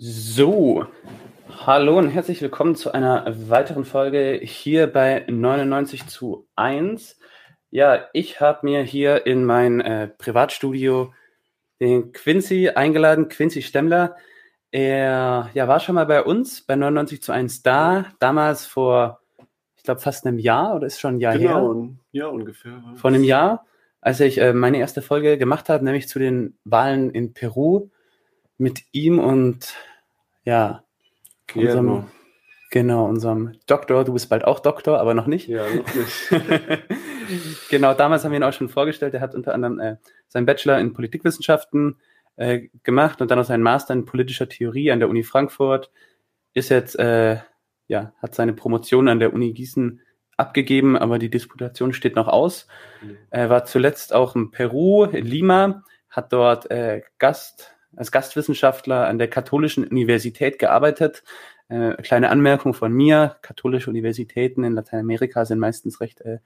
So, 0.00 0.86
hallo 1.66 1.98
und 1.98 2.10
herzlich 2.10 2.40
willkommen 2.40 2.76
zu 2.76 2.92
einer 2.92 3.26
weiteren 3.48 3.84
Folge 3.84 4.38
hier 4.40 4.86
bei 4.86 5.24
99 5.26 6.06
zu 6.06 6.46
1. 6.54 7.18
Ja, 7.70 8.06
ich 8.12 8.40
habe 8.40 8.60
mir 8.62 8.82
hier 8.82 9.26
in 9.26 9.44
mein 9.44 9.80
äh, 9.80 10.06
Privatstudio 10.06 11.12
den 11.80 12.12
Quincy 12.12 12.68
eingeladen, 12.68 13.28
Quincy 13.28 13.60
Stemmler. 13.60 14.14
Er 14.70 15.50
ja, 15.54 15.66
war 15.66 15.80
schon 15.80 15.96
mal 15.96 16.06
bei 16.06 16.22
uns 16.22 16.60
bei 16.60 16.76
99 16.76 17.20
zu 17.20 17.32
1 17.32 17.64
da, 17.64 18.06
damals 18.20 18.66
vor, 18.66 19.20
ich 19.74 19.82
glaube, 19.82 20.00
fast 20.00 20.24
einem 20.24 20.38
Jahr 20.38 20.76
oder 20.76 20.86
ist 20.86 21.00
schon 21.00 21.16
ein 21.16 21.20
Jahr 21.20 21.36
genau, 21.36 21.74
her? 21.74 21.88
Jahr 22.12 22.32
ungefähr. 22.32 22.84
Vor 22.94 23.10
einem 23.10 23.24
Jahr, 23.24 23.66
als 24.00 24.20
ich 24.20 24.38
äh, 24.38 24.52
meine 24.52 24.78
erste 24.78 25.02
Folge 25.02 25.38
gemacht 25.38 25.68
habe, 25.68 25.84
nämlich 25.84 26.06
zu 26.06 26.20
den 26.20 26.56
Wahlen 26.62 27.10
in 27.10 27.32
Peru 27.32 27.88
mit 28.58 28.82
ihm 28.92 29.18
und 29.18 29.74
ja, 30.48 30.82
unserem, 31.54 32.06
genau, 32.70 33.06
unserem 33.06 33.52
Doktor. 33.66 34.04
Du 34.04 34.14
bist 34.14 34.30
bald 34.30 34.44
auch 34.44 34.60
Doktor, 34.60 34.98
aber 34.98 35.12
noch 35.12 35.26
nicht. 35.26 35.46
Ja, 35.46 35.66
noch 35.68 35.94
nicht. 35.94 36.30
genau, 37.70 37.92
damals 37.92 38.24
haben 38.24 38.32
wir 38.32 38.38
ihn 38.38 38.44
auch 38.44 38.54
schon 38.54 38.70
vorgestellt. 38.70 39.12
Er 39.12 39.20
hat 39.20 39.34
unter 39.34 39.52
anderem 39.52 39.78
äh, 39.78 39.96
seinen 40.28 40.46
Bachelor 40.46 40.78
in 40.78 40.94
Politikwissenschaften 40.94 42.00
äh, 42.36 42.68
gemacht 42.82 43.20
und 43.20 43.30
dann 43.30 43.38
auch 43.38 43.44
seinen 43.44 43.62
Master 43.62 43.92
in 43.92 44.06
politischer 44.06 44.48
Theorie 44.48 44.90
an 44.90 45.00
der 45.00 45.10
Uni 45.10 45.22
Frankfurt. 45.22 45.90
Ist 46.54 46.70
jetzt, 46.70 46.98
äh, 46.98 47.36
ja, 47.86 48.14
hat 48.22 48.34
seine 48.34 48.54
Promotion 48.54 49.08
an 49.08 49.20
der 49.20 49.34
Uni 49.34 49.52
Gießen 49.52 50.00
abgegeben, 50.38 50.96
aber 50.96 51.18
die 51.18 51.28
Disputation 51.28 51.92
steht 51.92 52.16
noch 52.16 52.28
aus. 52.28 52.68
Er 53.28 53.50
war 53.50 53.66
zuletzt 53.66 54.14
auch 54.14 54.34
in 54.34 54.50
Peru, 54.50 55.04
in 55.04 55.26
Lima, 55.26 55.82
hat 56.08 56.32
dort 56.32 56.70
äh, 56.70 57.02
Gast, 57.18 57.76
als 57.96 58.12
Gastwissenschaftler 58.12 59.06
an 59.06 59.18
der 59.18 59.28
Katholischen 59.28 59.86
Universität 59.86 60.58
gearbeitet. 60.58 61.24
Äh, 61.68 61.94
kleine 62.02 62.30
Anmerkung 62.30 62.74
von 62.74 62.92
mir, 62.92 63.36
katholische 63.42 63.90
Universitäten 63.90 64.64
in 64.64 64.74
Lateinamerika 64.74 65.44
sind 65.44 65.58
meistens 65.58 66.00
recht, 66.00 66.20
äh, 66.22 66.38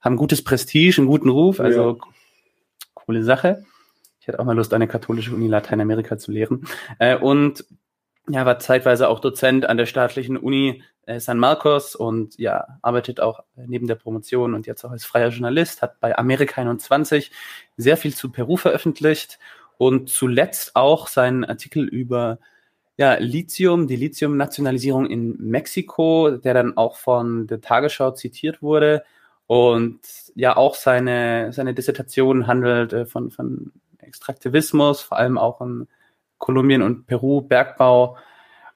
haben 0.00 0.16
gutes 0.16 0.44
Prestige, 0.44 0.98
einen 0.98 1.06
guten 1.06 1.30
Ruf, 1.30 1.60
also 1.60 1.96
Ja. 1.96 2.04
coole 2.94 3.22
Sache. 3.22 3.64
Ich 4.20 4.28
hätte 4.28 4.38
auch 4.40 4.44
mal 4.44 4.56
Lust, 4.56 4.74
eine 4.74 4.88
katholische 4.88 5.32
Uni 5.34 5.46
Lateinamerika 5.46 6.18
zu 6.18 6.32
lehren. 6.32 6.66
Äh, 6.98 7.16
und 7.16 7.64
ja, 8.28 8.44
war 8.44 8.58
zeitweise 8.58 9.08
auch 9.08 9.20
Dozent 9.20 9.66
an 9.66 9.76
der 9.76 9.86
staatlichen 9.86 10.36
Uni 10.36 10.82
äh, 11.06 11.20
San 11.20 11.38
Marcos 11.38 11.94
und 11.94 12.36
ja, 12.36 12.66
arbeitet 12.82 13.20
auch 13.20 13.44
neben 13.54 13.86
der 13.86 13.94
Promotion 13.94 14.54
und 14.54 14.66
jetzt 14.66 14.84
auch 14.84 14.90
als 14.90 15.04
freier 15.04 15.28
Journalist, 15.28 15.80
hat 15.80 16.00
bei 16.00 16.18
Amerika 16.18 16.60
21 16.60 17.30
sehr 17.76 17.96
viel 17.96 18.14
zu 18.14 18.32
Peru 18.32 18.56
veröffentlicht 18.56 19.38
und 19.78 20.08
zuletzt 20.08 20.76
auch 20.76 21.06
seinen 21.06 21.44
Artikel 21.44 21.84
über 21.84 22.38
ja, 22.96 23.14
Lithium, 23.14 23.86
die 23.86 23.96
Lithium-Nationalisierung 23.96 25.06
in 25.06 25.36
Mexiko, 25.38 26.30
der 26.30 26.54
dann 26.54 26.76
auch 26.76 26.96
von 26.96 27.46
der 27.46 27.60
Tagesschau 27.60 28.12
zitiert 28.12 28.62
wurde 28.62 29.04
und 29.46 30.00
ja 30.34 30.56
auch 30.56 30.74
seine, 30.74 31.52
seine 31.52 31.74
Dissertation 31.74 32.46
handelt 32.46 32.92
äh, 32.92 33.06
von, 33.06 33.30
von 33.30 33.72
Extraktivismus, 33.98 35.02
vor 35.02 35.18
allem 35.18 35.38
auch 35.38 35.60
in 35.60 35.88
Kolumbien 36.38 36.82
und 36.82 37.06
Peru, 37.06 37.42
Bergbau 37.42 38.16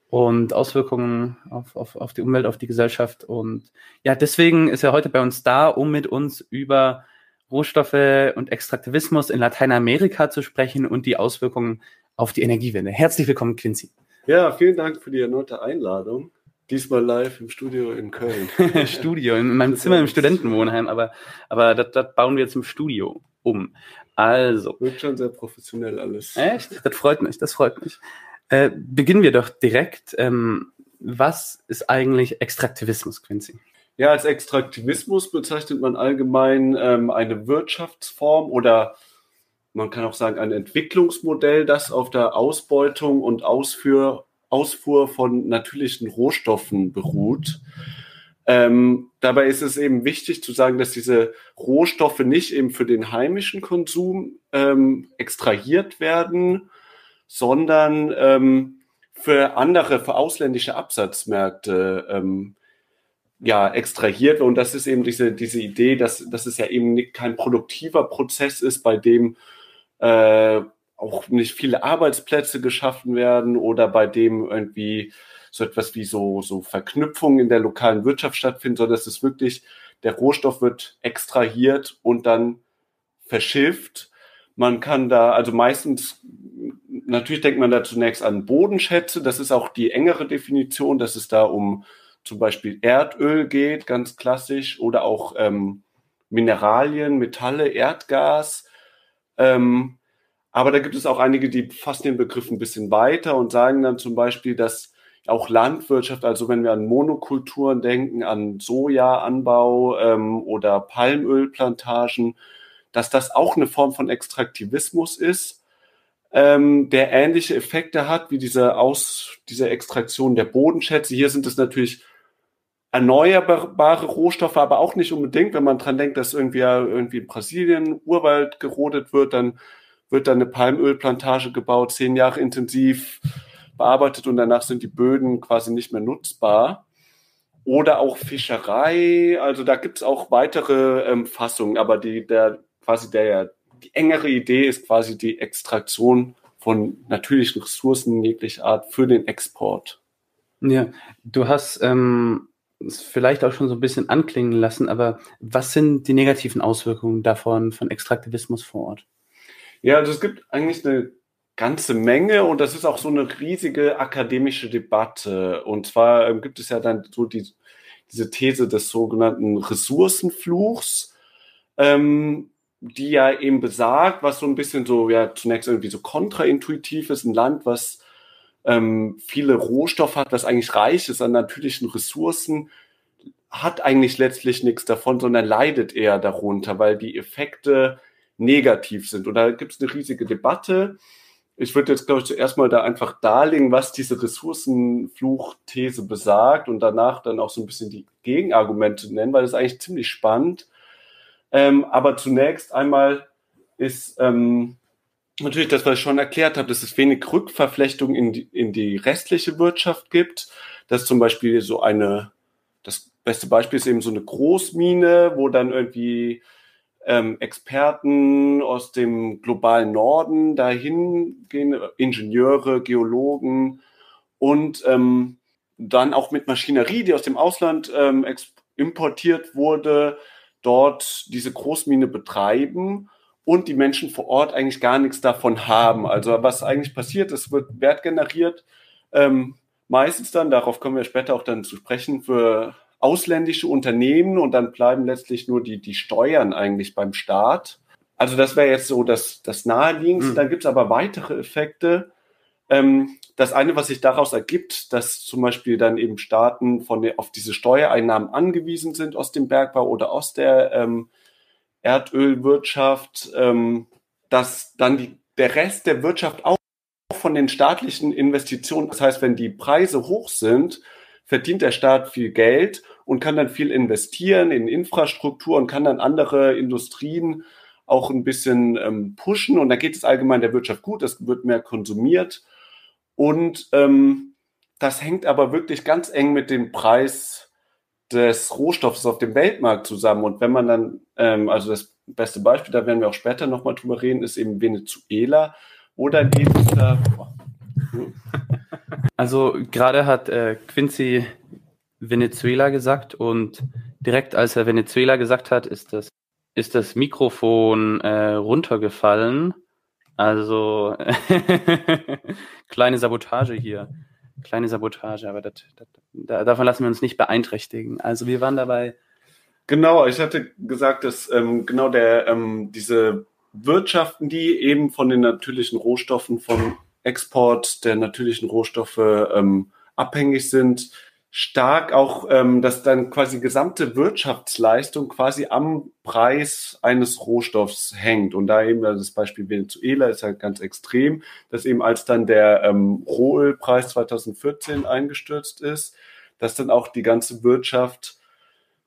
und 0.09 0.53
Auswirkungen 0.53 1.37
auf, 1.49 1.75
auf, 1.75 1.95
auf 1.95 2.13
die 2.13 2.21
Umwelt, 2.21 2.45
auf 2.45 2.57
die 2.57 2.67
Gesellschaft. 2.67 3.23
Und 3.23 3.71
ja, 4.03 4.13
deswegen 4.13 4.67
ist 4.67 4.83
er 4.83 4.91
heute 4.91 5.09
bei 5.09 5.21
uns 5.21 5.41
da, 5.43 5.67
um 5.67 5.89
mit 5.89 6.05
uns 6.05 6.41
über 6.41 7.05
Rohstoffe 7.51 8.33
und 8.35 8.51
Extraktivismus 8.51 9.29
in 9.29 9.39
Lateinamerika 9.39 10.29
zu 10.29 10.41
sprechen 10.41 10.85
und 10.85 11.05
die 11.05 11.17
Auswirkungen 11.17 11.81
auf 12.15 12.33
die 12.33 12.41
Energiewende. 12.41 12.91
Herzlich 12.91 13.27
willkommen, 13.27 13.55
Quincy. 13.55 13.91
Ja, 14.27 14.51
vielen 14.51 14.77
Dank 14.77 15.01
für 15.01 15.11
die 15.11 15.19
erneute 15.19 15.61
Einladung. 15.61 16.31
Diesmal 16.69 17.03
live 17.03 17.41
im 17.41 17.49
Studio 17.49 17.91
in 17.91 18.11
Köln. 18.11 18.49
Studio, 18.85 19.35
in 19.35 19.57
meinem 19.57 19.75
Zimmer 19.75 19.99
im 19.99 20.07
Studentenwohnheim, 20.07 20.87
aber, 20.87 21.11
aber 21.49 21.75
das, 21.75 21.91
das 21.91 22.15
bauen 22.15 22.37
wir 22.37 22.47
zum 22.47 22.63
Studio 22.63 23.21
um. 23.43 23.75
Also, 24.15 24.77
Wirkt 24.79 25.01
schon 25.01 25.17
sehr 25.17 25.29
professionell 25.29 25.99
alles. 25.99 26.37
Echt? 26.37 26.85
Das 26.85 26.95
freut 26.95 27.21
mich, 27.21 27.37
das 27.37 27.53
freut 27.53 27.81
mich. 27.81 27.99
Äh, 28.47 28.69
beginnen 28.73 29.21
wir 29.21 29.31
doch 29.31 29.49
direkt. 29.49 30.15
Ähm, 30.17 30.71
was 30.99 31.63
ist 31.67 31.89
eigentlich 31.89 32.41
Extraktivismus, 32.41 33.23
Quincy? 33.23 33.59
Ja, 33.97 34.09
als 34.09 34.25
Extraktivismus 34.25 35.31
bezeichnet 35.31 35.81
man 35.81 35.95
allgemein 35.95 36.75
ähm, 36.79 37.11
eine 37.11 37.47
Wirtschaftsform 37.47 38.49
oder 38.49 38.95
man 39.73 39.89
kann 39.89 40.03
auch 40.03 40.13
sagen 40.13 40.39
ein 40.39 40.51
Entwicklungsmodell, 40.51 41.65
das 41.65 41.91
auf 41.91 42.09
der 42.09 42.35
Ausbeutung 42.35 43.21
und 43.21 43.43
Ausführ, 43.43 44.25
Ausfuhr 44.49 45.07
von 45.07 45.47
natürlichen 45.47 46.09
Rohstoffen 46.09 46.91
beruht. 46.91 47.61
Ähm, 48.45 49.11
dabei 49.19 49.45
ist 49.45 49.61
es 49.61 49.77
eben 49.77 50.03
wichtig 50.03 50.43
zu 50.43 50.51
sagen, 50.51 50.77
dass 50.77 50.91
diese 50.91 51.33
Rohstoffe 51.57 52.19
nicht 52.19 52.53
eben 52.53 52.71
für 52.71 52.85
den 52.85 53.11
heimischen 53.11 53.61
Konsum 53.61 54.39
ähm, 54.51 55.09
extrahiert 55.17 55.99
werden, 55.99 56.69
sondern 57.27 58.13
ähm, 58.17 58.81
für 59.13 59.55
andere, 59.55 59.99
für 59.99 60.15
ausländische 60.15 60.75
Absatzmärkte 60.75 62.07
ähm, 62.09 62.55
ja, 63.41 63.73
extrahiert. 63.73 64.39
Und 64.39 64.55
das 64.55 64.75
ist 64.75 64.87
eben 64.87 65.03
diese, 65.03 65.31
diese 65.31 65.59
Idee, 65.59 65.95
dass, 65.95 66.29
dass 66.29 66.45
es 66.45 66.57
ja 66.57 66.67
eben 66.67 66.97
kein 67.11 67.35
produktiver 67.35 68.03
Prozess 68.05 68.61
ist, 68.61 68.83
bei 68.83 68.97
dem 68.97 69.35
äh, 69.99 70.61
auch 70.95 71.27
nicht 71.29 71.53
viele 71.53 71.83
Arbeitsplätze 71.83 72.61
geschaffen 72.61 73.15
werden 73.15 73.57
oder 73.57 73.87
bei 73.87 74.05
dem 74.05 74.47
irgendwie 74.49 75.11
so 75.49 75.63
etwas 75.63 75.95
wie 75.95 76.05
so, 76.05 76.41
so 76.41 76.61
Verknüpfungen 76.61 77.39
in 77.39 77.49
der 77.49 77.59
lokalen 77.59 78.05
Wirtschaft 78.05 78.37
stattfinden, 78.37 78.77
sondern 78.77 78.95
es 78.95 79.07
ist 79.07 79.23
wirklich, 79.23 79.63
der 80.03 80.15
Rohstoff 80.15 80.61
wird 80.61 80.97
extrahiert 81.01 81.97
und 82.03 82.25
dann 82.27 82.59
verschifft. 83.25 84.11
Man 84.55 84.79
kann 84.79 85.09
da, 85.09 85.31
also 85.31 85.51
meistens, 85.51 86.21
natürlich 87.07 87.41
denkt 87.41 87.59
man 87.59 87.71
da 87.71 87.83
zunächst 87.83 88.21
an 88.21 88.45
Bodenschätze, 88.45 89.23
das 89.23 89.39
ist 89.39 89.51
auch 89.51 89.69
die 89.69 89.91
engere 89.91 90.27
Definition, 90.27 90.99
dass 90.99 91.15
es 91.15 91.27
da 91.27 91.43
um 91.43 91.83
zum 92.23 92.39
Beispiel 92.39 92.79
Erdöl 92.81 93.47
geht, 93.47 93.87
ganz 93.87 94.15
klassisch, 94.15 94.79
oder 94.79 95.03
auch 95.03 95.35
ähm, 95.37 95.83
Mineralien, 96.29 97.17
Metalle, 97.17 97.67
Erdgas. 97.69 98.65
Ähm, 99.37 99.97
aber 100.51 100.71
da 100.71 100.79
gibt 100.79 100.95
es 100.95 101.05
auch 101.05 101.19
einige, 101.19 101.49
die 101.49 101.69
fassen 101.69 102.03
den 102.03 102.17
Begriff 102.17 102.51
ein 102.51 102.59
bisschen 102.59 102.91
weiter 102.91 103.37
und 103.37 103.51
sagen 103.51 103.81
dann 103.81 103.97
zum 103.97 104.15
Beispiel, 104.15 104.55
dass 104.55 104.93
auch 105.27 105.49
Landwirtschaft, 105.49 106.25
also 106.25 106.47
wenn 106.49 106.63
wir 106.63 106.71
an 106.71 106.87
Monokulturen 106.87 107.81
denken, 107.81 108.23
an 108.23 108.59
Sojaanbau 108.59 109.99
ähm, 109.99 110.43
oder 110.43 110.79
Palmölplantagen, 110.79 112.35
dass 112.91 113.09
das 113.09 113.33
auch 113.33 113.55
eine 113.55 113.67
Form 113.67 113.93
von 113.93 114.09
Extraktivismus 114.09 115.17
ist, 115.17 115.63
ähm, 116.33 116.89
der 116.89 117.11
ähnliche 117.11 117.55
Effekte 117.55 118.07
hat 118.07 118.31
wie 118.31 118.37
diese 118.37 118.77
Aus, 118.77 119.37
diese 119.49 119.69
Extraktion 119.69 120.35
der 120.35 120.45
Bodenschätze. 120.45 121.13
Hier 121.13 121.29
sind 121.29 121.45
es 121.45 121.57
natürlich 121.57 122.03
erneuerbare 122.91 124.05
Rohstoffe, 124.05 124.57
aber 124.57 124.79
auch 124.79 124.95
nicht 124.95 125.13
unbedingt, 125.13 125.53
wenn 125.53 125.63
man 125.63 125.77
dran 125.77 125.97
denkt, 125.97 126.17
dass 126.17 126.33
irgendwie, 126.33 126.59
irgendwie 126.59 127.19
in 127.19 127.27
Brasilien 127.27 128.01
Urwald 128.05 128.59
gerodet 128.59 129.13
wird, 129.13 129.33
dann 129.33 129.59
wird 130.09 130.27
da 130.27 130.33
eine 130.33 130.45
Palmölplantage 130.45 131.51
gebaut, 131.53 131.93
zehn 131.93 132.17
Jahre 132.17 132.41
intensiv 132.41 133.21
bearbeitet 133.77 134.27
und 134.27 134.35
danach 134.35 134.61
sind 134.61 134.83
die 134.83 134.87
Böden 134.87 135.39
quasi 135.39 135.73
nicht 135.73 135.93
mehr 135.93 136.01
nutzbar. 136.01 136.85
Oder 137.63 137.99
auch 137.99 138.17
Fischerei, 138.17 139.39
also 139.39 139.63
da 139.63 139.75
gibt 139.75 139.99
es 139.99 140.03
auch 140.03 140.31
weitere 140.31 141.09
ähm, 141.09 141.25
Fassungen, 141.25 141.77
aber 141.77 141.97
die, 141.97 142.25
der 142.25 142.59
quasi 142.83 143.09
der, 143.11 143.51
die 143.83 143.93
engere 143.93 144.29
Idee 144.29 144.67
ist 144.67 144.87
quasi 144.87 145.17
die 145.17 145.39
Extraktion 145.39 146.35
von 146.57 147.05
natürlichen 147.07 147.61
Ressourcen 147.61 148.23
jeglicher 148.23 148.65
Art 148.65 148.93
für 148.93 149.07
den 149.07 149.27
Export. 149.27 150.01
Ja, 150.59 150.87
du 151.23 151.47
hast 151.47 151.81
ähm, 151.81 152.49
es 152.85 153.01
vielleicht 153.01 153.43
auch 153.43 153.53
schon 153.53 153.67
so 153.67 153.75
ein 153.75 153.79
bisschen 153.79 154.09
anklingen 154.09 154.53
lassen, 154.53 154.89
aber 154.89 155.19
was 155.39 155.73
sind 155.73 156.07
die 156.07 156.13
negativen 156.13 156.61
Auswirkungen 156.61 157.23
davon 157.23 157.71
von 157.71 157.89
Extraktivismus 157.91 158.63
vor 158.63 158.87
Ort? 158.87 159.05
Ja, 159.81 159.97
also 159.97 160.11
es 160.11 160.21
gibt 160.21 160.43
eigentlich 160.49 160.85
eine 160.85 161.11
ganze 161.55 161.93
Menge 161.93 162.43
und 162.43 162.59
das 162.59 162.75
ist 162.75 162.85
auch 162.85 162.97
so 162.97 163.09
eine 163.09 163.39
riesige 163.39 163.99
akademische 163.99 164.69
Debatte. 164.69 165.63
Und 165.63 165.87
zwar 165.87 166.27
ähm, 166.27 166.41
gibt 166.41 166.59
es 166.59 166.69
ja 166.69 166.79
dann 166.79 167.03
so 167.11 167.25
die, 167.25 167.45
diese 168.11 168.29
These 168.29 168.67
des 168.67 168.89
sogenannten 168.89 169.57
Ressourcenfluchs, 169.57 171.15
ähm, 171.77 172.51
die 172.79 173.11
ja 173.11 173.39
eben 173.39 173.59
besagt, 173.59 174.23
was 174.23 174.39
so 174.39 174.47
ein 174.47 174.55
bisschen 174.55 174.85
so, 174.85 175.09
ja, 175.09 175.35
zunächst 175.35 175.67
irgendwie 175.67 175.89
so 175.89 175.99
kontraintuitiv 175.99 177.09
ist, 177.09 177.25
ein 177.25 177.33
Land, 177.33 177.65
was 177.65 177.99
ähm, 178.63 179.17
viele 179.25 179.55
Rohstoffe 179.55 180.15
hat, 180.15 180.31
was 180.31 180.45
eigentlich 180.45 180.75
reich 180.75 181.09
ist 181.09 181.21
an 181.21 181.31
natürlichen 181.31 181.89
Ressourcen, 181.89 182.69
hat 183.49 183.81
eigentlich 183.81 184.17
letztlich 184.17 184.63
nichts 184.63 184.85
davon, 184.85 185.19
sondern 185.19 185.45
leidet 185.45 185.93
eher 185.93 186.19
darunter, 186.19 186.79
weil 186.79 186.97
die 186.97 187.17
Effekte 187.17 187.99
negativ 188.37 189.09
sind. 189.09 189.27
Und 189.27 189.35
da 189.35 189.51
gibt 189.51 189.73
es 189.73 189.81
eine 189.81 189.93
riesige 189.93 190.25
Debatte. 190.25 190.97
ich 191.57 191.75
würde 191.75 191.91
jetzt, 191.91 192.07
glaube 192.07 192.21
ich, 192.21 192.27
zuerst 192.27 192.57
mal 192.57 192.69
da 192.69 192.81
einfach 192.81 193.19
darlegen, 193.19 193.71
was 193.71 193.91
diese 193.91 194.21
Ressourcenfluchthese 194.21 196.07
besagt 196.07 196.69
und 196.69 196.79
danach 196.79 197.21
dann 197.21 197.39
auch 197.39 197.49
so 197.49 197.61
ein 197.61 197.67
bisschen 197.67 197.89
die 197.89 198.05
Gegenargumente 198.23 199.13
nennen, 199.13 199.33
weil 199.33 199.41
das 199.41 199.51
ist 199.51 199.55
eigentlich 199.55 199.81
ziemlich 199.81 200.07
spannend. 200.07 200.67
Ähm, 201.51 201.85
aber 201.85 202.17
zunächst 202.17 202.73
einmal 202.73 203.27
ist 203.77 204.15
ähm, 204.19 204.77
natürlich 205.43 205.69
das, 205.69 205.85
was 205.85 205.97
ich 205.97 206.03
schon 206.03 206.17
erklärt 206.17 206.57
habe, 206.57 206.67
dass 206.67 206.83
es 206.83 206.97
wenig 206.97 207.23
Rückverflechtung 207.31 208.15
in 208.15 208.33
die, 208.33 208.49
in 208.51 208.73
die 208.73 208.97
restliche 208.97 209.59
Wirtschaft 209.59 210.09
gibt. 210.11 210.47
Dass 210.87 211.05
zum 211.05 211.19
Beispiel 211.19 211.61
so 211.61 211.81
eine, 211.81 212.31
das 212.83 213.11
beste 213.23 213.47
Beispiel 213.47 213.77
ist 213.77 213.87
eben 213.87 214.01
so 214.01 214.09
eine 214.09 214.21
Großmine, 214.21 215.33
wo 215.35 215.49
dann 215.49 215.71
irgendwie 215.71 216.41
ähm, 217.05 217.37
Experten 217.39 218.61
aus 218.61 218.91
dem 218.91 219.41
globalen 219.41 219.91
Norden 219.91 220.55
dahin 220.55 221.47
gehen, 221.49 221.79
Ingenieure, 221.97 222.81
Geologen 222.81 223.81
und 224.39 224.83
ähm, 224.85 225.37
dann 225.77 226.13
auch 226.13 226.31
mit 226.31 226.47
Maschinerie, 226.47 227.03
die 227.03 227.13
aus 227.13 227.23
dem 227.23 227.37
Ausland 227.37 227.91
ähm, 227.95 228.25
importiert 228.75 229.55
wurde, 229.55 230.17
dort 230.61 231.25
diese 231.27 231.51
Großmine 231.51 232.07
betreiben 232.07 233.09
und 233.43 233.67
die 233.67 233.73
Menschen 233.73 234.09
vor 234.09 234.27
Ort 234.27 234.53
eigentlich 234.53 234.79
gar 234.79 234.99
nichts 234.99 235.21
davon 235.21 235.67
haben. 235.67 236.05
Also 236.05 236.43
was 236.43 236.63
eigentlich 236.63 236.93
passiert, 236.93 237.31
es 237.31 237.51
wird 237.51 237.81
Wert 237.81 238.03
generiert, 238.03 238.63
ähm, 239.11 239.55
meistens 239.87 240.31
dann, 240.31 240.51
darauf 240.51 240.79
kommen 240.79 240.95
wir 240.95 241.03
später 241.03 241.33
auch 241.33 241.43
dann 241.43 241.63
zu 241.63 241.75
sprechen, 241.75 242.21
für 242.21 242.75
ausländische 242.99 243.67
Unternehmen 243.67 244.37
und 244.37 244.51
dann 244.51 244.71
bleiben 244.71 245.05
letztlich 245.05 245.47
nur 245.47 245.61
die, 245.61 245.81
die 245.81 245.95
Steuern 245.95 246.53
eigentlich 246.53 246.95
beim 246.95 247.13
Staat. 247.13 247.79
Also 248.15 248.37
das 248.37 248.55
wäre 248.55 248.69
jetzt 248.69 248.87
so 248.87 249.03
das, 249.03 249.41
das 249.41 249.65
Naheliegendste. 249.65 250.33
Mhm. 250.33 250.35
Dann 250.35 250.49
gibt 250.49 250.63
es 250.63 250.69
aber 250.69 250.89
weitere 250.89 251.39
Effekte. 251.39 252.11
Ähm, 252.69 253.17
das 253.35 253.53
eine, 253.53 253.75
was 253.75 253.87
sich 253.87 254.01
daraus 254.01 254.33
ergibt, 254.33 254.93
dass 254.93 255.19
zum 255.19 255.41
Beispiel 255.41 255.77
dann 255.77 255.97
eben 255.97 256.19
Staaten 256.19 256.81
von 256.81 257.01
der, 257.01 257.15
auf 257.17 257.31
diese 257.31 257.53
Steuereinnahmen 257.53 258.29
angewiesen 258.29 258.93
sind 258.93 259.15
aus 259.15 259.31
dem 259.31 259.47
Bergbau 259.47 259.87
oder 259.87 260.11
aus 260.11 260.33
der 260.33 260.71
ähm, 260.73 261.09
Erdölwirtschaft, 261.81 263.31
ähm, 263.35 263.87
dass 264.29 264.73
dann 264.77 264.97
die, 264.97 265.17
der 265.37 265.55
Rest 265.55 265.87
der 265.87 266.03
Wirtschaft 266.03 266.45
auch 266.45 266.57
von 267.13 267.35
den 267.35 267.49
staatlichen 267.49 268.13
Investitionen, 268.13 268.89
das 268.89 269.01
heißt, 269.01 269.21
wenn 269.21 269.35
die 269.35 269.49
Preise 269.49 270.07
hoch 270.07 270.29
sind, 270.29 270.81
verdient 271.25 271.61
der 271.61 271.71
Staat 271.71 272.09
viel 272.09 272.31
Geld 272.31 272.83
und 273.05 273.19
kann 273.19 273.35
dann 273.35 273.49
viel 273.49 273.71
investieren 273.71 274.51
in 274.51 274.67
Infrastruktur 274.67 275.57
und 275.57 275.67
kann 275.67 275.83
dann 275.83 275.99
andere 275.99 276.57
Industrien 276.57 277.43
auch 277.85 278.09
ein 278.09 278.23
bisschen 278.23 278.77
ähm, 278.77 279.15
pushen. 279.15 279.59
Und 279.59 279.69
da 279.69 279.75
geht 279.75 279.95
es 279.95 280.03
allgemein 280.03 280.41
der 280.41 280.53
Wirtschaft 280.53 280.81
gut, 280.81 281.03
es 281.03 281.25
wird 281.25 281.45
mehr 281.45 281.61
konsumiert. 281.61 282.43
Und 283.15 283.67
ähm, 283.73 284.35
das 284.79 285.01
hängt 285.01 285.25
aber 285.25 285.51
wirklich 285.51 285.83
ganz 285.83 286.09
eng 286.09 286.33
mit 286.33 286.49
dem 286.49 286.71
Preis 286.71 287.50
des 288.13 288.57
Rohstoffs 288.57 289.05
auf 289.05 289.17
dem 289.17 289.35
Weltmarkt 289.35 289.87
zusammen. 289.87 290.23
Und 290.23 290.41
wenn 290.41 290.51
man 290.51 290.67
dann, 290.67 290.99
ähm, 291.17 291.49
also 291.49 291.69
das 291.69 291.95
beste 292.07 292.39
Beispiel, 292.39 292.71
da 292.71 292.85
werden 292.85 292.99
wir 292.99 293.09
auch 293.09 293.13
später 293.13 293.47
nochmal 293.47 293.75
drüber 293.75 294.01
reden, 294.01 294.23
ist 294.23 294.37
eben 294.37 294.61
Venezuela. 294.61 295.55
Oder 295.95 296.21
eben 296.21 296.53
da. 296.75 296.97
Also 299.17 299.55
gerade 299.69 300.07
hat 300.07 300.29
äh, 300.29 300.55
Quincy 300.67 301.27
Venezuela 301.99 302.69
gesagt 302.69 303.13
und 303.13 303.63
direkt 303.99 304.33
als 304.33 304.55
er 304.55 304.65
Venezuela 304.65 305.15
gesagt 305.17 305.51
hat, 305.51 305.67
ist 305.67 305.93
das, 305.93 306.09
ist 306.55 306.73
das 306.73 306.95
Mikrofon 306.95 308.01
äh, 308.01 308.33
runtergefallen. 308.33 309.53
Also 310.17 310.97
kleine 312.67 312.97
Sabotage 312.97 313.53
hier. 313.53 313.89
Kleine 314.43 314.67
Sabotage, 314.67 315.29
aber 315.29 315.41
das, 315.41 315.53
das, 315.75 315.87
da, 316.13 316.43
davon 316.43 316.65
lassen 316.65 316.83
wir 316.83 316.87
uns 316.87 317.01
nicht 317.01 317.17
beeinträchtigen. 317.17 318.01
Also 318.01 318.27
wir 318.27 318.41
waren 318.41 318.57
dabei. 318.57 318.95
Genau, 319.67 320.05
ich 320.05 320.19
hatte 320.19 320.51
gesagt, 320.57 321.03
dass 321.03 321.31
ähm, 321.31 321.65
genau 321.65 321.89
der 321.89 322.27
ähm, 322.27 322.71
diese 322.71 323.25
Wirtschaften, 323.53 324.29
die 324.29 324.59
eben 324.61 324.89
von 324.89 325.09
den 325.09 325.21
natürlichen 325.21 325.77
Rohstoffen, 325.77 326.39
vom 326.39 326.77
Export 327.03 327.83
der 327.85 327.95
natürlichen 327.95 328.49
Rohstoffe 328.49 328.97
ähm, 328.97 329.71
abhängig 329.95 330.49
sind, 330.49 330.91
stark 331.33 331.93
auch, 331.93 332.27
ähm, 332.29 332.61
dass 332.61 332.83
dann 332.83 333.09
quasi 333.09 333.39
gesamte 333.39 333.95
Wirtschaftsleistung 333.95 335.07
quasi 335.07 335.47
am 335.49 335.91
Preis 336.03 336.77
eines 336.81 337.25
Rohstoffs 337.25 337.93
hängt. 337.95 338.35
Und 338.35 338.47
da 338.47 338.63
eben 338.63 338.81
das 338.81 339.11
Beispiel 339.11 339.47
Venezuela 339.47 340.07
ist 340.07 340.23
halt 340.23 340.39
ganz 340.39 340.59
extrem, 340.59 341.23
dass 341.49 341.65
eben 341.65 341.81
als 341.81 342.03
dann 342.03 342.27
der 342.27 342.63
ähm, 342.63 343.05
Rohölpreis 343.07 343.89
2014 343.89 344.85
eingestürzt 344.85 345.61
ist, 345.61 345.95
dass 346.37 346.55
dann 346.55 346.69
auch 346.69 346.89
die 346.89 347.03
ganze 347.03 347.43
Wirtschaft 347.43 348.17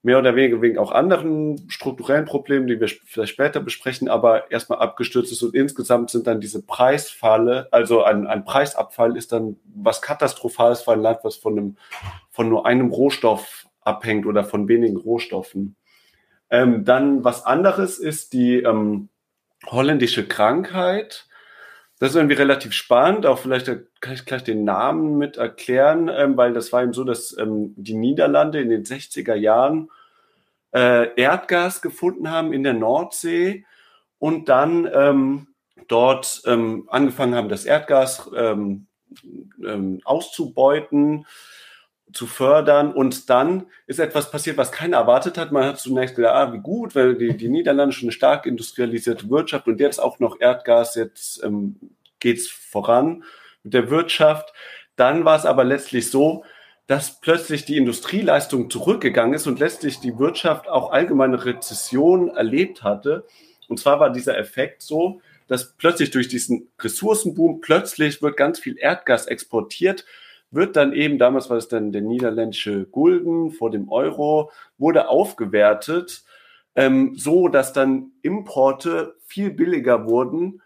mehr 0.04 0.18
oder 0.18 0.36
weniger 0.36 0.60
wegen 0.60 0.78
auch 0.78 0.92
anderen 0.92 1.64
strukturellen 1.68 2.26
Problemen, 2.26 2.66
die 2.66 2.78
wir 2.78 2.88
vielleicht 2.88 3.32
später 3.32 3.60
besprechen, 3.60 4.08
aber 4.08 4.50
erstmal 4.50 4.80
abgestürzt 4.80 5.32
ist 5.32 5.42
und 5.42 5.54
insgesamt 5.54 6.10
sind 6.10 6.26
dann 6.26 6.42
diese 6.42 6.62
Preisfalle, 6.62 7.68
also 7.70 8.04
ein, 8.04 8.26
ein 8.26 8.44
Preisabfall 8.44 9.16
ist 9.16 9.32
dann 9.32 9.56
was 9.74 10.02
Katastrophales 10.02 10.82
für 10.82 10.92
ein 10.92 11.00
Land, 11.00 11.20
was 11.22 11.36
von 11.36 11.58
einem, 11.58 11.76
von 12.30 12.50
nur 12.50 12.66
einem 12.66 12.90
Rohstoff 12.90 13.66
abhängt 13.80 14.26
oder 14.26 14.44
von 14.44 14.68
wenigen 14.68 14.98
Rohstoffen. 14.98 15.74
Ähm, 16.50 16.84
dann 16.84 17.24
was 17.24 17.46
anderes 17.46 17.98
ist 17.98 18.34
die 18.34 18.56
ähm, 18.56 19.08
holländische 19.66 20.28
Krankheit. 20.28 21.26
Das 21.98 22.10
ist 22.10 22.16
irgendwie 22.16 22.34
relativ 22.34 22.72
spannend, 22.72 23.24
auch 23.24 23.38
vielleicht 23.38 23.66
kann 24.00 24.14
ich 24.14 24.24
gleich 24.24 24.42
den 24.42 24.64
Namen 24.64 25.16
mit 25.16 25.36
erklären, 25.36 26.08
ähm, 26.08 26.36
weil 26.36 26.52
das 26.52 26.72
war 26.72 26.82
eben 26.82 26.92
so, 26.92 27.04
dass 27.04 27.36
ähm, 27.38 27.72
die 27.76 27.94
Niederlande 27.94 28.60
in 28.60 28.68
den 28.68 28.84
60er 28.84 29.34
Jahren 29.34 29.90
äh, 30.74 31.14
Erdgas 31.14 31.82
gefunden 31.82 32.30
haben 32.30 32.52
in 32.52 32.64
der 32.64 32.74
Nordsee 32.74 33.64
und 34.18 34.48
dann 34.48 34.90
ähm, 34.92 35.46
dort 35.86 36.42
ähm, 36.46 36.88
angefangen 36.88 37.36
haben, 37.36 37.48
das 37.48 37.64
Erdgas 37.64 38.28
ähm, 38.36 38.86
ähm, 39.64 40.00
auszubeuten 40.04 41.26
zu 42.12 42.26
fördern. 42.26 42.92
Und 42.92 43.30
dann 43.30 43.66
ist 43.86 43.98
etwas 43.98 44.30
passiert, 44.30 44.56
was 44.56 44.72
keiner 44.72 44.98
erwartet 44.98 45.38
hat. 45.38 45.52
Man 45.52 45.64
hat 45.64 45.78
zunächst 45.78 46.16
gedacht, 46.16 46.34
ah, 46.34 46.52
wie 46.52 46.58
gut, 46.58 46.94
weil 46.94 47.16
die, 47.16 47.36
die 47.36 47.48
Niederlande 47.48 47.94
schon 47.94 48.06
eine 48.06 48.12
stark 48.12 48.46
industrialisierte 48.46 49.28
Wirtschaft 49.30 49.66
und 49.66 49.80
jetzt 49.80 49.98
auch 50.00 50.18
noch 50.18 50.40
Erdgas, 50.40 50.94
jetzt 50.94 51.42
ähm, 51.42 51.76
geht's 52.20 52.48
voran 52.48 53.24
mit 53.62 53.74
der 53.74 53.90
Wirtschaft. 53.90 54.52
Dann 54.96 55.24
war 55.24 55.36
es 55.36 55.46
aber 55.46 55.64
letztlich 55.64 56.10
so, 56.10 56.44
dass 56.86 57.20
plötzlich 57.20 57.64
die 57.64 57.78
Industrieleistung 57.78 58.70
zurückgegangen 58.70 59.34
ist 59.34 59.46
und 59.46 59.58
letztlich 59.58 60.00
die 60.00 60.18
Wirtschaft 60.18 60.68
auch 60.68 60.92
allgemeine 60.92 61.44
Rezession 61.44 62.28
erlebt 62.28 62.82
hatte. 62.82 63.24
Und 63.68 63.80
zwar 63.80 64.00
war 64.00 64.10
dieser 64.10 64.38
Effekt 64.38 64.82
so, 64.82 65.20
dass 65.48 65.74
plötzlich 65.76 66.10
durch 66.10 66.28
diesen 66.28 66.68
Ressourcenboom 66.78 67.60
plötzlich 67.60 68.22
wird 68.22 68.36
ganz 68.36 68.58
viel 68.58 68.78
Erdgas 68.78 69.26
exportiert 69.26 70.04
wird 70.54 70.76
dann 70.76 70.92
eben, 70.92 71.18
damals 71.18 71.50
war 71.50 71.56
es 71.56 71.68
dann 71.68 71.92
der 71.92 72.02
niederländische 72.02 72.84
Gulden 72.86 73.50
vor 73.50 73.70
dem 73.70 73.88
Euro, 73.88 74.50
wurde 74.78 75.08
aufgewertet, 75.08 76.24
ähm, 76.74 77.14
so 77.16 77.48
dass 77.48 77.72
dann 77.72 78.12
Importe 78.22 79.16
viel 79.26 79.50
billiger 79.50 80.06
wurden 80.06 80.62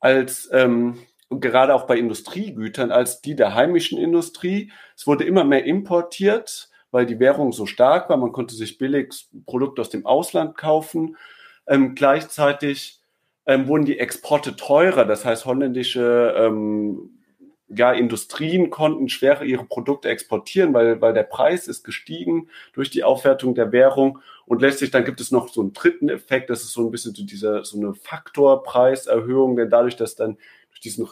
als 0.00 0.48
ähm, 0.52 0.98
gerade 1.30 1.74
auch 1.74 1.86
bei 1.86 1.96
Industriegütern 1.96 2.90
als 2.90 3.20
die 3.20 3.36
der 3.36 3.54
heimischen 3.54 3.98
Industrie. 3.98 4.72
Es 4.96 5.06
wurde 5.06 5.24
immer 5.24 5.44
mehr 5.44 5.64
importiert, 5.64 6.70
weil 6.90 7.06
die 7.06 7.20
Währung 7.20 7.52
so 7.52 7.66
stark 7.66 8.10
war. 8.10 8.16
Man 8.16 8.32
konnte 8.32 8.54
sich 8.54 8.78
billig 8.78 9.28
Produkte 9.46 9.80
aus 9.80 9.90
dem 9.90 10.06
Ausland 10.06 10.56
kaufen. 10.56 11.16
Ähm, 11.66 11.94
gleichzeitig 11.94 13.00
ähm, 13.46 13.68
wurden 13.68 13.84
die 13.84 13.98
Exporte 13.98 14.56
teurer. 14.56 15.04
Das 15.04 15.24
heißt, 15.24 15.44
holländische 15.44 16.34
ähm, 16.36 17.19
ja, 17.72 17.92
Industrien 17.92 18.70
konnten 18.70 19.08
schwerer 19.08 19.44
ihre 19.44 19.64
Produkte 19.64 20.08
exportieren, 20.08 20.74
weil, 20.74 21.00
weil 21.00 21.14
der 21.14 21.22
Preis 21.22 21.68
ist 21.68 21.84
gestiegen 21.84 22.48
durch 22.72 22.90
die 22.90 23.04
Aufwertung 23.04 23.54
der 23.54 23.70
Währung. 23.70 24.18
Und 24.44 24.60
letztlich 24.60 24.90
dann 24.90 25.04
gibt 25.04 25.20
es 25.20 25.30
noch 25.30 25.48
so 25.48 25.60
einen 25.60 25.72
dritten 25.72 26.08
Effekt, 26.08 26.50
das 26.50 26.62
ist 26.62 26.72
so 26.72 26.84
ein 26.84 26.90
bisschen 26.90 27.14
so 27.14 27.24
dieser, 27.24 27.64
so 27.64 27.78
eine 27.78 27.94
Faktorpreiserhöhung, 27.94 29.56
denn 29.56 29.70
dadurch, 29.70 29.96
dass 29.96 30.16
dann 30.16 30.36
durch 30.70 30.80
diesen 30.80 31.06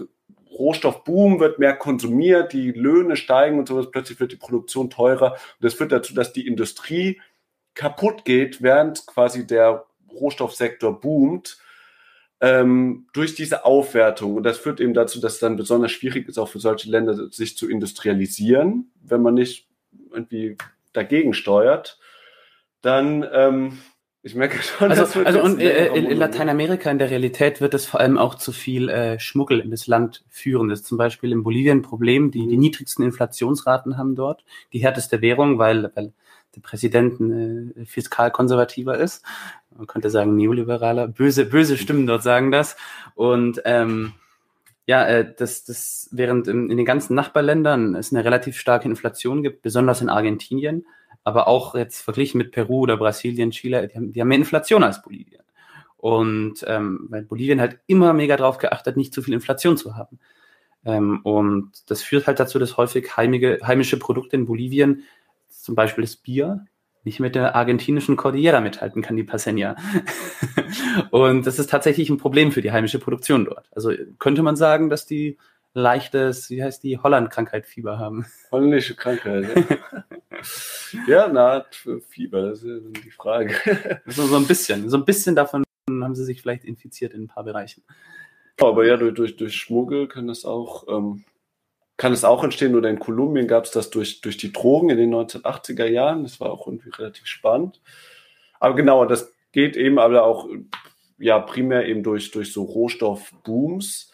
Rohstoffboom 0.50 1.38
wird 1.38 1.60
mehr 1.60 1.76
konsumiert, 1.76 2.52
die 2.52 2.72
Löhne 2.72 3.16
steigen 3.16 3.60
und 3.60 3.68
sowas, 3.68 3.90
plötzlich 3.92 4.18
wird 4.18 4.32
die 4.32 4.36
Produktion 4.36 4.90
teurer. 4.90 5.32
Und 5.32 5.40
das 5.60 5.74
führt 5.74 5.92
dazu, 5.92 6.12
dass 6.12 6.32
die 6.32 6.46
Industrie 6.46 7.20
kaputt 7.74 8.24
geht, 8.24 8.60
während 8.60 9.06
quasi 9.06 9.46
der 9.46 9.84
Rohstoffsektor 10.12 11.00
boomt 11.00 11.58
ähm, 12.40 13.06
durch 13.12 13.34
diese 13.34 13.64
Aufwertung. 13.64 14.36
Und 14.36 14.42
das 14.44 14.58
führt 14.58 14.80
eben 14.80 14.94
dazu, 14.94 15.20
dass 15.20 15.34
es 15.34 15.38
dann 15.40 15.56
besonders 15.56 15.92
schwierig 15.92 16.28
ist, 16.28 16.38
auch 16.38 16.48
für 16.48 16.60
solche 16.60 16.90
Länder, 16.90 17.30
sich 17.30 17.56
zu 17.56 17.68
industrialisieren, 17.68 18.90
wenn 19.02 19.22
man 19.22 19.34
nicht 19.34 19.66
irgendwie 20.12 20.56
dagegen 20.92 21.34
steuert. 21.34 21.98
Dann 22.80 23.26
ähm, 23.32 23.78
Ich 24.22 24.34
merke 24.34 24.62
schon, 24.62 24.90
also, 24.90 25.02
das 25.02 25.16
wird 25.16 25.26
also 25.26 25.42
und 25.42 25.60
äh, 25.60 25.88
in, 25.88 26.06
in. 26.06 26.16
Lateinamerika 26.18 26.90
in 26.90 26.98
der 26.98 27.10
Realität 27.10 27.60
wird 27.60 27.74
es 27.74 27.86
vor 27.86 28.00
allem 28.00 28.18
auch 28.18 28.34
zu 28.36 28.52
viel 28.52 28.88
äh, 28.88 29.18
Schmuggel 29.18 29.60
in 29.60 29.70
das 29.70 29.86
Land 29.86 30.24
führen. 30.28 30.68
Das 30.68 30.80
ist 30.80 30.86
zum 30.86 30.98
Beispiel 30.98 31.32
in 31.32 31.42
Bolivien 31.42 31.78
ein 31.78 31.82
Problem. 31.82 32.30
Die, 32.30 32.46
die 32.46 32.54
Mhm. 32.54 32.60
niedrigsten 32.60 33.04
Inflationsraten 33.04 33.96
haben 33.98 34.14
dort, 34.14 34.44
die 34.72 34.80
härteste 34.80 35.22
Währung, 35.22 35.58
weil, 35.58 35.90
weil 35.94 36.12
der 36.58 36.68
Präsident 36.68 37.20
ein 37.20 37.76
äh, 37.76 37.84
fiskal 37.86 38.30
konservativer 38.30 38.98
ist. 38.98 39.24
Man 39.76 39.86
könnte 39.86 40.10
sagen 40.10 40.36
neoliberaler. 40.36 41.08
Böse, 41.08 41.46
böse 41.46 41.76
Stimmen 41.76 42.06
dort 42.06 42.22
sagen 42.22 42.50
das. 42.50 42.76
Und 43.14 43.62
ähm, 43.64 44.12
ja, 44.86 45.06
äh, 45.06 45.34
das, 45.36 45.64
das 45.64 46.08
während 46.12 46.48
in, 46.48 46.70
in 46.70 46.76
den 46.76 46.86
ganzen 46.86 47.14
Nachbarländern 47.14 47.94
es 47.94 48.12
eine 48.12 48.24
relativ 48.24 48.58
starke 48.58 48.88
Inflation 48.88 49.42
gibt, 49.42 49.62
besonders 49.62 50.00
in 50.00 50.08
Argentinien, 50.08 50.86
aber 51.24 51.46
auch 51.46 51.74
jetzt 51.74 52.00
verglichen 52.00 52.38
mit 52.38 52.52
Peru 52.52 52.80
oder 52.80 52.96
Brasilien, 52.96 53.50
Chile, 53.50 53.86
die 53.86 53.94
haben, 53.94 54.12
die 54.12 54.20
haben 54.20 54.28
mehr 54.28 54.38
Inflation 54.38 54.82
als 54.82 55.02
Bolivien. 55.02 55.42
Und 55.98 56.64
ähm, 56.66 57.06
weil 57.10 57.22
Bolivien 57.22 57.60
halt 57.60 57.80
immer 57.86 58.12
mega 58.12 58.36
drauf 58.36 58.58
geachtet, 58.58 58.96
nicht 58.96 59.12
zu 59.12 59.20
viel 59.20 59.34
Inflation 59.34 59.76
zu 59.76 59.96
haben. 59.96 60.18
Ähm, 60.84 61.20
und 61.22 61.72
das 61.90 62.02
führt 62.02 62.26
halt 62.26 62.40
dazu, 62.40 62.58
dass 62.58 62.76
häufig 62.76 63.16
heimige, 63.16 63.58
heimische 63.62 63.98
Produkte 63.98 64.36
in 64.36 64.46
Bolivien, 64.46 65.04
zum 65.48 65.74
Beispiel 65.74 66.02
das 66.02 66.16
Bier, 66.16 66.66
nicht 67.04 67.20
mit 67.20 67.34
der 67.34 67.54
argentinischen 67.54 68.16
Cordillera 68.16 68.60
mithalten 68.60 69.02
kann, 69.02 69.16
die 69.16 69.24
Paseña. 69.24 69.76
und 71.10 71.46
das 71.46 71.58
ist 71.58 71.70
tatsächlich 71.70 72.10
ein 72.10 72.18
Problem 72.18 72.52
für 72.52 72.62
die 72.62 72.72
heimische 72.72 72.98
Produktion 72.98 73.44
dort. 73.44 73.68
Also 73.72 73.92
könnte 74.18 74.42
man 74.42 74.56
sagen, 74.56 74.90
dass 74.90 75.06
die 75.06 75.38
leichtes, 75.74 76.50
wie 76.50 76.62
heißt 76.62 76.82
die, 76.82 76.98
Holland-Krankheit 76.98 77.66
Fieber 77.66 77.98
haben. 77.98 78.26
Holländische 78.50 78.94
Krankheit. 78.94 79.48
Ja, 79.56 80.04
ja 81.06 81.28
na, 81.32 81.66
für 81.70 82.00
Fieber, 82.00 82.50
das 82.50 82.62
ist 82.62 83.04
die 83.04 83.10
Frage. 83.10 83.54
So, 84.06 84.26
so 84.26 84.36
ein 84.36 84.46
bisschen. 84.46 84.88
So 84.88 84.96
ein 84.96 85.04
bisschen 85.04 85.34
davon 85.34 85.64
haben 85.88 86.14
sie 86.14 86.24
sich 86.24 86.42
vielleicht 86.42 86.64
infiziert 86.64 87.14
in 87.14 87.24
ein 87.24 87.28
paar 87.28 87.44
Bereichen. 87.44 87.82
Aber 88.60 88.84
ja, 88.84 88.96
durch, 88.96 89.14
durch, 89.14 89.36
durch 89.36 89.56
Schmuggel 89.56 90.08
kann 90.08 90.26
das 90.26 90.44
auch, 90.44 90.86
ähm, 90.88 91.24
kann 91.98 92.12
es 92.12 92.24
auch 92.24 92.42
entstehen. 92.42 92.74
Oder 92.74 92.88
in 92.88 92.98
Kolumbien 92.98 93.46
gab 93.46 93.64
es 93.64 93.70
das 93.72 93.90
durch, 93.90 94.22
durch 94.22 94.38
die 94.38 94.52
Drogen 94.52 94.88
in 94.88 94.96
den 94.96 95.14
1980er 95.14 95.86
Jahren. 95.86 96.22
Das 96.22 96.40
war 96.40 96.50
auch 96.50 96.66
irgendwie 96.66 96.90
relativ 96.90 97.26
spannend. 97.26 97.82
Aber 98.58 98.74
genau, 98.74 99.04
das 99.04 99.34
geht 99.52 99.76
eben 99.76 99.98
aber 99.98 100.24
auch 100.24 100.48
ja 101.18 101.38
primär 101.40 101.86
eben 101.86 102.02
durch, 102.02 102.30
durch 102.30 102.52
so 102.52 102.62
Rohstoffbooms. 102.62 104.12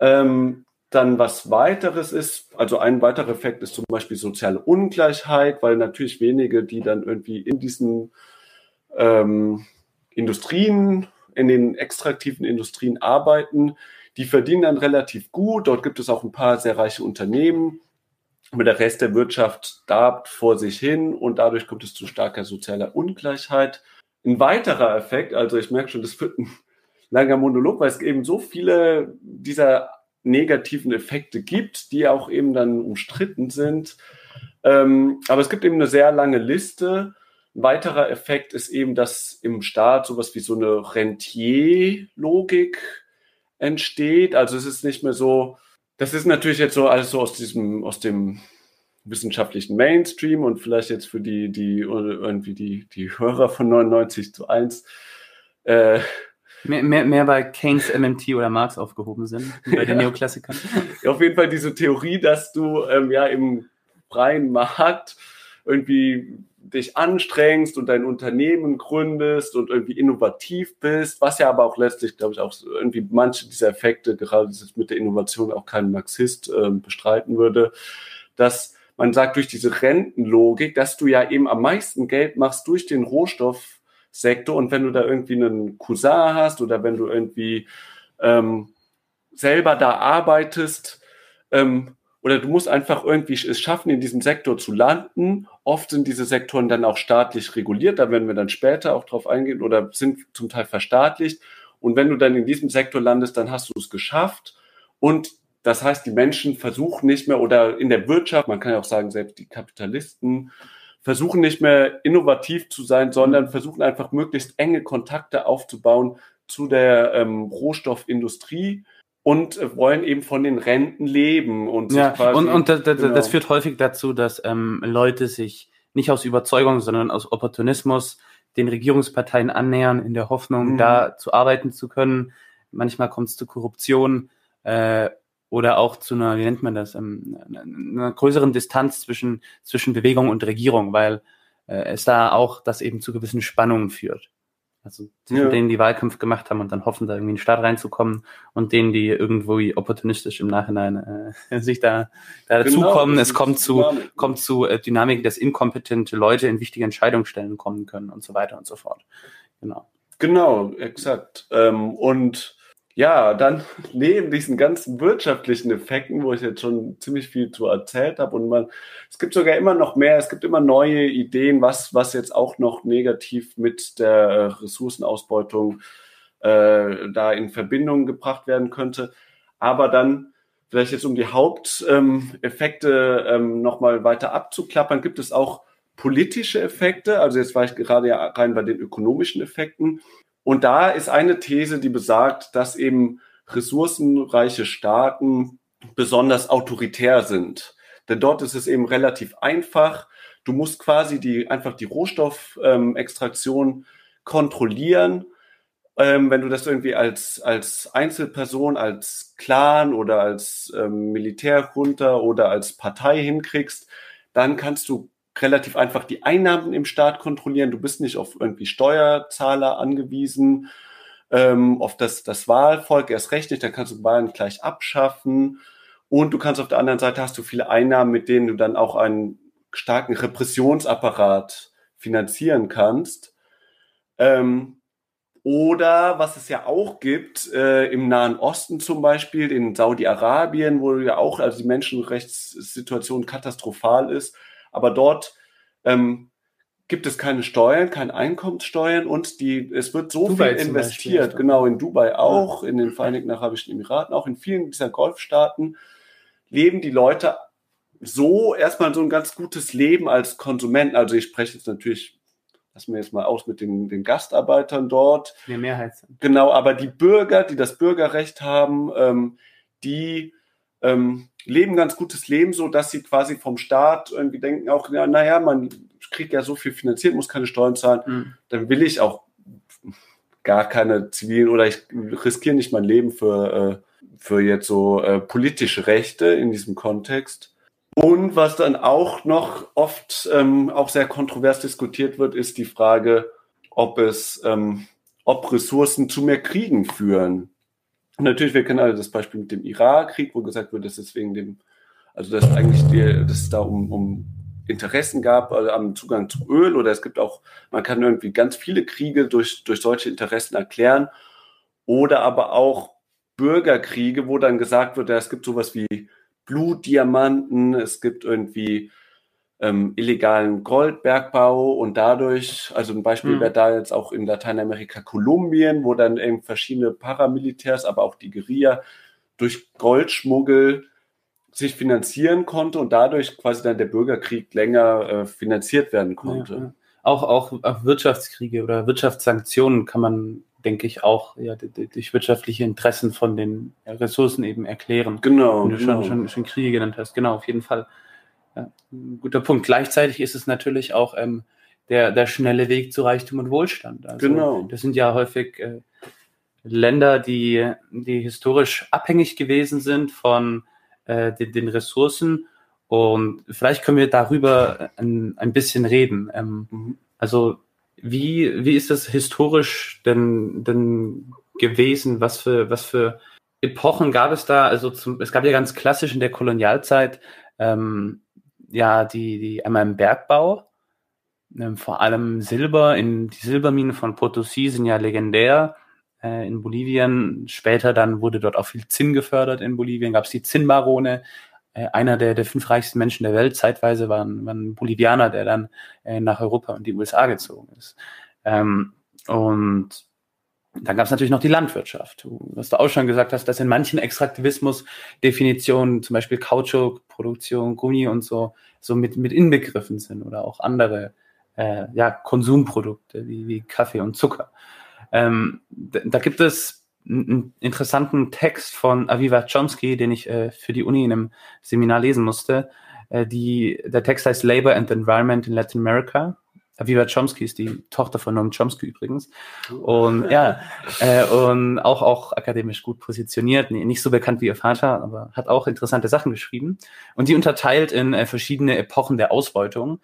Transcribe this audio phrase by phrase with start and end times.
[0.00, 5.76] Ähm, dann was weiteres ist, also ein weiterer Effekt ist zum Beispiel soziale Ungleichheit, weil
[5.76, 8.12] natürlich wenige, die dann irgendwie in diesen
[8.96, 9.66] ähm,
[10.10, 13.76] Industrien, in den extraktiven Industrien arbeiten,
[14.16, 15.66] die verdienen dann relativ gut.
[15.66, 17.80] Dort gibt es auch ein paar sehr reiche Unternehmen.
[18.50, 22.44] Aber der Rest der Wirtschaft darbt vor sich hin und dadurch kommt es zu starker
[22.44, 23.82] sozialer Ungleichheit.
[24.24, 26.48] Ein weiterer Effekt, also ich merke schon, das wird ein
[27.10, 29.90] langer Monolog, weil es eben so viele dieser
[30.22, 33.96] negativen Effekte gibt, die auch eben dann umstritten sind.
[34.62, 37.14] Ähm, aber es gibt eben eine sehr lange Liste.
[37.54, 42.78] Ein weiterer Effekt ist eben, dass im Staat sowas wie so eine Rentier-Logik
[43.64, 44.34] entsteht.
[44.34, 45.58] Also es ist nicht mehr so,
[45.96, 48.40] das ist natürlich jetzt so alles so aus diesem, aus dem
[49.04, 54.48] wissenschaftlichen Mainstream und vielleicht jetzt für die, die irgendwie die, die Hörer von 99 zu
[54.48, 54.84] 1
[55.64, 56.00] äh,
[56.66, 60.06] Mehr, mehr, mehr bei Keynes, MMT oder Marx aufgehoben sind, bei den Ja.
[60.06, 60.56] Neoklassikern.
[61.06, 63.68] auf jeden Fall diese Theorie, dass du ähm, ja im
[64.10, 65.16] freien Markt
[65.66, 66.38] irgendwie
[66.72, 72.16] dich anstrengst und dein Unternehmen gründest und irgendwie innovativ bist, was ja aber auch letztlich,
[72.16, 76.80] glaube ich, auch irgendwie manche dieser Effekte, gerade mit der Innovation auch kein Marxist ähm,
[76.80, 77.72] bestreiten würde,
[78.36, 82.86] dass man sagt, durch diese Rentenlogik, dass du ja eben am meisten Geld machst durch
[82.86, 87.68] den Rohstoffsektor und wenn du da irgendwie einen Cousin hast oder wenn du irgendwie
[88.20, 88.68] ähm,
[89.32, 91.00] selber da arbeitest,
[91.50, 95.46] ähm, oder du musst einfach irgendwie es schaffen, in diesem Sektor zu landen.
[95.64, 99.26] Oft sind diese Sektoren dann auch staatlich reguliert, da werden wir dann später auch drauf
[99.26, 101.40] eingehen, oder sind zum Teil verstaatlicht.
[101.80, 104.54] Und wenn du dann in diesem Sektor landest, dann hast du es geschafft.
[105.00, 108.78] Und das heißt, die Menschen versuchen nicht mehr, oder in der Wirtschaft, man kann ja
[108.78, 110.52] auch sagen, selbst die Kapitalisten,
[111.00, 117.14] versuchen nicht mehr innovativ zu sein, sondern versuchen einfach möglichst enge Kontakte aufzubauen zu der
[117.14, 118.84] ähm, Rohstoffindustrie
[119.24, 123.14] und wollen eben von den Renten leben und Ja, quasi, und, und das, das, genau.
[123.14, 128.18] das führt häufig dazu, dass ähm, Leute sich nicht aus Überzeugung, sondern aus Opportunismus
[128.56, 130.78] den Regierungsparteien annähern, in der Hoffnung, Mhm.
[130.78, 132.32] da zu arbeiten zu können.
[132.70, 134.30] Manchmal kommt es zu Korruption
[134.62, 135.08] äh,
[135.48, 139.94] oder auch zu einer, wie nennt man das, ähm, einer, einer größeren Distanz zwischen, zwischen
[139.94, 141.22] Bewegung und Regierung, weil
[141.66, 144.28] äh, es da auch das eben zu gewissen Spannungen führt.
[144.84, 145.48] Also zwischen Ja.
[145.48, 148.72] denen, die Wahlkampf gemacht haben und dann hoffen, da irgendwie in den Staat reinzukommen und
[148.72, 152.10] denen, die irgendwo opportunistisch im Nachhinein äh, sich da,
[152.48, 153.18] da Genau, dazukommen.
[153.18, 154.16] es kommt zu, Dynamik.
[154.16, 158.58] kommt zu äh, Dynamiken, dass inkompetente Leute in wichtige Entscheidungsstellen kommen können und so weiter
[158.58, 159.04] und so fort.
[159.62, 159.88] Genau.
[160.18, 161.46] Genau, exakt.
[161.50, 162.56] Ähm, und
[162.94, 168.18] ja, dann neben diesen ganzen wirtschaftlichen Effekten, wo ich jetzt schon ziemlich viel zu erzählt
[168.18, 168.70] habe, und man,
[169.10, 172.58] es gibt sogar immer noch mehr, es gibt immer neue Ideen, was, was jetzt auch
[172.58, 175.80] noch negativ mit der Ressourcenausbeutung
[176.40, 179.12] äh, da in Verbindung gebracht werden könnte.
[179.58, 180.32] Aber dann
[180.70, 185.62] vielleicht jetzt um die Haupteffekte ähm, ähm, nochmal weiter abzuklappern, gibt es auch
[185.96, 187.20] politische Effekte.
[187.20, 190.00] Also jetzt war ich gerade ja rein bei den ökonomischen Effekten.
[190.44, 195.58] Und da ist eine These, die besagt, dass eben ressourcenreiche Staaten
[195.96, 197.74] besonders autoritär sind.
[198.08, 200.08] Denn dort ist es eben relativ einfach.
[200.44, 203.86] Du musst quasi die, einfach die Rohstoffextraktion
[204.24, 205.24] kontrollieren.
[205.96, 212.50] Ähm, wenn du das irgendwie als, als Einzelperson, als Clan oder als ähm, Militärjunta oder
[212.50, 213.88] als Partei hinkriegst,
[214.32, 215.08] dann kannst du
[215.40, 217.70] relativ einfach die Einnahmen im Staat kontrollieren.
[217.70, 220.70] Du bist nicht auf irgendwie Steuerzahler angewiesen,
[221.30, 225.60] ähm, auf das, das Wahlvolk erst recht nicht, dann kannst du Wahlen gleich abschaffen.
[226.08, 228.76] Und du kannst auf der anderen Seite hast du viele Einnahmen, mit denen du dann
[228.76, 229.38] auch einen
[229.72, 233.34] starken Repressionsapparat finanzieren kannst.
[234.18, 234.80] Ähm,
[235.42, 240.96] oder was es ja auch gibt, äh, im Nahen Osten zum Beispiel, in Saudi-Arabien, wo
[240.98, 244.36] ja auch also die Menschenrechtssituation katastrophal ist,
[244.74, 245.34] aber dort
[245.84, 246.30] ähm,
[246.88, 251.38] gibt es keine Steuern, keine Einkommenssteuern und die, es wird so Dubai viel investiert, Beispiel,
[251.38, 255.76] genau, in Dubai auch, in den Vereinigten Arabischen Emiraten, auch in vielen dieser Golfstaaten
[256.50, 257.36] leben die Leute
[258.00, 260.94] so erstmal so ein ganz gutes Leben als Konsumenten.
[260.94, 262.18] Also ich spreche jetzt natürlich
[262.74, 265.34] lassen wir jetzt mal aus mit den, den Gastarbeitern dort.
[265.46, 265.92] Die Mehrheit.
[266.20, 269.38] Genau, aber die Bürger, die das Bürgerrecht haben, ähm,
[269.84, 270.34] die
[270.84, 275.06] ähm, leben ganz gutes Leben, so dass sie quasi vom Staat irgendwie denken, auch, ja,
[275.06, 275.70] naja, man
[276.10, 278.34] kriegt ja so viel finanziert, muss keine Steuern zahlen, mhm.
[278.50, 279.22] dann will ich auch
[280.42, 285.18] gar keine zivilen oder ich riskiere nicht mein Leben für, äh, für jetzt so äh,
[285.18, 287.54] politische Rechte in diesem Kontext.
[287.94, 293.30] Und was dann auch noch oft ähm, auch sehr kontrovers diskutiert wird, ist die Frage,
[293.70, 294.86] ob es, ähm,
[295.24, 297.53] ob Ressourcen zu mehr Kriegen führen.
[298.16, 301.14] Und natürlich, wir kennen alle das Beispiel mit dem Irakkrieg, wo gesagt wird, dass es
[301.14, 301.58] wegen dem,
[302.14, 304.26] also dass eigentlich die, dass es da um, um
[304.66, 308.56] Interessen gab also am Zugang zu Öl oder es gibt auch, man kann irgendwie ganz
[308.56, 311.08] viele Kriege durch, durch solche Interessen erklären
[311.86, 312.94] oder aber auch
[313.36, 316.08] Bürgerkriege, wo dann gesagt wird, ja, es gibt sowas wie
[316.46, 318.90] Blutdiamanten, es gibt irgendwie
[319.64, 323.40] ähm, illegalen Goldbergbau und dadurch, also ein Beispiel mhm.
[323.40, 328.30] wäre da jetzt auch in Lateinamerika Kolumbien, wo dann eben verschiedene Paramilitärs, aber auch die
[328.30, 328.82] Guerilla
[329.38, 330.84] durch Goldschmuggel
[331.50, 336.54] sich finanzieren konnte und dadurch quasi dann der Bürgerkrieg länger äh, finanziert werden konnte.
[336.54, 336.74] Ja.
[337.02, 343.12] Auch, auch, auch Wirtschaftskriege oder Wirtschaftssanktionen kann man denke ich, auch ja, durch wirtschaftliche Interessen
[343.12, 345.18] von den Ressourcen eben erklären.
[345.20, 345.66] Genau.
[345.66, 346.02] Wie du genau.
[346.02, 347.12] Schon, schon, schon Kriege genannt hast.
[347.12, 347.86] Genau, auf jeden Fall.
[348.56, 349.66] Ja, ein guter Punkt.
[349.66, 351.44] Gleichzeitig ist es natürlich auch ähm,
[351.88, 354.06] der, der schnelle Weg zu Reichtum und Wohlstand.
[354.06, 354.62] Also, genau.
[354.62, 355.80] Das sind ja häufig äh,
[356.62, 360.64] Länder, die, die historisch abhängig gewesen sind von
[361.04, 362.46] äh, den, den Ressourcen.
[362.88, 366.30] Und vielleicht können wir darüber ein, ein bisschen reden.
[366.32, 366.98] Ähm, mhm.
[367.18, 367.58] Also
[367.96, 372.20] wie, wie ist das historisch denn, denn gewesen?
[372.20, 373.20] Was für, was für
[373.60, 374.66] Epochen gab es da?
[374.66, 377.20] Also zum, es gab ja ganz klassisch in der Kolonialzeit
[377.58, 378.20] ähm,
[378.74, 380.68] ja die, die einmal im Bergbau,
[381.58, 382.96] ähm, vor allem Silber.
[382.96, 385.76] In die Silberminen von Potosí sind ja legendär
[386.22, 387.46] äh, in Bolivien.
[387.48, 390.12] Später dann wurde dort auch viel Zinn gefördert in Bolivien.
[390.12, 391.22] Gab es die Zinnbarone,
[391.74, 393.56] äh, einer der, der fünf reichsten Menschen der Welt.
[393.56, 395.68] Zeitweise war ein, war ein Bolivianer, der dann
[396.04, 397.96] äh, nach Europa und die USA gezogen ist.
[398.44, 398.94] Ähm,
[399.28, 400.06] und
[400.80, 402.26] dann gab es natürlich noch die Landwirtschaft.
[402.28, 408.22] Was du auch schon gesagt hast, dass in manchen Extraktivismus-Definitionen zum Beispiel Kautschukproduktion, Gummi und
[408.22, 411.14] so, so mit, mit inbegriffen sind oder auch andere
[411.56, 414.50] äh, ja, Konsumprodukte wie, wie Kaffee und Zucker.
[415.12, 420.82] Ähm, da gibt es einen interessanten Text von Aviva Chomsky, den ich äh, für die
[420.82, 421.30] Uni in einem
[421.62, 422.70] Seminar lesen musste.
[423.10, 426.38] Äh, die, der Text heißt Labor and the Environment in Latin America.
[426.76, 429.30] Aviva Chomsky ist die Tochter von Noam Chomsky übrigens.
[429.80, 430.60] Und ja,
[431.00, 435.48] äh, und auch, auch akademisch gut positioniert, nicht so bekannt wie ihr Vater, aber hat
[435.48, 436.78] auch interessante Sachen geschrieben.
[437.14, 440.00] Und die unterteilt in äh, verschiedene Epochen der Ausbeutung,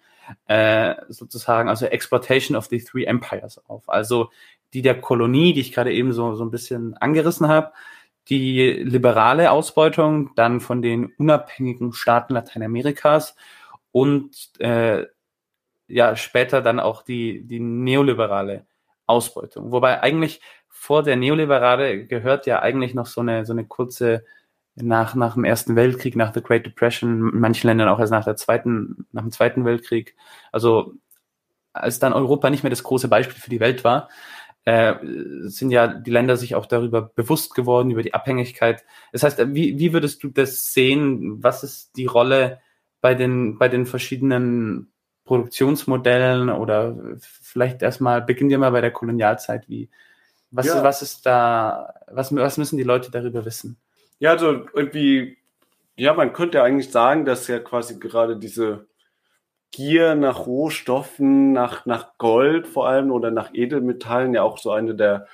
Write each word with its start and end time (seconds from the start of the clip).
äh, 0.47 0.95
sozusagen, 1.09 1.67
also 1.67 1.85
Exploitation 1.85 2.55
of 2.55 2.67
the 2.67 2.83
Three 2.83 3.03
Empires 3.03 3.59
auf. 3.67 3.89
Also 3.89 4.29
die 4.73 4.81
der 4.81 4.99
Kolonie, 4.99 5.53
die 5.53 5.61
ich 5.61 5.73
gerade 5.73 5.91
eben 5.91 6.13
so, 6.13 6.35
so 6.35 6.45
ein 6.45 6.51
bisschen 6.51 6.95
angerissen 6.95 7.47
habe, 7.47 7.71
die 8.29 8.71
liberale 8.83 9.51
Ausbeutung 9.51 10.31
dann 10.35 10.61
von 10.61 10.81
den 10.81 11.07
unabhängigen 11.17 11.91
Staaten 11.91 12.33
Lateinamerikas 12.33 13.35
und 13.91 14.51
äh, 14.59 15.05
ja 15.91 16.15
später 16.15 16.61
dann 16.61 16.79
auch 16.79 17.03
die, 17.03 17.43
die 17.45 17.59
neoliberale 17.59 18.65
Ausbeutung. 19.05 19.71
Wobei 19.71 20.01
eigentlich 20.01 20.41
vor 20.69 21.03
der 21.03 21.15
Neoliberale 21.15 22.07
gehört 22.07 22.45
ja 22.45 22.61
eigentlich 22.61 22.93
noch 22.93 23.05
so 23.05 23.21
eine, 23.21 23.45
so 23.45 23.53
eine 23.53 23.65
kurze 23.65 24.23
nach, 24.75 25.15
nach 25.15 25.33
dem 25.33 25.43
Ersten 25.43 25.75
Weltkrieg, 25.75 26.15
nach 26.15 26.31
der 26.31 26.41
Great 26.41 26.65
Depression, 26.65 27.29
in 27.33 27.39
manchen 27.39 27.67
Ländern 27.67 27.89
auch 27.89 27.99
erst 27.99 28.11
nach 28.11 28.23
der 28.23 28.35
zweiten, 28.35 29.05
nach 29.11 29.21
dem 29.21 29.31
Zweiten 29.31 29.65
Weltkrieg. 29.65 30.15
Also 30.51 30.93
als 31.73 31.99
dann 31.99 32.13
Europa 32.13 32.49
nicht 32.49 32.63
mehr 32.63 32.69
das 32.69 32.83
große 32.83 33.07
Beispiel 33.07 33.39
für 33.39 33.49
die 33.49 33.59
Welt 33.59 33.83
war, 33.83 34.09
äh, 34.63 34.95
sind 35.43 35.71
ja 35.71 35.87
die 35.87 36.11
Länder 36.11 36.37
sich 36.37 36.55
auch 36.55 36.65
darüber 36.65 37.01
bewusst 37.01 37.55
geworden, 37.55 37.91
über 37.91 38.03
die 38.03 38.13
Abhängigkeit. 38.13 38.83
Das 39.11 39.23
heißt, 39.23 39.39
wie, 39.53 39.79
wie 39.79 39.93
würdest 39.93 40.23
du 40.23 40.29
das 40.29 40.73
sehen? 40.73 41.43
Was 41.43 41.63
ist 41.63 41.97
die 41.97 42.05
Rolle 42.05 42.59
bei 43.01 43.15
den, 43.15 43.57
bei 43.57 43.67
den 43.69 43.85
verschiedenen 43.85 44.91
Produktionsmodellen 45.25 46.49
oder 46.49 46.95
vielleicht 47.19 47.81
erstmal, 47.81 48.21
beginnen 48.21 48.49
wir 48.49 48.57
mal 48.57 48.71
bei 48.71 48.81
der 48.81 48.91
Kolonialzeit, 48.91 49.69
wie, 49.69 49.89
was, 50.49 50.67
ja. 50.67 50.83
was 50.83 51.01
ist 51.01 51.25
da, 51.25 51.93
was, 52.07 52.35
was 52.35 52.57
müssen 52.57 52.77
die 52.77 52.83
Leute 52.83 53.11
darüber 53.11 53.45
wissen? 53.45 53.77
Ja, 54.19 54.31
also 54.31 54.65
irgendwie, 54.73 55.37
ja, 55.95 56.13
man 56.13 56.33
könnte 56.33 56.61
eigentlich 56.61 56.91
sagen, 56.91 57.25
dass 57.25 57.47
ja 57.47 57.59
quasi 57.59 57.99
gerade 57.99 58.37
diese 58.37 58.85
Gier 59.71 60.15
nach 60.15 60.45
Rohstoffen, 60.45 61.53
nach, 61.53 61.85
nach 61.85 62.17
Gold 62.17 62.67
vor 62.67 62.87
allem 62.89 63.11
oder 63.11 63.31
nach 63.31 63.53
Edelmetallen 63.53 64.33
ja 64.33 64.43
auch 64.43 64.57
so 64.57 64.71
eine 64.71 64.95
der 64.95 65.27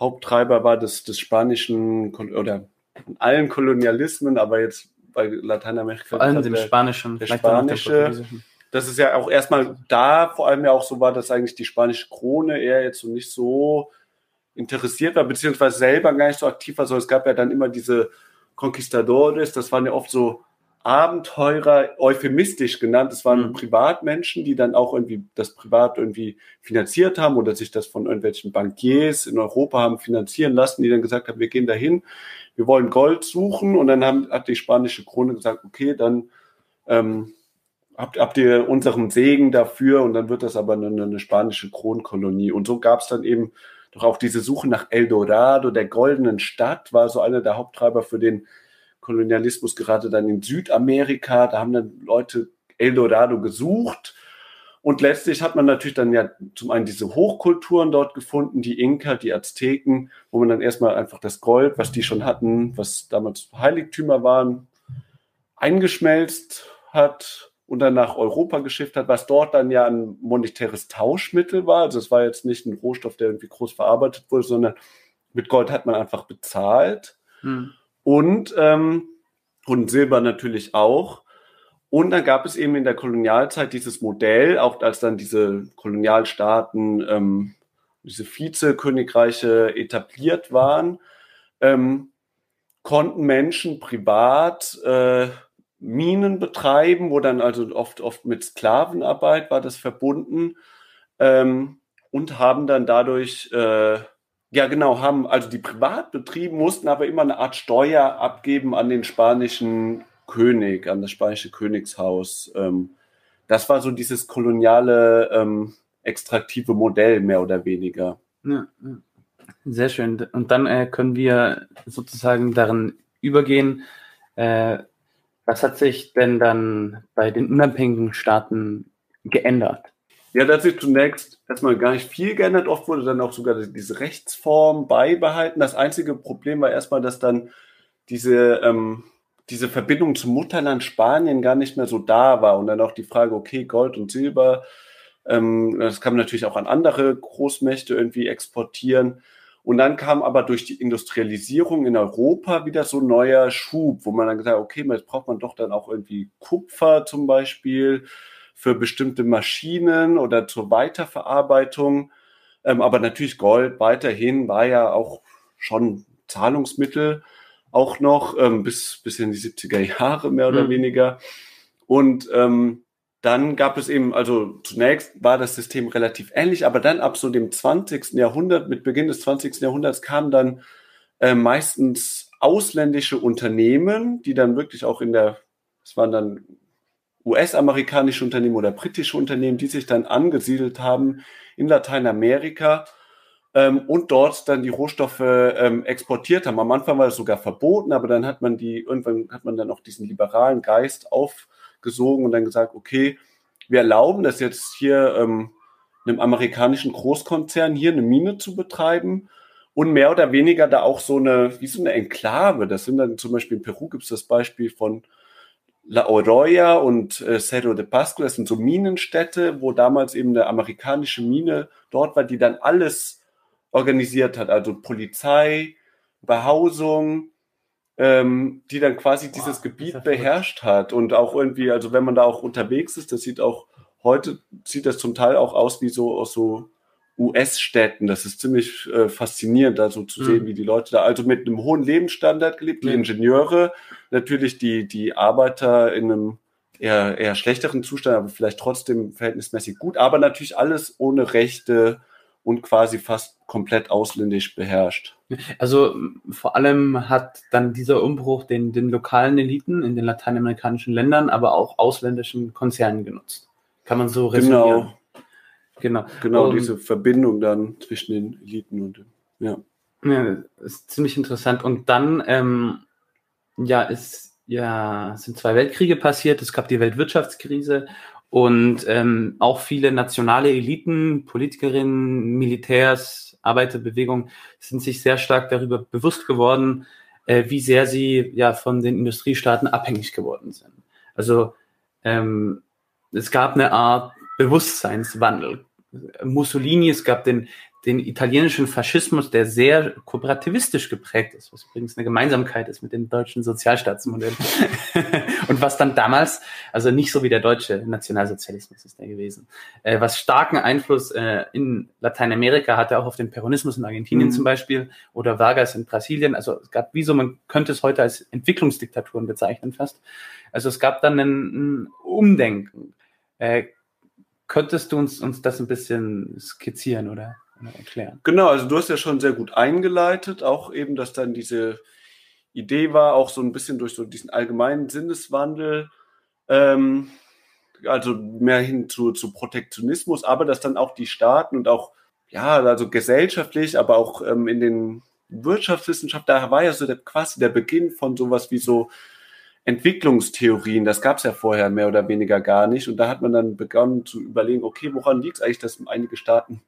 Haupttreiber 0.00 0.64
war 0.64 0.78
des, 0.78 1.04
des 1.04 1.18
spanischen 1.18 2.14
oder 2.14 2.68
in 3.06 3.16
allen 3.18 3.48
Kolonialismen, 3.48 4.38
aber 4.38 4.60
jetzt 4.60 4.90
bei 5.12 5.26
Lateinamerika. 5.26 6.04
Vor 6.08 6.20
allem 6.20 6.42
dem 6.42 6.54
der, 6.54 6.62
spanischen, 6.62 7.18
der 7.18 7.26
spanische, 7.26 8.24
dass 8.72 8.88
es 8.88 8.96
ja 8.96 9.14
auch 9.14 9.30
erstmal 9.30 9.76
da 9.88 10.30
vor 10.34 10.48
allem 10.48 10.64
ja 10.64 10.72
auch 10.72 10.82
so 10.82 10.98
war, 10.98 11.12
dass 11.12 11.30
eigentlich 11.30 11.54
die 11.54 11.64
spanische 11.64 12.08
Krone 12.08 12.58
eher 12.58 12.82
jetzt 12.82 13.00
so 13.00 13.08
nicht 13.08 13.30
so 13.30 13.92
interessiert 14.54 15.14
war, 15.14 15.24
beziehungsweise 15.24 15.78
selber 15.78 16.12
gar 16.14 16.28
nicht 16.28 16.40
so 16.40 16.46
aktiv 16.46 16.76
war, 16.78 16.86
sondern 16.86 17.02
es 17.02 17.08
gab 17.08 17.26
ja 17.26 17.34
dann 17.34 17.50
immer 17.50 17.68
diese 17.68 18.10
Conquistadores, 18.56 19.52
das 19.52 19.70
waren 19.70 19.86
ja 19.86 19.92
oft 19.92 20.10
so 20.10 20.42
Abenteurer, 20.84 21.90
euphemistisch 21.98 22.80
genannt. 22.80 23.12
Es 23.12 23.24
waren 23.24 23.48
mhm. 23.48 23.52
Privatmenschen, 23.52 24.44
die 24.44 24.56
dann 24.56 24.74
auch 24.74 24.94
irgendwie 24.94 25.24
das 25.36 25.54
privat 25.54 25.96
irgendwie 25.96 26.38
finanziert 26.60 27.18
haben 27.18 27.36
oder 27.36 27.54
sich 27.54 27.70
das 27.70 27.86
von 27.86 28.06
irgendwelchen 28.06 28.50
Bankiers 28.50 29.26
in 29.26 29.38
Europa 29.38 29.78
haben 29.78 30.00
finanzieren 30.00 30.54
lassen, 30.54 30.82
die 30.82 30.90
dann 30.90 31.02
gesagt 31.02 31.28
haben, 31.28 31.38
wir 31.38 31.48
gehen 31.48 31.68
dahin, 31.68 32.02
wir 32.56 32.66
wollen 32.66 32.90
Gold 32.90 33.22
suchen 33.22 33.76
und 33.76 33.86
dann 33.86 34.04
haben, 34.04 34.28
hat 34.30 34.48
die 34.48 34.56
spanische 34.56 35.04
Krone 35.04 35.34
gesagt, 35.34 35.64
okay, 35.64 35.94
dann 35.94 36.30
ähm, 36.88 37.32
habt, 37.96 38.18
habt 38.18 38.38
ihr 38.38 38.68
unseren 38.68 39.10
Segen 39.10 39.52
dafür 39.52 40.02
und 40.02 40.14
dann 40.14 40.28
wird 40.28 40.42
das 40.42 40.56
aber 40.56 40.74
eine, 40.74 40.86
eine 40.86 41.18
spanische 41.18 41.70
Kronkolonie. 41.70 42.52
Und 42.52 42.66
so 42.66 42.80
gab 42.80 43.00
es 43.00 43.08
dann 43.08 43.24
eben 43.24 43.52
doch 43.92 44.04
auch 44.04 44.16
diese 44.16 44.40
Suche 44.40 44.68
nach 44.68 44.86
El 44.90 45.06
Dorado, 45.06 45.70
der 45.70 45.84
goldenen 45.84 46.38
Stadt, 46.38 46.92
war 46.92 47.08
so 47.08 47.20
einer 47.20 47.42
der 47.42 47.56
Haupttreiber 47.56 48.02
für 48.02 48.18
den 48.18 48.46
Kolonialismus, 49.00 49.76
gerade 49.76 50.08
dann 50.08 50.28
in 50.28 50.42
Südamerika. 50.42 51.46
Da 51.46 51.58
haben 51.58 51.72
dann 51.72 52.00
Leute 52.04 52.48
El 52.78 52.94
Dorado 52.94 53.40
gesucht. 53.40 54.14
Und 54.80 55.00
letztlich 55.00 55.42
hat 55.42 55.54
man 55.54 55.66
natürlich 55.66 55.94
dann 55.94 56.12
ja 56.12 56.30
zum 56.56 56.72
einen 56.72 56.86
diese 56.86 57.14
Hochkulturen 57.14 57.92
dort 57.92 58.14
gefunden, 58.14 58.62
die 58.62 58.80
Inka, 58.80 59.14
die 59.14 59.32
Azteken, 59.32 60.10
wo 60.30 60.40
man 60.40 60.48
dann 60.48 60.60
erstmal 60.60 60.96
einfach 60.96 61.20
das 61.20 61.40
Gold, 61.40 61.78
was 61.78 61.92
die 61.92 62.02
schon 62.02 62.24
hatten, 62.24 62.76
was 62.76 63.08
damals 63.08 63.50
Heiligtümer 63.56 64.24
waren, 64.24 64.66
eingeschmelzt 65.54 66.66
hat 66.88 67.51
und 67.72 67.78
dann 67.78 67.94
nach 67.94 68.18
Europa 68.18 68.58
geschifft 68.58 68.96
hat, 68.96 69.08
was 69.08 69.24
dort 69.24 69.54
dann 69.54 69.70
ja 69.70 69.86
ein 69.86 70.18
monetäres 70.20 70.88
Tauschmittel 70.88 71.66
war. 71.66 71.84
Also 71.84 71.98
es 71.98 72.10
war 72.10 72.22
jetzt 72.22 72.44
nicht 72.44 72.66
ein 72.66 72.74
Rohstoff, 72.74 73.16
der 73.16 73.28
irgendwie 73.28 73.48
groß 73.48 73.72
verarbeitet 73.72 74.26
wurde, 74.28 74.42
sondern 74.42 74.74
mit 75.32 75.48
Gold 75.48 75.70
hat 75.70 75.86
man 75.86 75.94
einfach 75.94 76.24
bezahlt. 76.24 77.16
Hm. 77.40 77.72
Und, 78.02 78.54
ähm, 78.58 79.08
und 79.64 79.90
Silber 79.90 80.20
natürlich 80.20 80.74
auch. 80.74 81.22
Und 81.88 82.10
dann 82.10 82.26
gab 82.26 82.44
es 82.44 82.56
eben 82.56 82.76
in 82.76 82.84
der 82.84 82.94
Kolonialzeit 82.94 83.72
dieses 83.72 84.02
Modell, 84.02 84.58
auch 84.58 84.82
als 84.82 85.00
dann 85.00 85.16
diese 85.16 85.66
Kolonialstaaten, 85.76 87.06
ähm, 87.08 87.54
diese 88.02 88.26
Vizekönigreiche 88.26 89.74
etabliert 89.74 90.52
waren, 90.52 90.98
ähm, 91.62 92.10
konnten 92.82 93.22
Menschen 93.22 93.80
privat 93.80 94.78
äh, 94.84 95.28
Minen 95.82 96.38
betreiben, 96.38 97.10
wo 97.10 97.18
dann 97.20 97.40
also 97.40 97.74
oft, 97.74 98.00
oft 98.00 98.24
mit 98.24 98.44
Sklavenarbeit 98.44 99.50
war 99.50 99.60
das 99.60 99.76
verbunden 99.76 100.56
ähm, 101.18 101.78
und 102.10 102.38
haben 102.38 102.66
dann 102.66 102.86
dadurch, 102.86 103.50
äh, 103.52 103.98
ja 104.50 104.66
genau, 104.68 105.00
haben 105.00 105.26
also 105.26 105.50
die 105.50 105.58
Privatbetriebe 105.58 106.54
mussten 106.54 106.86
aber 106.86 107.06
immer 107.06 107.22
eine 107.22 107.38
Art 107.38 107.56
Steuer 107.56 108.16
abgeben 108.20 108.74
an 108.74 108.88
den 108.88 109.02
spanischen 109.02 110.04
König, 110.28 110.86
an 110.86 111.02
das 111.02 111.10
spanische 111.10 111.50
Königshaus. 111.50 112.52
Ähm, 112.54 112.90
das 113.48 113.68
war 113.68 113.80
so 113.80 113.90
dieses 113.90 114.28
koloniale 114.28 115.30
ähm, 115.32 115.74
extraktive 116.04 116.74
Modell 116.74 117.20
mehr 117.20 117.42
oder 117.42 117.64
weniger. 117.64 118.20
Ja, 118.44 118.68
sehr 119.64 119.88
schön. 119.88 120.28
Und 120.32 120.52
dann 120.52 120.66
äh, 120.66 120.86
können 120.86 121.16
wir 121.16 121.66
sozusagen 121.86 122.54
darin 122.54 122.94
übergehen, 123.20 123.82
äh, 124.36 124.78
was 125.44 125.62
hat 125.62 125.78
sich 125.78 126.12
denn 126.12 126.38
dann 126.38 127.04
bei 127.14 127.30
den 127.30 127.50
unabhängigen 127.50 128.14
Staaten 128.14 128.92
geändert? 129.24 129.92
Ja, 130.34 130.46
da 130.46 130.54
hat 130.54 130.62
sich 130.62 130.80
zunächst 130.80 131.42
erstmal 131.48 131.76
gar 131.76 131.92
nicht 131.92 132.08
viel 132.08 132.34
geändert. 132.34 132.66
Oft 132.66 132.88
wurde 132.88 133.04
dann 133.04 133.20
auch 133.20 133.32
sogar 133.32 133.54
diese 133.54 134.00
Rechtsform 134.00 134.88
beibehalten. 134.88 135.60
Das 135.60 135.74
einzige 135.74 136.14
Problem 136.14 136.62
war 136.62 136.70
erstmal, 136.70 137.02
dass 137.02 137.18
dann 137.18 137.50
diese, 138.08 138.60
ähm, 138.62 139.04
diese 139.50 139.68
Verbindung 139.68 140.14
zum 140.14 140.32
Mutterland 140.32 140.82
Spanien 140.82 141.42
gar 141.42 141.54
nicht 141.54 141.76
mehr 141.76 141.86
so 141.86 141.98
da 141.98 142.40
war. 142.40 142.58
Und 142.58 142.66
dann 142.66 142.80
auch 142.80 142.92
die 142.92 143.02
Frage, 143.02 143.34
okay, 143.34 143.64
Gold 143.64 143.98
und 143.98 144.10
Silber, 144.10 144.64
ähm, 145.26 145.78
das 145.78 146.00
kann 146.00 146.14
man 146.14 146.24
natürlich 146.24 146.46
auch 146.46 146.56
an 146.56 146.66
andere 146.66 147.14
Großmächte 147.14 147.94
irgendwie 147.94 148.26
exportieren. 148.26 149.22
Und 149.64 149.78
dann 149.78 149.96
kam 149.96 150.22
aber 150.22 150.42
durch 150.42 150.64
die 150.64 150.80
Industrialisierung 150.80 151.86
in 151.86 151.96
Europa 151.96 152.66
wieder 152.66 152.82
so 152.84 152.98
ein 152.98 153.06
neuer 153.06 153.50
Schub, 153.50 154.00
wo 154.04 154.10
man 154.10 154.26
dann 154.26 154.38
gesagt 154.38 154.56
hat, 154.56 154.62
okay, 154.62 154.84
jetzt 154.90 155.06
braucht 155.06 155.28
man 155.28 155.38
doch 155.38 155.54
dann 155.54 155.70
auch 155.70 155.88
irgendwie 155.88 156.30
Kupfer 156.40 157.06
zum 157.06 157.28
Beispiel 157.28 158.06
für 158.54 158.74
bestimmte 158.74 159.22
Maschinen 159.22 160.18
oder 160.18 160.48
zur 160.48 160.70
Weiterverarbeitung. 160.70 162.10
Ähm, 162.64 162.82
aber 162.82 162.98
natürlich 162.98 163.38
Gold 163.38 163.78
weiterhin 163.78 164.48
war 164.48 164.66
ja 164.66 164.92
auch 164.92 165.22
schon 165.58 166.06
Zahlungsmittel, 166.26 167.22
auch 167.70 168.00
noch 168.00 168.36
ähm, 168.38 168.64
bis, 168.64 169.00
bis 169.04 169.20
in 169.20 169.30
die 169.30 169.38
70er 169.38 169.78
Jahre 169.78 170.32
mehr 170.32 170.48
oder 170.48 170.64
mhm. 170.64 170.70
weniger. 170.70 171.18
Und 171.86 172.28
ähm, 172.32 172.84
dann 173.22 173.54
gab 173.54 173.78
es 173.78 173.88
eben, 173.88 174.12
also 174.12 174.60
zunächst 174.64 175.12
war 175.22 175.38
das 175.38 175.54
System 175.54 175.88
relativ 175.88 176.32
ähnlich, 176.34 176.66
aber 176.66 176.80
dann 176.80 177.00
ab 177.00 177.16
so 177.16 177.30
dem 177.30 177.52
20. 177.52 178.14
Jahrhundert, 178.14 178.68
mit 178.68 178.82
Beginn 178.82 179.06
des 179.06 179.20
20. 179.20 179.60
Jahrhunderts 179.60 180.02
kamen 180.02 180.32
dann 180.32 180.62
äh, 181.20 181.34
meistens 181.34 182.30
ausländische 182.40 183.18
Unternehmen, 183.18 184.22
die 184.22 184.34
dann 184.34 184.56
wirklich 184.56 184.84
auch 184.84 185.00
in 185.00 185.12
der, 185.12 185.38
es 185.84 185.96
waren 185.96 186.10
dann 186.10 186.44
US-amerikanische 187.24 188.24
Unternehmen 188.24 188.56
oder 188.56 188.72
britische 188.72 189.16
Unternehmen, 189.16 189.56
die 189.56 189.68
sich 189.68 189.86
dann 189.86 190.04
angesiedelt 190.04 190.80
haben 190.80 191.24
in 191.56 191.68
Lateinamerika 191.68 192.86
ähm, 193.54 193.82
und 193.86 194.10
dort 194.10 194.48
dann 194.48 194.64
die 194.64 194.68
Rohstoffe 194.68 195.20
ähm, 195.20 195.84
exportiert 195.84 196.46
haben. 196.46 196.58
Am 196.58 196.72
Anfang 196.72 196.98
war 196.98 197.06
das 197.06 197.16
sogar 197.16 197.38
verboten, 197.38 197.92
aber 197.92 198.08
dann 198.08 198.26
hat 198.26 198.42
man 198.42 198.56
die, 198.56 198.80
irgendwann 198.80 199.28
hat 199.30 199.44
man 199.44 199.56
dann 199.56 199.70
auch 199.70 199.80
diesen 199.80 200.08
liberalen 200.08 200.60
Geist 200.60 201.12
auf 201.12 201.46
gesogen 201.82 202.24
und 202.24 202.32
dann 202.32 202.44
gesagt, 202.44 202.74
okay, 202.74 203.18
wir 203.68 203.80
erlauben 203.80 204.22
das 204.22 204.40
jetzt 204.40 204.74
hier 204.78 205.14
ähm, 205.18 205.50
einem 206.06 206.20
amerikanischen 206.20 206.92
Großkonzern 206.92 207.76
hier 207.76 207.92
eine 207.92 208.02
Mine 208.02 208.38
zu 208.38 208.56
betreiben 208.56 209.28
und 209.74 209.92
mehr 209.92 210.10
oder 210.10 210.32
weniger 210.32 210.68
da 210.68 210.82
auch 210.82 211.00
so 211.00 211.16
eine, 211.16 211.60
wie 211.60 211.66
so 211.66 211.80
eine 211.80 211.92
Enklave. 211.92 212.66
Das 212.66 212.84
sind 212.84 212.98
dann 212.98 213.18
zum 213.18 213.32
Beispiel 213.32 213.58
in 213.58 213.62
Peru 213.62 213.88
gibt 213.88 214.02
es 214.02 214.08
das 214.08 214.24
Beispiel 214.24 214.70
von 214.70 215.02
La 215.84 216.08
Oroya 216.08 216.74
und 216.74 217.20
äh, 217.22 217.40
Cerro 217.40 217.74
de 217.74 217.84
Pasco, 217.84 218.22
das 218.22 218.36
sind 218.36 218.46
so 218.46 218.56
Minenstädte, 218.56 219.60
wo 219.60 219.72
damals 219.72 220.14
eben 220.14 220.30
eine 220.30 220.46
amerikanische 220.46 221.22
Mine 221.22 221.68
dort 221.90 222.14
war, 222.14 222.24
die 222.24 222.38
dann 222.38 222.56
alles 222.56 223.20
organisiert 223.72 224.38
hat, 224.38 224.48
also 224.48 224.80
Polizei, 224.80 225.74
Behausung, 226.20 227.31
ähm, 227.98 228.62
die 228.70 228.80
dann 228.80 228.96
quasi 228.96 229.28
Boah, 229.28 229.34
dieses 229.34 229.62
Gebiet 229.62 230.02
beherrscht 230.04 230.62
hat 230.62 230.92
und 230.92 231.12
auch 231.12 231.34
irgendwie, 231.34 231.70
also 231.70 231.92
wenn 231.92 232.04
man 232.04 232.14
da 232.14 232.22
auch 232.22 232.42
unterwegs 232.42 232.96
ist, 232.96 233.12
das 233.12 233.22
sieht 233.22 233.40
auch 233.40 233.66
heute 234.02 234.38
sieht 234.64 234.86
das 234.86 234.98
zum 234.98 235.14
Teil 235.14 235.36
auch 235.36 235.54
aus 235.54 235.80
wie 235.82 235.88
so 235.88 236.18
aus 236.18 236.32
so 236.32 236.70
US-Städten. 237.18 238.06
Das 238.06 238.24
ist 238.24 238.40
ziemlich 238.40 238.88
äh, 238.92 239.08
faszinierend, 239.08 239.78
da 239.78 239.90
so 239.90 240.04
zu 240.04 240.22
mhm. 240.22 240.24
sehen, 240.24 240.46
wie 240.46 240.54
die 240.54 240.64
Leute 240.64 240.92
da 240.92 241.02
also 241.02 241.22
mit 241.22 241.46
einem 241.46 241.58
hohen 241.58 241.82
Lebensstandard 241.82 242.58
gelebt, 242.58 242.84
die 242.84 242.88
mhm. 242.88 242.94
Ingenieure, 242.94 243.72
natürlich 244.10 244.58
die 244.58 244.88
die 244.88 245.16
Arbeiter 245.16 245.92
in 245.92 246.10
einem 246.10 246.38
eher, 246.78 247.18
eher 247.18 247.34
schlechteren 247.34 247.82
Zustand, 247.82 248.16
aber 248.16 248.28
vielleicht 248.28 248.58
trotzdem 248.58 249.12
verhältnismäßig 249.12 249.78
gut, 249.78 249.96
aber 249.96 250.18
natürlich 250.18 250.56
alles 250.58 250.96
ohne 250.98 251.34
Rechte 251.34 252.00
und 252.44 252.62
quasi 252.62 252.98
fast 252.98 253.38
komplett 253.46 253.90
ausländisch 253.90 254.54
beherrscht. 254.56 255.16
Also 255.58 255.94
vor 256.30 256.56
allem 256.56 257.08
hat 257.08 257.42
dann 257.50 257.72
dieser 257.72 258.02
Umbruch 258.02 258.44
den, 258.44 258.72
den 258.72 258.88
lokalen 258.88 259.38
Eliten 259.38 259.82
in 259.82 259.94
den 259.94 260.04
lateinamerikanischen 260.04 260.92
Ländern, 260.92 261.30
aber 261.30 261.54
auch 261.54 261.78
ausländischen 261.78 262.52
Konzernen 262.52 263.04
genutzt. 263.04 263.48
Kann 263.84 263.98
man 263.98 264.08
so 264.08 264.26
resümieren. 264.28 264.64
Genau. 264.64 264.92
Genau, 265.80 266.06
genau 266.20 266.48
und, 266.48 266.54
diese 266.54 266.78
Verbindung 266.78 267.40
dann 267.40 267.76
zwischen 267.80 268.12
den 268.12 268.40
Eliten 268.42 268.82
und 268.82 269.04
ja. 269.40 269.58
Ja, 270.04 270.36
ist 270.60 270.90
ziemlich 270.90 271.16
interessant. 271.16 271.64
Und 271.64 271.88
dann, 271.88 272.22
ähm, 272.26 272.80
ja, 273.56 273.82
ist, 273.82 274.38
ja, 274.46 275.14
sind 275.16 275.38
zwei 275.38 275.54
Weltkriege 275.54 275.96
passiert. 275.96 276.42
Es 276.42 276.52
gab 276.52 276.68
die 276.68 276.80
Weltwirtschaftskrise 276.80 277.86
und 278.32 278.86
ähm, 278.88 279.36
auch 279.40 279.60
viele 279.60 279.92
nationale 279.92 280.48
Eliten, 280.48 281.26
Politikerinnen, 281.26 282.38
Militärs, 282.38 283.36
Arbeiterbewegung 283.42 284.30
sind 284.58 284.80
sich 284.80 285.02
sehr 285.02 285.18
stark 285.18 285.50
darüber 285.50 285.84
bewusst 285.84 286.26
geworden, 286.26 286.86
äh, 287.26 287.44
wie 287.48 287.60
sehr 287.60 287.86
sie 287.86 288.32
ja 288.34 288.54
von 288.54 288.80
den 288.80 288.96
Industriestaaten 288.96 289.68
abhängig 289.68 290.14
geworden 290.14 290.50
sind. 290.52 290.72
Also 291.14 291.54
ähm, 292.04 292.62
es 293.12 293.30
gab 293.30 293.52
eine 293.52 293.70
Art 293.70 294.14
Bewusstseinswandel 294.38 295.66
Mussolini, 296.24 296.88
es 296.88 297.04
gab 297.04 297.24
den, 297.24 297.50
den 297.84 297.98
italienischen 297.98 298.68
Faschismus, 298.68 299.30
der 299.30 299.44
sehr 299.44 299.90
kooperativistisch 300.04 300.88
geprägt 300.88 301.34
ist, 301.34 301.52
was 301.52 301.64
übrigens 301.64 301.96
eine 301.96 302.04
Gemeinsamkeit 302.04 302.68
ist 302.68 302.80
mit 302.80 302.92
dem 302.92 303.08
deutschen 303.08 303.42
Sozialstaatsmodell. 303.42 304.32
und 305.48 305.60
was 305.60 305.78
dann 305.78 305.96
damals, 305.96 306.42
also 306.72 306.92
nicht 306.92 307.10
so 307.10 307.24
wie 307.24 307.28
der 307.28 307.40
deutsche 307.40 307.78
Nationalsozialismus 307.84 308.84
ist 308.84 309.00
der 309.00 309.08
gewesen, 309.08 309.48
äh, 309.82 310.00
was 310.00 310.16
starken 310.16 310.58
Einfluss 310.58 311.10
äh, 311.10 311.44
in 311.52 311.88
Lateinamerika 312.00 312.76
hatte, 312.76 312.98
auch 312.98 313.06
auf 313.06 313.16
den 313.16 313.32
Peronismus 313.32 313.78
in 313.78 313.84
Argentinien 313.84 314.28
mhm. 314.28 314.32
zum 314.32 314.44
Beispiel 314.44 314.90
oder 315.12 315.40
Vargas 315.40 315.74
in 315.74 315.84
Brasilien. 315.84 316.36
Also 316.36 316.60
es 316.60 316.70
gab 316.70 316.94
wie 316.94 317.02
so, 317.02 317.14
man 317.14 317.38
könnte 317.48 317.72
es 317.72 317.82
heute 317.82 318.02
als 318.02 318.20
Entwicklungsdiktaturen 318.30 319.26
bezeichnen 319.26 319.72
fast. 319.72 320.00
Also 320.52 320.68
es 320.68 320.78
gab 320.78 321.00
dann 321.00 321.18
ein, 321.18 321.30
ein 321.30 321.88
Umdenken. 322.04 322.94
Äh, 323.38 323.64
könntest 324.46 324.92
du 324.92 324.98
uns, 324.98 325.20
uns 325.20 325.42
das 325.42 325.58
ein 325.58 325.66
bisschen 325.66 326.38
skizzieren 326.38 327.08
oder? 327.08 327.41
Erklären. 327.70 328.20
Genau, 328.24 328.48
also 328.48 328.66
du 328.66 328.76
hast 328.76 328.88
ja 328.88 328.96
schon 328.96 329.20
sehr 329.20 329.32
gut 329.32 329.54
eingeleitet, 329.54 330.42
auch 330.42 330.72
eben, 330.72 330.96
dass 330.96 331.12
dann 331.12 331.34
diese 331.34 331.80
Idee 332.52 332.92
war, 332.92 333.14
auch 333.14 333.30
so 333.30 333.40
ein 333.40 333.52
bisschen 333.52 333.78
durch 333.78 333.94
so 333.94 334.04
diesen 334.04 334.30
allgemeinen 334.30 334.88
Sinneswandel, 334.88 335.90
ähm, 336.48 337.10
also 337.86 338.14
mehr 338.14 338.60
hin 338.60 338.88
zu, 338.88 339.12
zu 339.12 339.32
Protektionismus, 339.32 340.24
aber 340.24 340.44
dass 340.44 340.60
dann 340.60 340.76
auch 340.76 340.94
die 340.94 341.06
Staaten 341.06 341.56
und 341.56 341.68
auch, 341.68 341.92
ja, 342.28 342.62
also 342.62 342.88
gesellschaftlich, 342.90 343.78
aber 343.78 343.96
auch 343.96 344.22
ähm, 344.22 344.48
in 344.48 344.60
den 344.60 345.02
Wirtschaftswissenschaften, 345.28 346.26
da 346.26 346.50
war 346.50 346.62
ja 346.62 346.72
so 346.72 346.86
der, 346.86 346.96
quasi 346.96 347.40
der 347.40 347.48
Beginn 347.48 347.90
von 347.90 348.16
sowas 348.16 348.50
wie 348.50 348.58
so 348.58 348.90
Entwicklungstheorien, 349.64 350.84
das 350.84 351.00
gab 351.00 351.18
es 351.18 351.22
ja 351.22 351.32
vorher 351.32 351.70
mehr 351.70 351.88
oder 351.88 352.08
weniger 352.08 352.40
gar 352.40 352.66
nicht. 352.66 352.88
Und 352.88 352.96
da 352.96 353.08
hat 353.08 353.22
man 353.22 353.32
dann 353.32 353.56
begonnen 353.56 354.04
zu 354.04 354.20
überlegen, 354.20 354.64
okay, 354.64 354.92
woran 354.92 355.22
liegt 355.22 355.36
es 355.36 355.42
eigentlich, 355.42 355.60
dass 355.60 355.78
einige 355.86 356.16
Staaten 356.16 356.62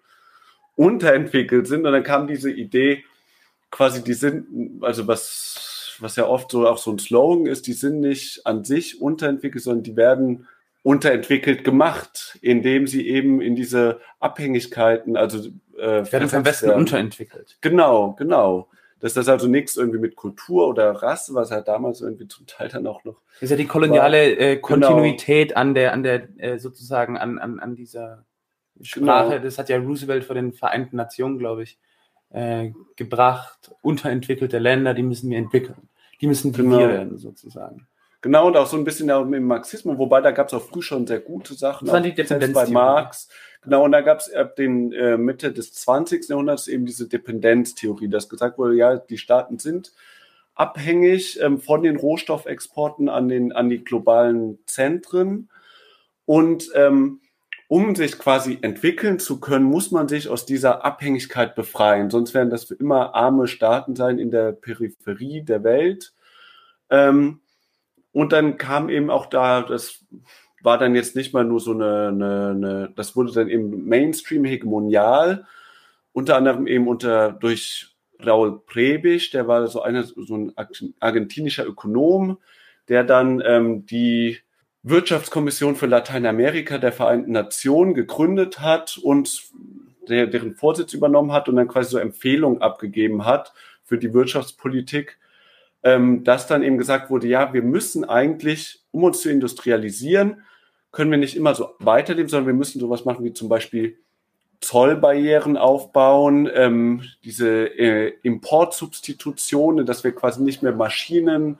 unterentwickelt 0.76 1.66
sind. 1.66 1.86
Und 1.86 1.92
dann 1.92 2.02
kam 2.02 2.26
diese 2.26 2.50
Idee, 2.50 3.04
quasi, 3.70 4.02
die 4.02 4.14
sind, 4.14 4.82
also 4.82 5.06
was, 5.06 5.96
was 6.00 6.16
ja 6.16 6.26
oft 6.26 6.50
so 6.50 6.66
auch 6.66 6.78
so 6.78 6.92
ein 6.92 6.98
Slogan 6.98 7.46
ist, 7.46 7.66
die 7.66 7.72
sind 7.72 8.00
nicht 8.00 8.46
an 8.46 8.64
sich 8.64 9.00
unterentwickelt, 9.00 9.62
sondern 9.62 9.82
die 9.82 9.96
werden 9.96 10.46
unterentwickelt 10.82 11.64
gemacht, 11.64 12.38
indem 12.42 12.86
sie 12.86 13.08
eben 13.08 13.40
in 13.40 13.56
diese 13.56 14.00
Abhängigkeiten, 14.20 15.16
also 15.16 15.48
äh, 15.78 16.12
werden 16.12 16.28
vom 16.28 16.44
Westen 16.44 16.68
werden. 16.68 16.80
unterentwickelt. 16.80 17.56
Genau, 17.62 18.12
genau. 18.12 18.68
Dass 19.00 19.14
das 19.14 19.28
also 19.28 19.48
nichts 19.48 19.76
irgendwie 19.76 19.98
mit 19.98 20.14
Kultur 20.14 20.68
oder 20.68 20.90
Rasse, 20.90 21.34
was 21.34 21.50
ja 21.50 21.60
damals 21.60 22.00
irgendwie 22.00 22.28
zum 22.28 22.46
Teil 22.46 22.68
dann 22.68 22.86
auch 22.86 23.04
noch. 23.04 23.20
Das 23.34 23.42
ist 23.42 23.50
ja 23.50 23.56
die 23.56 23.66
koloniale 23.66 24.36
äh, 24.36 24.56
Kontinuität 24.56 25.48
genau. 25.48 25.60
an 25.60 25.74
der, 25.74 25.92
an 25.92 26.02
der 26.02 26.28
äh, 26.38 26.58
sozusagen 26.58 27.18
an, 27.18 27.38
an, 27.38 27.60
an 27.60 27.74
dieser 27.74 28.24
Sprache, 28.82 29.30
genau. 29.30 29.42
das 29.42 29.58
hat 29.58 29.68
ja 29.68 29.78
Roosevelt 29.78 30.24
vor 30.24 30.34
den 30.34 30.52
Vereinten 30.52 30.96
Nationen, 30.96 31.38
glaube 31.38 31.62
ich, 31.62 31.78
äh, 32.30 32.70
gebracht. 32.96 33.72
Unterentwickelte 33.82 34.58
Länder, 34.58 34.94
die 34.94 35.02
müssen 35.02 35.30
wir 35.30 35.38
entwickeln. 35.38 35.88
Die 36.20 36.26
müssen 36.26 36.52
genau. 36.52 36.78
wir 36.78 36.88
werden, 36.88 37.18
sozusagen. 37.18 37.86
Genau, 38.20 38.46
und 38.46 38.56
auch 38.56 38.66
so 38.66 38.76
ein 38.76 38.84
bisschen 38.84 39.10
auch 39.10 39.22
im 39.22 39.44
Marxismus, 39.44 39.98
wobei 39.98 40.22
da 40.22 40.30
gab 40.30 40.48
es 40.48 40.54
auch 40.54 40.62
früh 40.62 40.80
schon 40.80 41.06
sehr 41.06 41.20
gute 41.20 41.54
Sachen. 41.54 41.84
Das 41.86 41.92
war 41.92 42.00
die 42.00 42.14
Dependenz 42.14 42.54
bei 42.54 42.66
Marx. 42.68 43.28
Genau, 43.62 43.84
und 43.84 43.92
da 43.92 44.00
gab 44.00 44.20
es 44.20 44.32
ab 44.32 44.56
den 44.56 44.92
äh, 44.92 45.18
Mitte 45.18 45.52
des 45.52 45.74
20. 45.74 46.28
Jahrhunderts 46.28 46.66
eben 46.66 46.86
diese 46.86 47.06
Dependenztheorie, 47.06 48.08
dass 48.08 48.28
gesagt 48.28 48.56
wurde, 48.56 48.76
ja, 48.76 48.96
die 48.96 49.18
Staaten 49.18 49.58
sind 49.58 49.92
abhängig 50.54 51.40
ähm, 51.40 51.60
von 51.60 51.82
den 51.82 51.96
Rohstoffexporten 51.96 53.08
an, 53.08 53.28
den, 53.28 53.52
an 53.52 53.68
die 53.68 53.82
globalen 53.84 54.58
Zentren. 54.66 55.50
Und 56.26 56.70
ähm, 56.74 57.20
um 57.68 57.94
sich 57.94 58.18
quasi 58.18 58.58
entwickeln 58.60 59.18
zu 59.18 59.40
können, 59.40 59.64
muss 59.64 59.90
man 59.90 60.08
sich 60.08 60.28
aus 60.28 60.46
dieser 60.46 60.84
Abhängigkeit 60.84 61.54
befreien. 61.54 62.10
Sonst 62.10 62.34
werden 62.34 62.50
das 62.50 62.64
für 62.64 62.74
immer 62.74 63.14
arme 63.14 63.48
Staaten 63.48 63.96
sein 63.96 64.18
in 64.18 64.30
der 64.30 64.52
Peripherie 64.52 65.42
der 65.42 65.64
Welt. 65.64 66.12
Ähm, 66.90 67.40
und 68.12 68.32
dann 68.32 68.58
kam 68.58 68.90
eben 68.90 69.10
auch 69.10 69.26
da, 69.26 69.62
das 69.62 70.04
war 70.62 70.78
dann 70.78 70.94
jetzt 70.94 71.16
nicht 71.16 71.32
mal 71.34 71.44
nur 71.44 71.60
so 71.60 71.72
eine, 71.72 72.08
eine, 72.08 72.50
eine 72.50 72.92
das 72.96 73.16
wurde 73.16 73.32
dann 73.32 73.48
eben 73.48 73.86
Mainstream 73.86 74.44
hegemonial, 74.44 75.46
unter 76.12 76.36
anderem 76.36 76.66
eben 76.66 76.86
unter 76.88 77.32
durch 77.32 77.94
Raul 78.24 78.64
Prebisch, 78.64 79.30
der 79.30 79.48
war 79.48 79.66
so 79.66 79.82
einer 79.82 80.04
so 80.04 80.36
ein 80.36 80.52
argentinischer 81.00 81.66
Ökonom, 81.66 82.38
der 82.88 83.04
dann 83.04 83.42
ähm, 83.44 83.84
die 83.86 84.38
Wirtschaftskommission 84.84 85.76
für 85.76 85.86
Lateinamerika 85.86 86.76
der 86.76 86.92
Vereinten 86.92 87.32
Nationen 87.32 87.94
gegründet 87.94 88.60
hat 88.60 88.98
und 89.02 89.44
der, 90.08 90.26
deren 90.26 90.54
Vorsitz 90.54 90.92
übernommen 90.92 91.32
hat 91.32 91.48
und 91.48 91.56
dann 91.56 91.68
quasi 91.68 91.90
so 91.90 91.98
Empfehlungen 91.98 92.60
abgegeben 92.60 93.24
hat 93.24 93.54
für 93.82 93.96
die 93.96 94.12
Wirtschaftspolitik, 94.12 95.18
ähm, 95.82 96.22
dass 96.22 96.46
dann 96.46 96.62
eben 96.62 96.76
gesagt 96.76 97.08
wurde, 97.08 97.26
ja, 97.26 97.54
wir 97.54 97.62
müssen 97.62 98.04
eigentlich, 98.04 98.82
um 98.90 99.04
uns 99.04 99.22
zu 99.22 99.30
industrialisieren, 99.30 100.42
können 100.92 101.10
wir 101.10 101.18
nicht 101.18 101.34
immer 101.34 101.54
so 101.54 101.70
weiterleben, 101.78 102.28
sondern 102.28 102.48
wir 102.48 102.54
müssen 102.54 102.78
sowas 102.78 103.06
machen 103.06 103.24
wie 103.24 103.32
zum 103.32 103.48
Beispiel 103.48 103.96
Zollbarrieren 104.60 105.56
aufbauen, 105.56 106.48
ähm, 106.52 107.02
diese 107.24 107.66
äh, 107.78 108.12
Importsubstitutionen, 108.22 109.86
dass 109.86 110.04
wir 110.04 110.14
quasi 110.14 110.42
nicht 110.42 110.62
mehr 110.62 110.74
Maschinen 110.74 111.58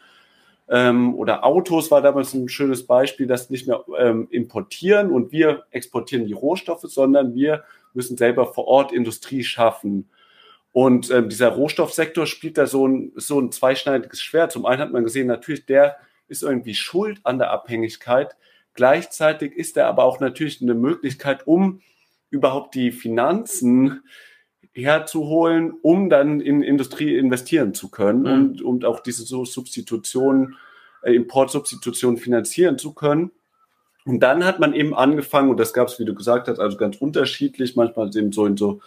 ähm, 0.69 1.15
oder 1.15 1.45
Autos 1.45 1.91
war 1.91 2.01
damals 2.01 2.33
ein 2.35 2.49
schönes 2.49 2.87
Beispiel, 2.87 3.27
das 3.27 3.51
nicht 3.51 3.67
mehr 3.67 3.85
ähm, 3.99 4.29
importieren 4.31 5.11
und 5.11 5.33
wir 5.33 5.65
exportieren 5.71 6.27
die 6.27 6.33
Rohstoffe, 6.33 6.85
sondern 6.85 7.35
wir 7.35 7.65
müssen 7.93 8.17
selber 8.17 8.53
vor 8.53 8.67
Ort 8.67 8.93
Industrie 8.93 9.45
schaffen. 9.45 10.09
Und 10.73 11.11
ähm, 11.11 11.29
dieser 11.29 11.51
Rohstoffsektor 11.51 12.27
spielt 12.27 12.59
da 12.59 12.67
so 12.67 12.89
ein, 12.89 13.13
so 13.15 13.41
ein 13.41 13.53
zweischneidiges 13.53 14.23
Schwert. 14.23 14.51
Zum 14.51 14.67
einen 14.67 14.81
hat 14.81 14.93
man 14.93 15.05
gesehen, 15.05 15.29
natürlich, 15.29 15.67
der 15.67 15.97
ist 16.27 16.43
irgendwie 16.43 16.75
schuld 16.75 17.21
an 17.23 17.39
der 17.39 17.51
Abhängigkeit. 17.51 18.37
Gleichzeitig 18.73 19.53
ist 19.55 19.77
er 19.77 19.87
aber 19.87 20.03
auch 20.05 20.19
natürlich 20.19 20.61
eine 20.61 20.75
Möglichkeit, 20.75 21.47
um 21.47 21.81
überhaupt 22.31 22.75
die 22.75 22.91
Finanzen 22.91 24.03
herzuholen, 24.75 25.73
um 25.83 26.11
dann 26.11 26.41
in 26.41 26.63
Industrie 26.63 27.17
investieren 27.17 27.75
zu 27.75 27.91
können 27.91 28.23
mhm. 28.23 28.27
und, 28.27 28.63
und 28.63 28.85
auch 28.85 29.01
diese 29.01 29.23
Substitution, 29.25 30.57
äh, 31.03 31.15
Importsubstitution 31.15 32.17
finanzieren 32.17 32.77
zu 32.77 32.93
können. 32.93 33.31
Und 34.05 34.21
dann 34.21 34.45
hat 34.45 34.61
man 34.61 34.75
eben 34.75 34.95
angefangen, 34.95 35.51
und 35.51 35.59
das 35.59 35.73
gab 35.73 35.89
es, 35.89 35.99
wie 35.99 36.05
du 36.05 36.15
gesagt 36.15 36.49
hast, 36.49 36.59
also 36.59 36.77
ganz 36.77 36.97
unterschiedlich, 36.97 37.77
manchmal 37.77 38.15
eben 38.17 38.33
so 38.33 38.45
in 38.45 38.57
so 38.57 38.81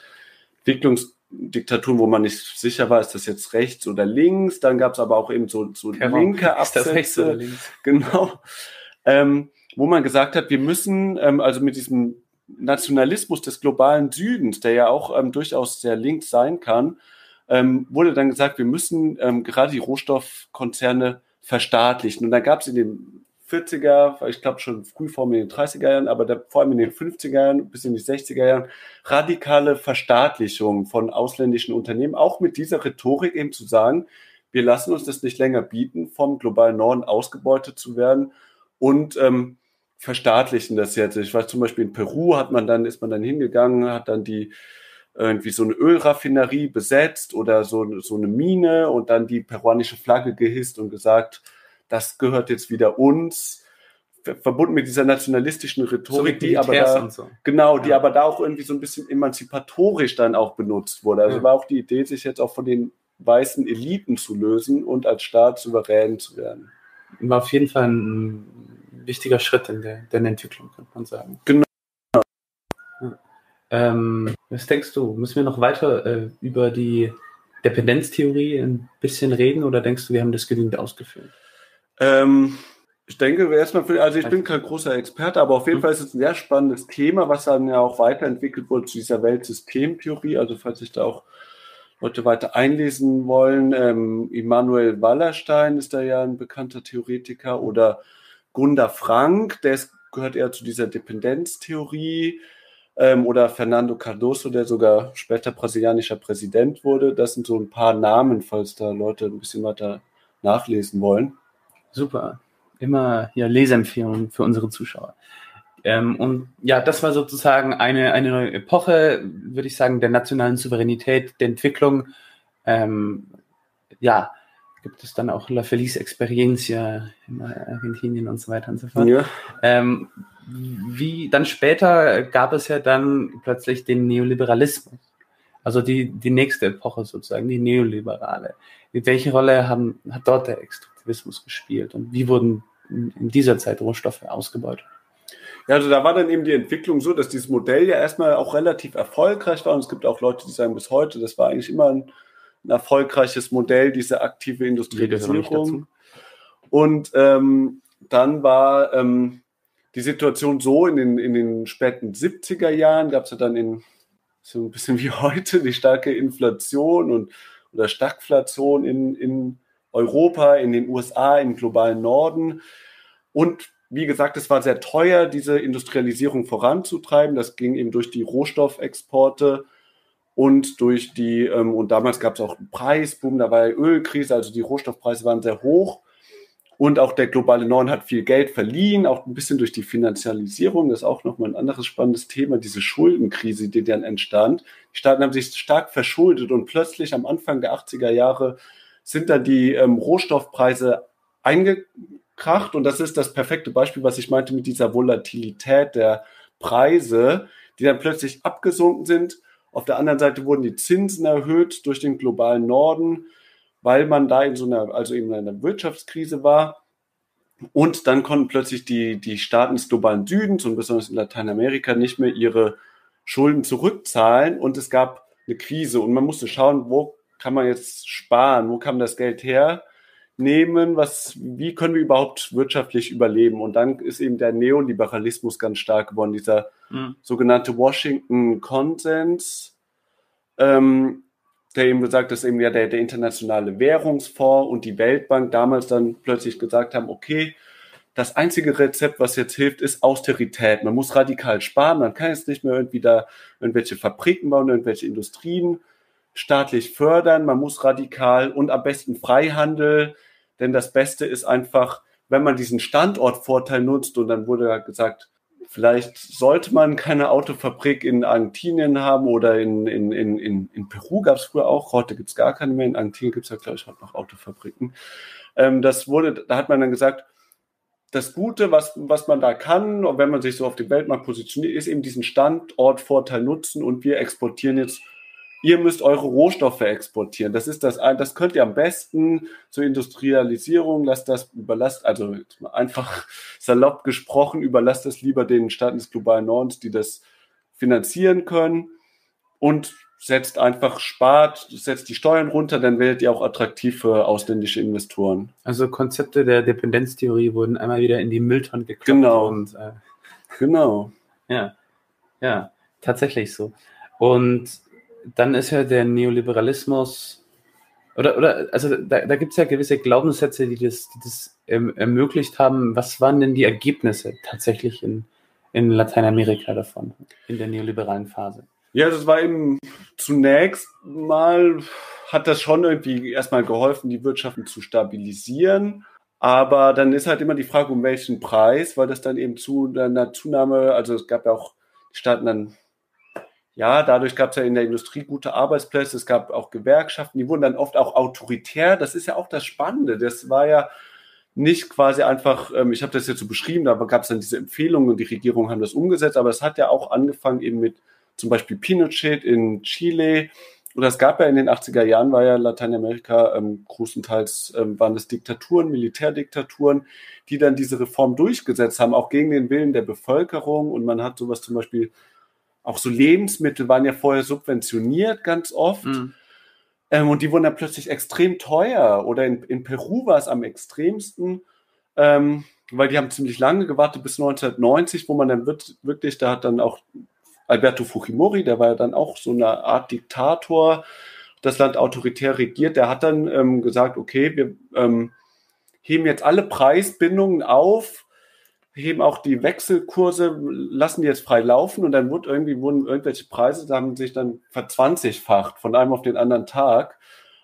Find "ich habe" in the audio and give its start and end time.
352.91-353.13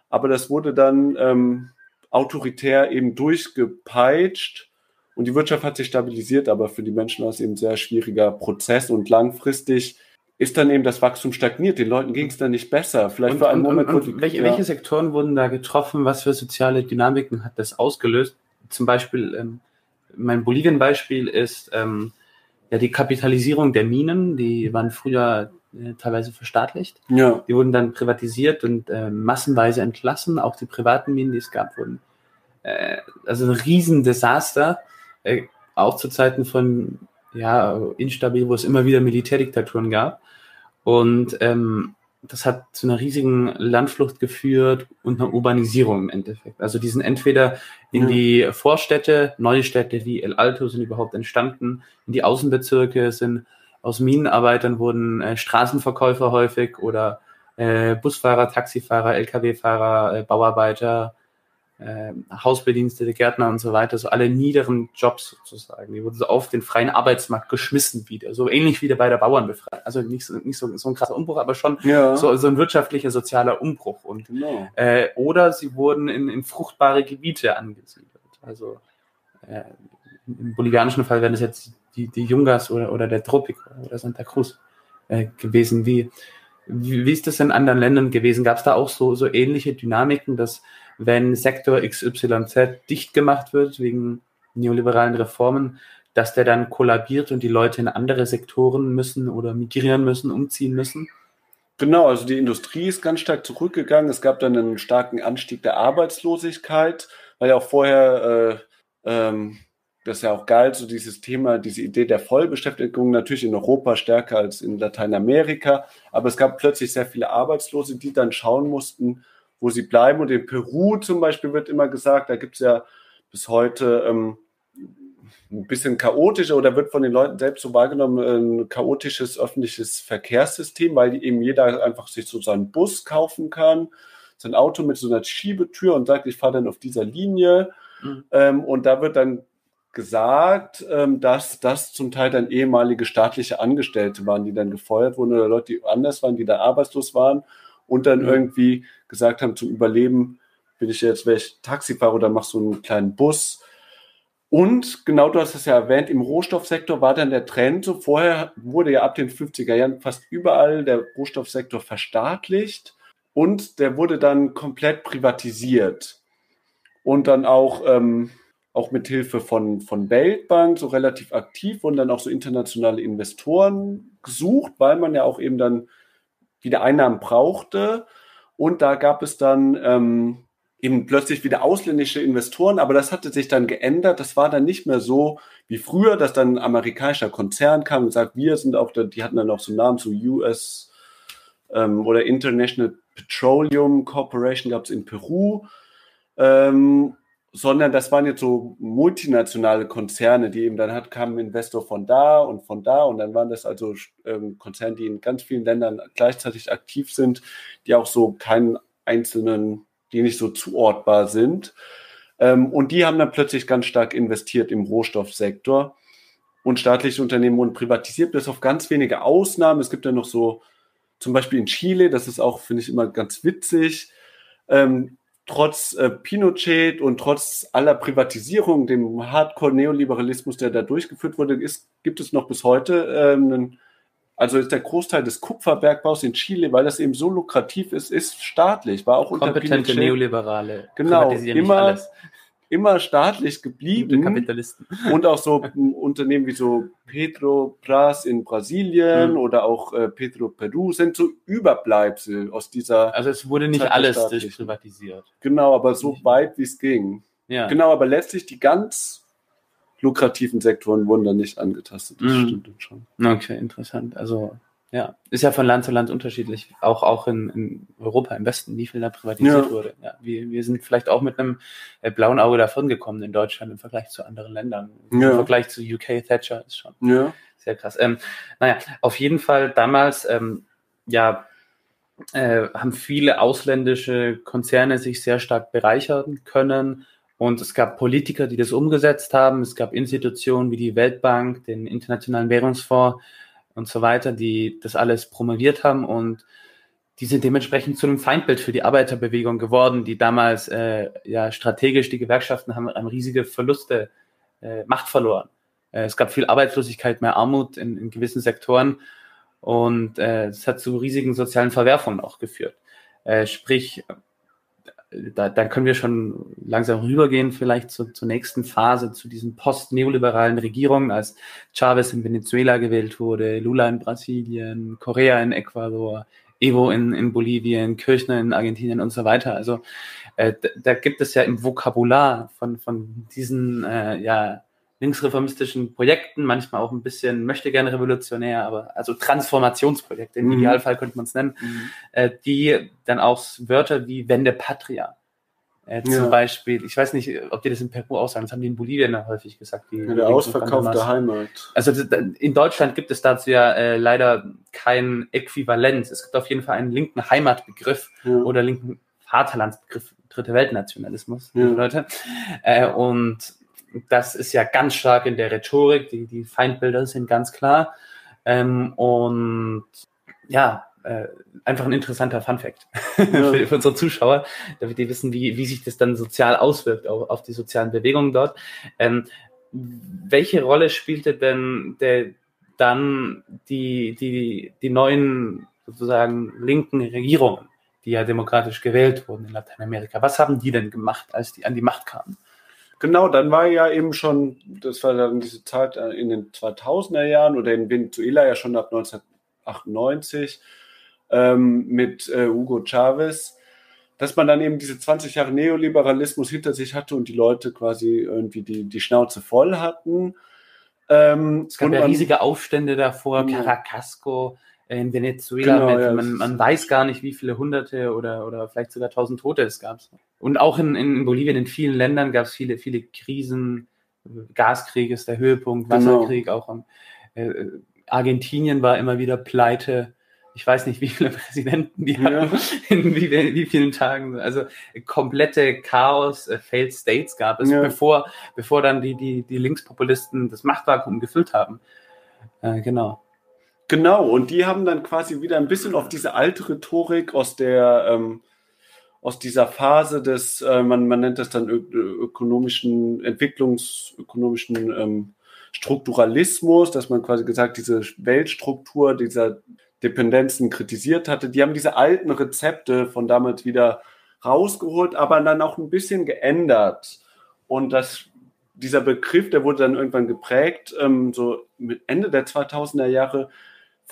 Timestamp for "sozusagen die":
65.44-66.04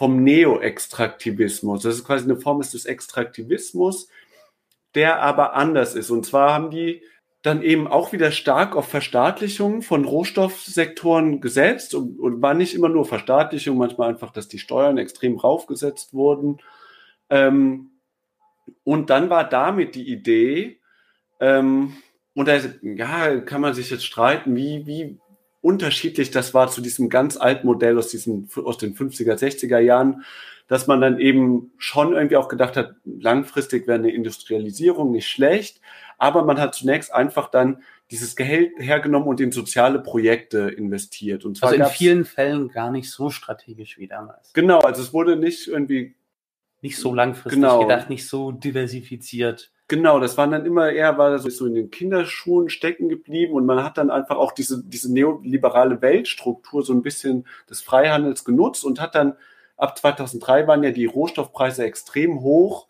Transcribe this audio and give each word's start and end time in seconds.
vom 0.02 0.24
Neo-Extraktivismus. 0.24 1.84
Das 1.84 1.94
ist 1.94 2.06
quasi 2.06 2.24
eine 2.24 2.36
Form 2.36 2.60
des 2.60 2.86
Extraktivismus, 2.86 4.08
der 4.96 5.22
aber 5.22 5.54
anders 5.54 5.94
ist. 5.94 6.10
Und 6.10 6.26
zwar 6.26 6.56
haben 6.56 6.72
die 6.72 7.04
dann 7.44 7.62
eben 7.62 7.88
auch 7.88 8.12
wieder 8.12 8.32
stark 8.32 8.76
auf 8.76 8.88
Verstaatlichung 8.88 9.84
von 9.84 10.04
Rohstoffsektoren 10.06 11.40
gesetzt 11.40 11.94
und, 11.94 12.20
und 12.20 12.42
war 12.42 12.56
nicht 12.56 12.74
immer 12.74 12.90
nur 12.90 13.06
Verstaatlichung, 13.06 13.78
manchmal 13.78 14.10
einfach, 14.10 14.32
dass 14.32 14.48
die 14.48 14.58
Steuern 14.58 14.98
extrem 14.98 15.38
raufgesetzt 15.38 16.16
wurden. 16.16 16.58
Ähm, 17.30 17.92
und 18.84 19.12
dann 19.12 19.30
war 19.30 19.48
damit 19.48 19.94
die 19.94 20.12
Idee, 20.12 20.80
ähm, 21.40 21.96
und 22.34 22.48
da 22.48 22.58
ja, 22.82 23.40
kann 23.42 23.62
man 23.62 23.76
sich 23.76 23.92
jetzt 23.92 24.06
streiten, 24.06 24.56
wie, 24.56 24.88
wie 24.88 25.20
unterschiedlich 25.62 26.32
das 26.32 26.54
war 26.54 26.70
zu 26.70 26.82
diesem 26.82 27.10
ganz 27.10 27.38
alten 27.38 27.68
Modell 27.68 27.98
aus, 27.98 28.10
diesem, 28.10 28.48
aus 28.56 28.78
den 28.78 28.96
50er, 28.96 29.36
60er 29.36 29.80
Jahren, 29.80 30.24
dass 30.68 30.88
man 30.88 31.02
dann 31.02 31.20
eben 31.20 31.72
schon 31.78 32.14
irgendwie 32.14 32.38
auch 32.38 32.48
gedacht 32.48 32.78
hat, 32.78 32.96
langfristig 33.06 33.88
wäre 33.88 34.00
eine 34.00 34.12
Industrialisierung 34.12 35.12
nicht 35.12 35.28
schlecht, 35.28 35.82
aber 36.18 36.44
man 36.44 36.60
hat 36.60 36.76
zunächst 36.76 37.14
einfach 37.14 37.50
dann 37.50 37.84
dieses 38.10 38.36
Geld 38.36 38.74
hergenommen 38.78 39.28
und 39.28 39.40
in 39.40 39.52
soziale 39.52 40.00
Projekte 40.00 40.70
investiert. 40.70 41.46
Und 41.46 41.58
zwar 41.58 41.70
also 41.70 41.84
in 41.84 41.90
vielen 41.90 42.26
Fällen 42.26 42.70
gar 42.70 42.92
nicht 42.92 43.10
so 43.10 43.30
strategisch 43.30 43.98
wie 43.98 44.08
damals. 44.08 44.54
Genau, 44.54 44.80
also 44.80 45.02
es 45.02 45.14
wurde 45.14 45.38
nicht 45.38 45.68
irgendwie 45.68 46.16
nicht 46.82 46.98
so 46.98 47.14
langfristig 47.14 47.62
genau. 47.62 47.82
gedacht, 47.82 48.10
nicht 48.10 48.28
so 48.28 48.52
diversifiziert. 48.52 49.72
Genau, 49.92 50.22
das 50.22 50.38
waren 50.38 50.52
dann 50.52 50.66
immer 50.66 50.90
eher, 50.90 51.18
war 51.18 51.32
das 51.32 51.44
so 51.44 51.66
in 51.66 51.76
den 51.76 51.92
Kinderschuhen 51.92 52.70
stecken 52.70 53.10
geblieben 53.10 53.56
und 53.56 53.66
man 53.66 53.84
hat 53.84 53.98
dann 53.98 54.10
einfach 54.10 54.38
auch 54.38 54.54
diese, 54.54 54.82
diese 54.86 55.12
neoliberale 55.12 56.02
Weltstruktur 56.02 56.82
so 56.82 56.94
ein 56.94 57.02
bisschen 57.02 57.46
des 57.70 57.82
Freihandels 57.82 58.46
genutzt 58.46 58.86
und 58.86 59.02
hat 59.02 59.16
dann, 59.16 59.34
ab 59.76 59.98
2003 59.98 60.66
waren 60.66 60.82
ja 60.84 60.92
die 60.92 61.08
Rohstoffpreise 61.08 61.84
extrem 61.84 62.40
hoch 62.40 62.88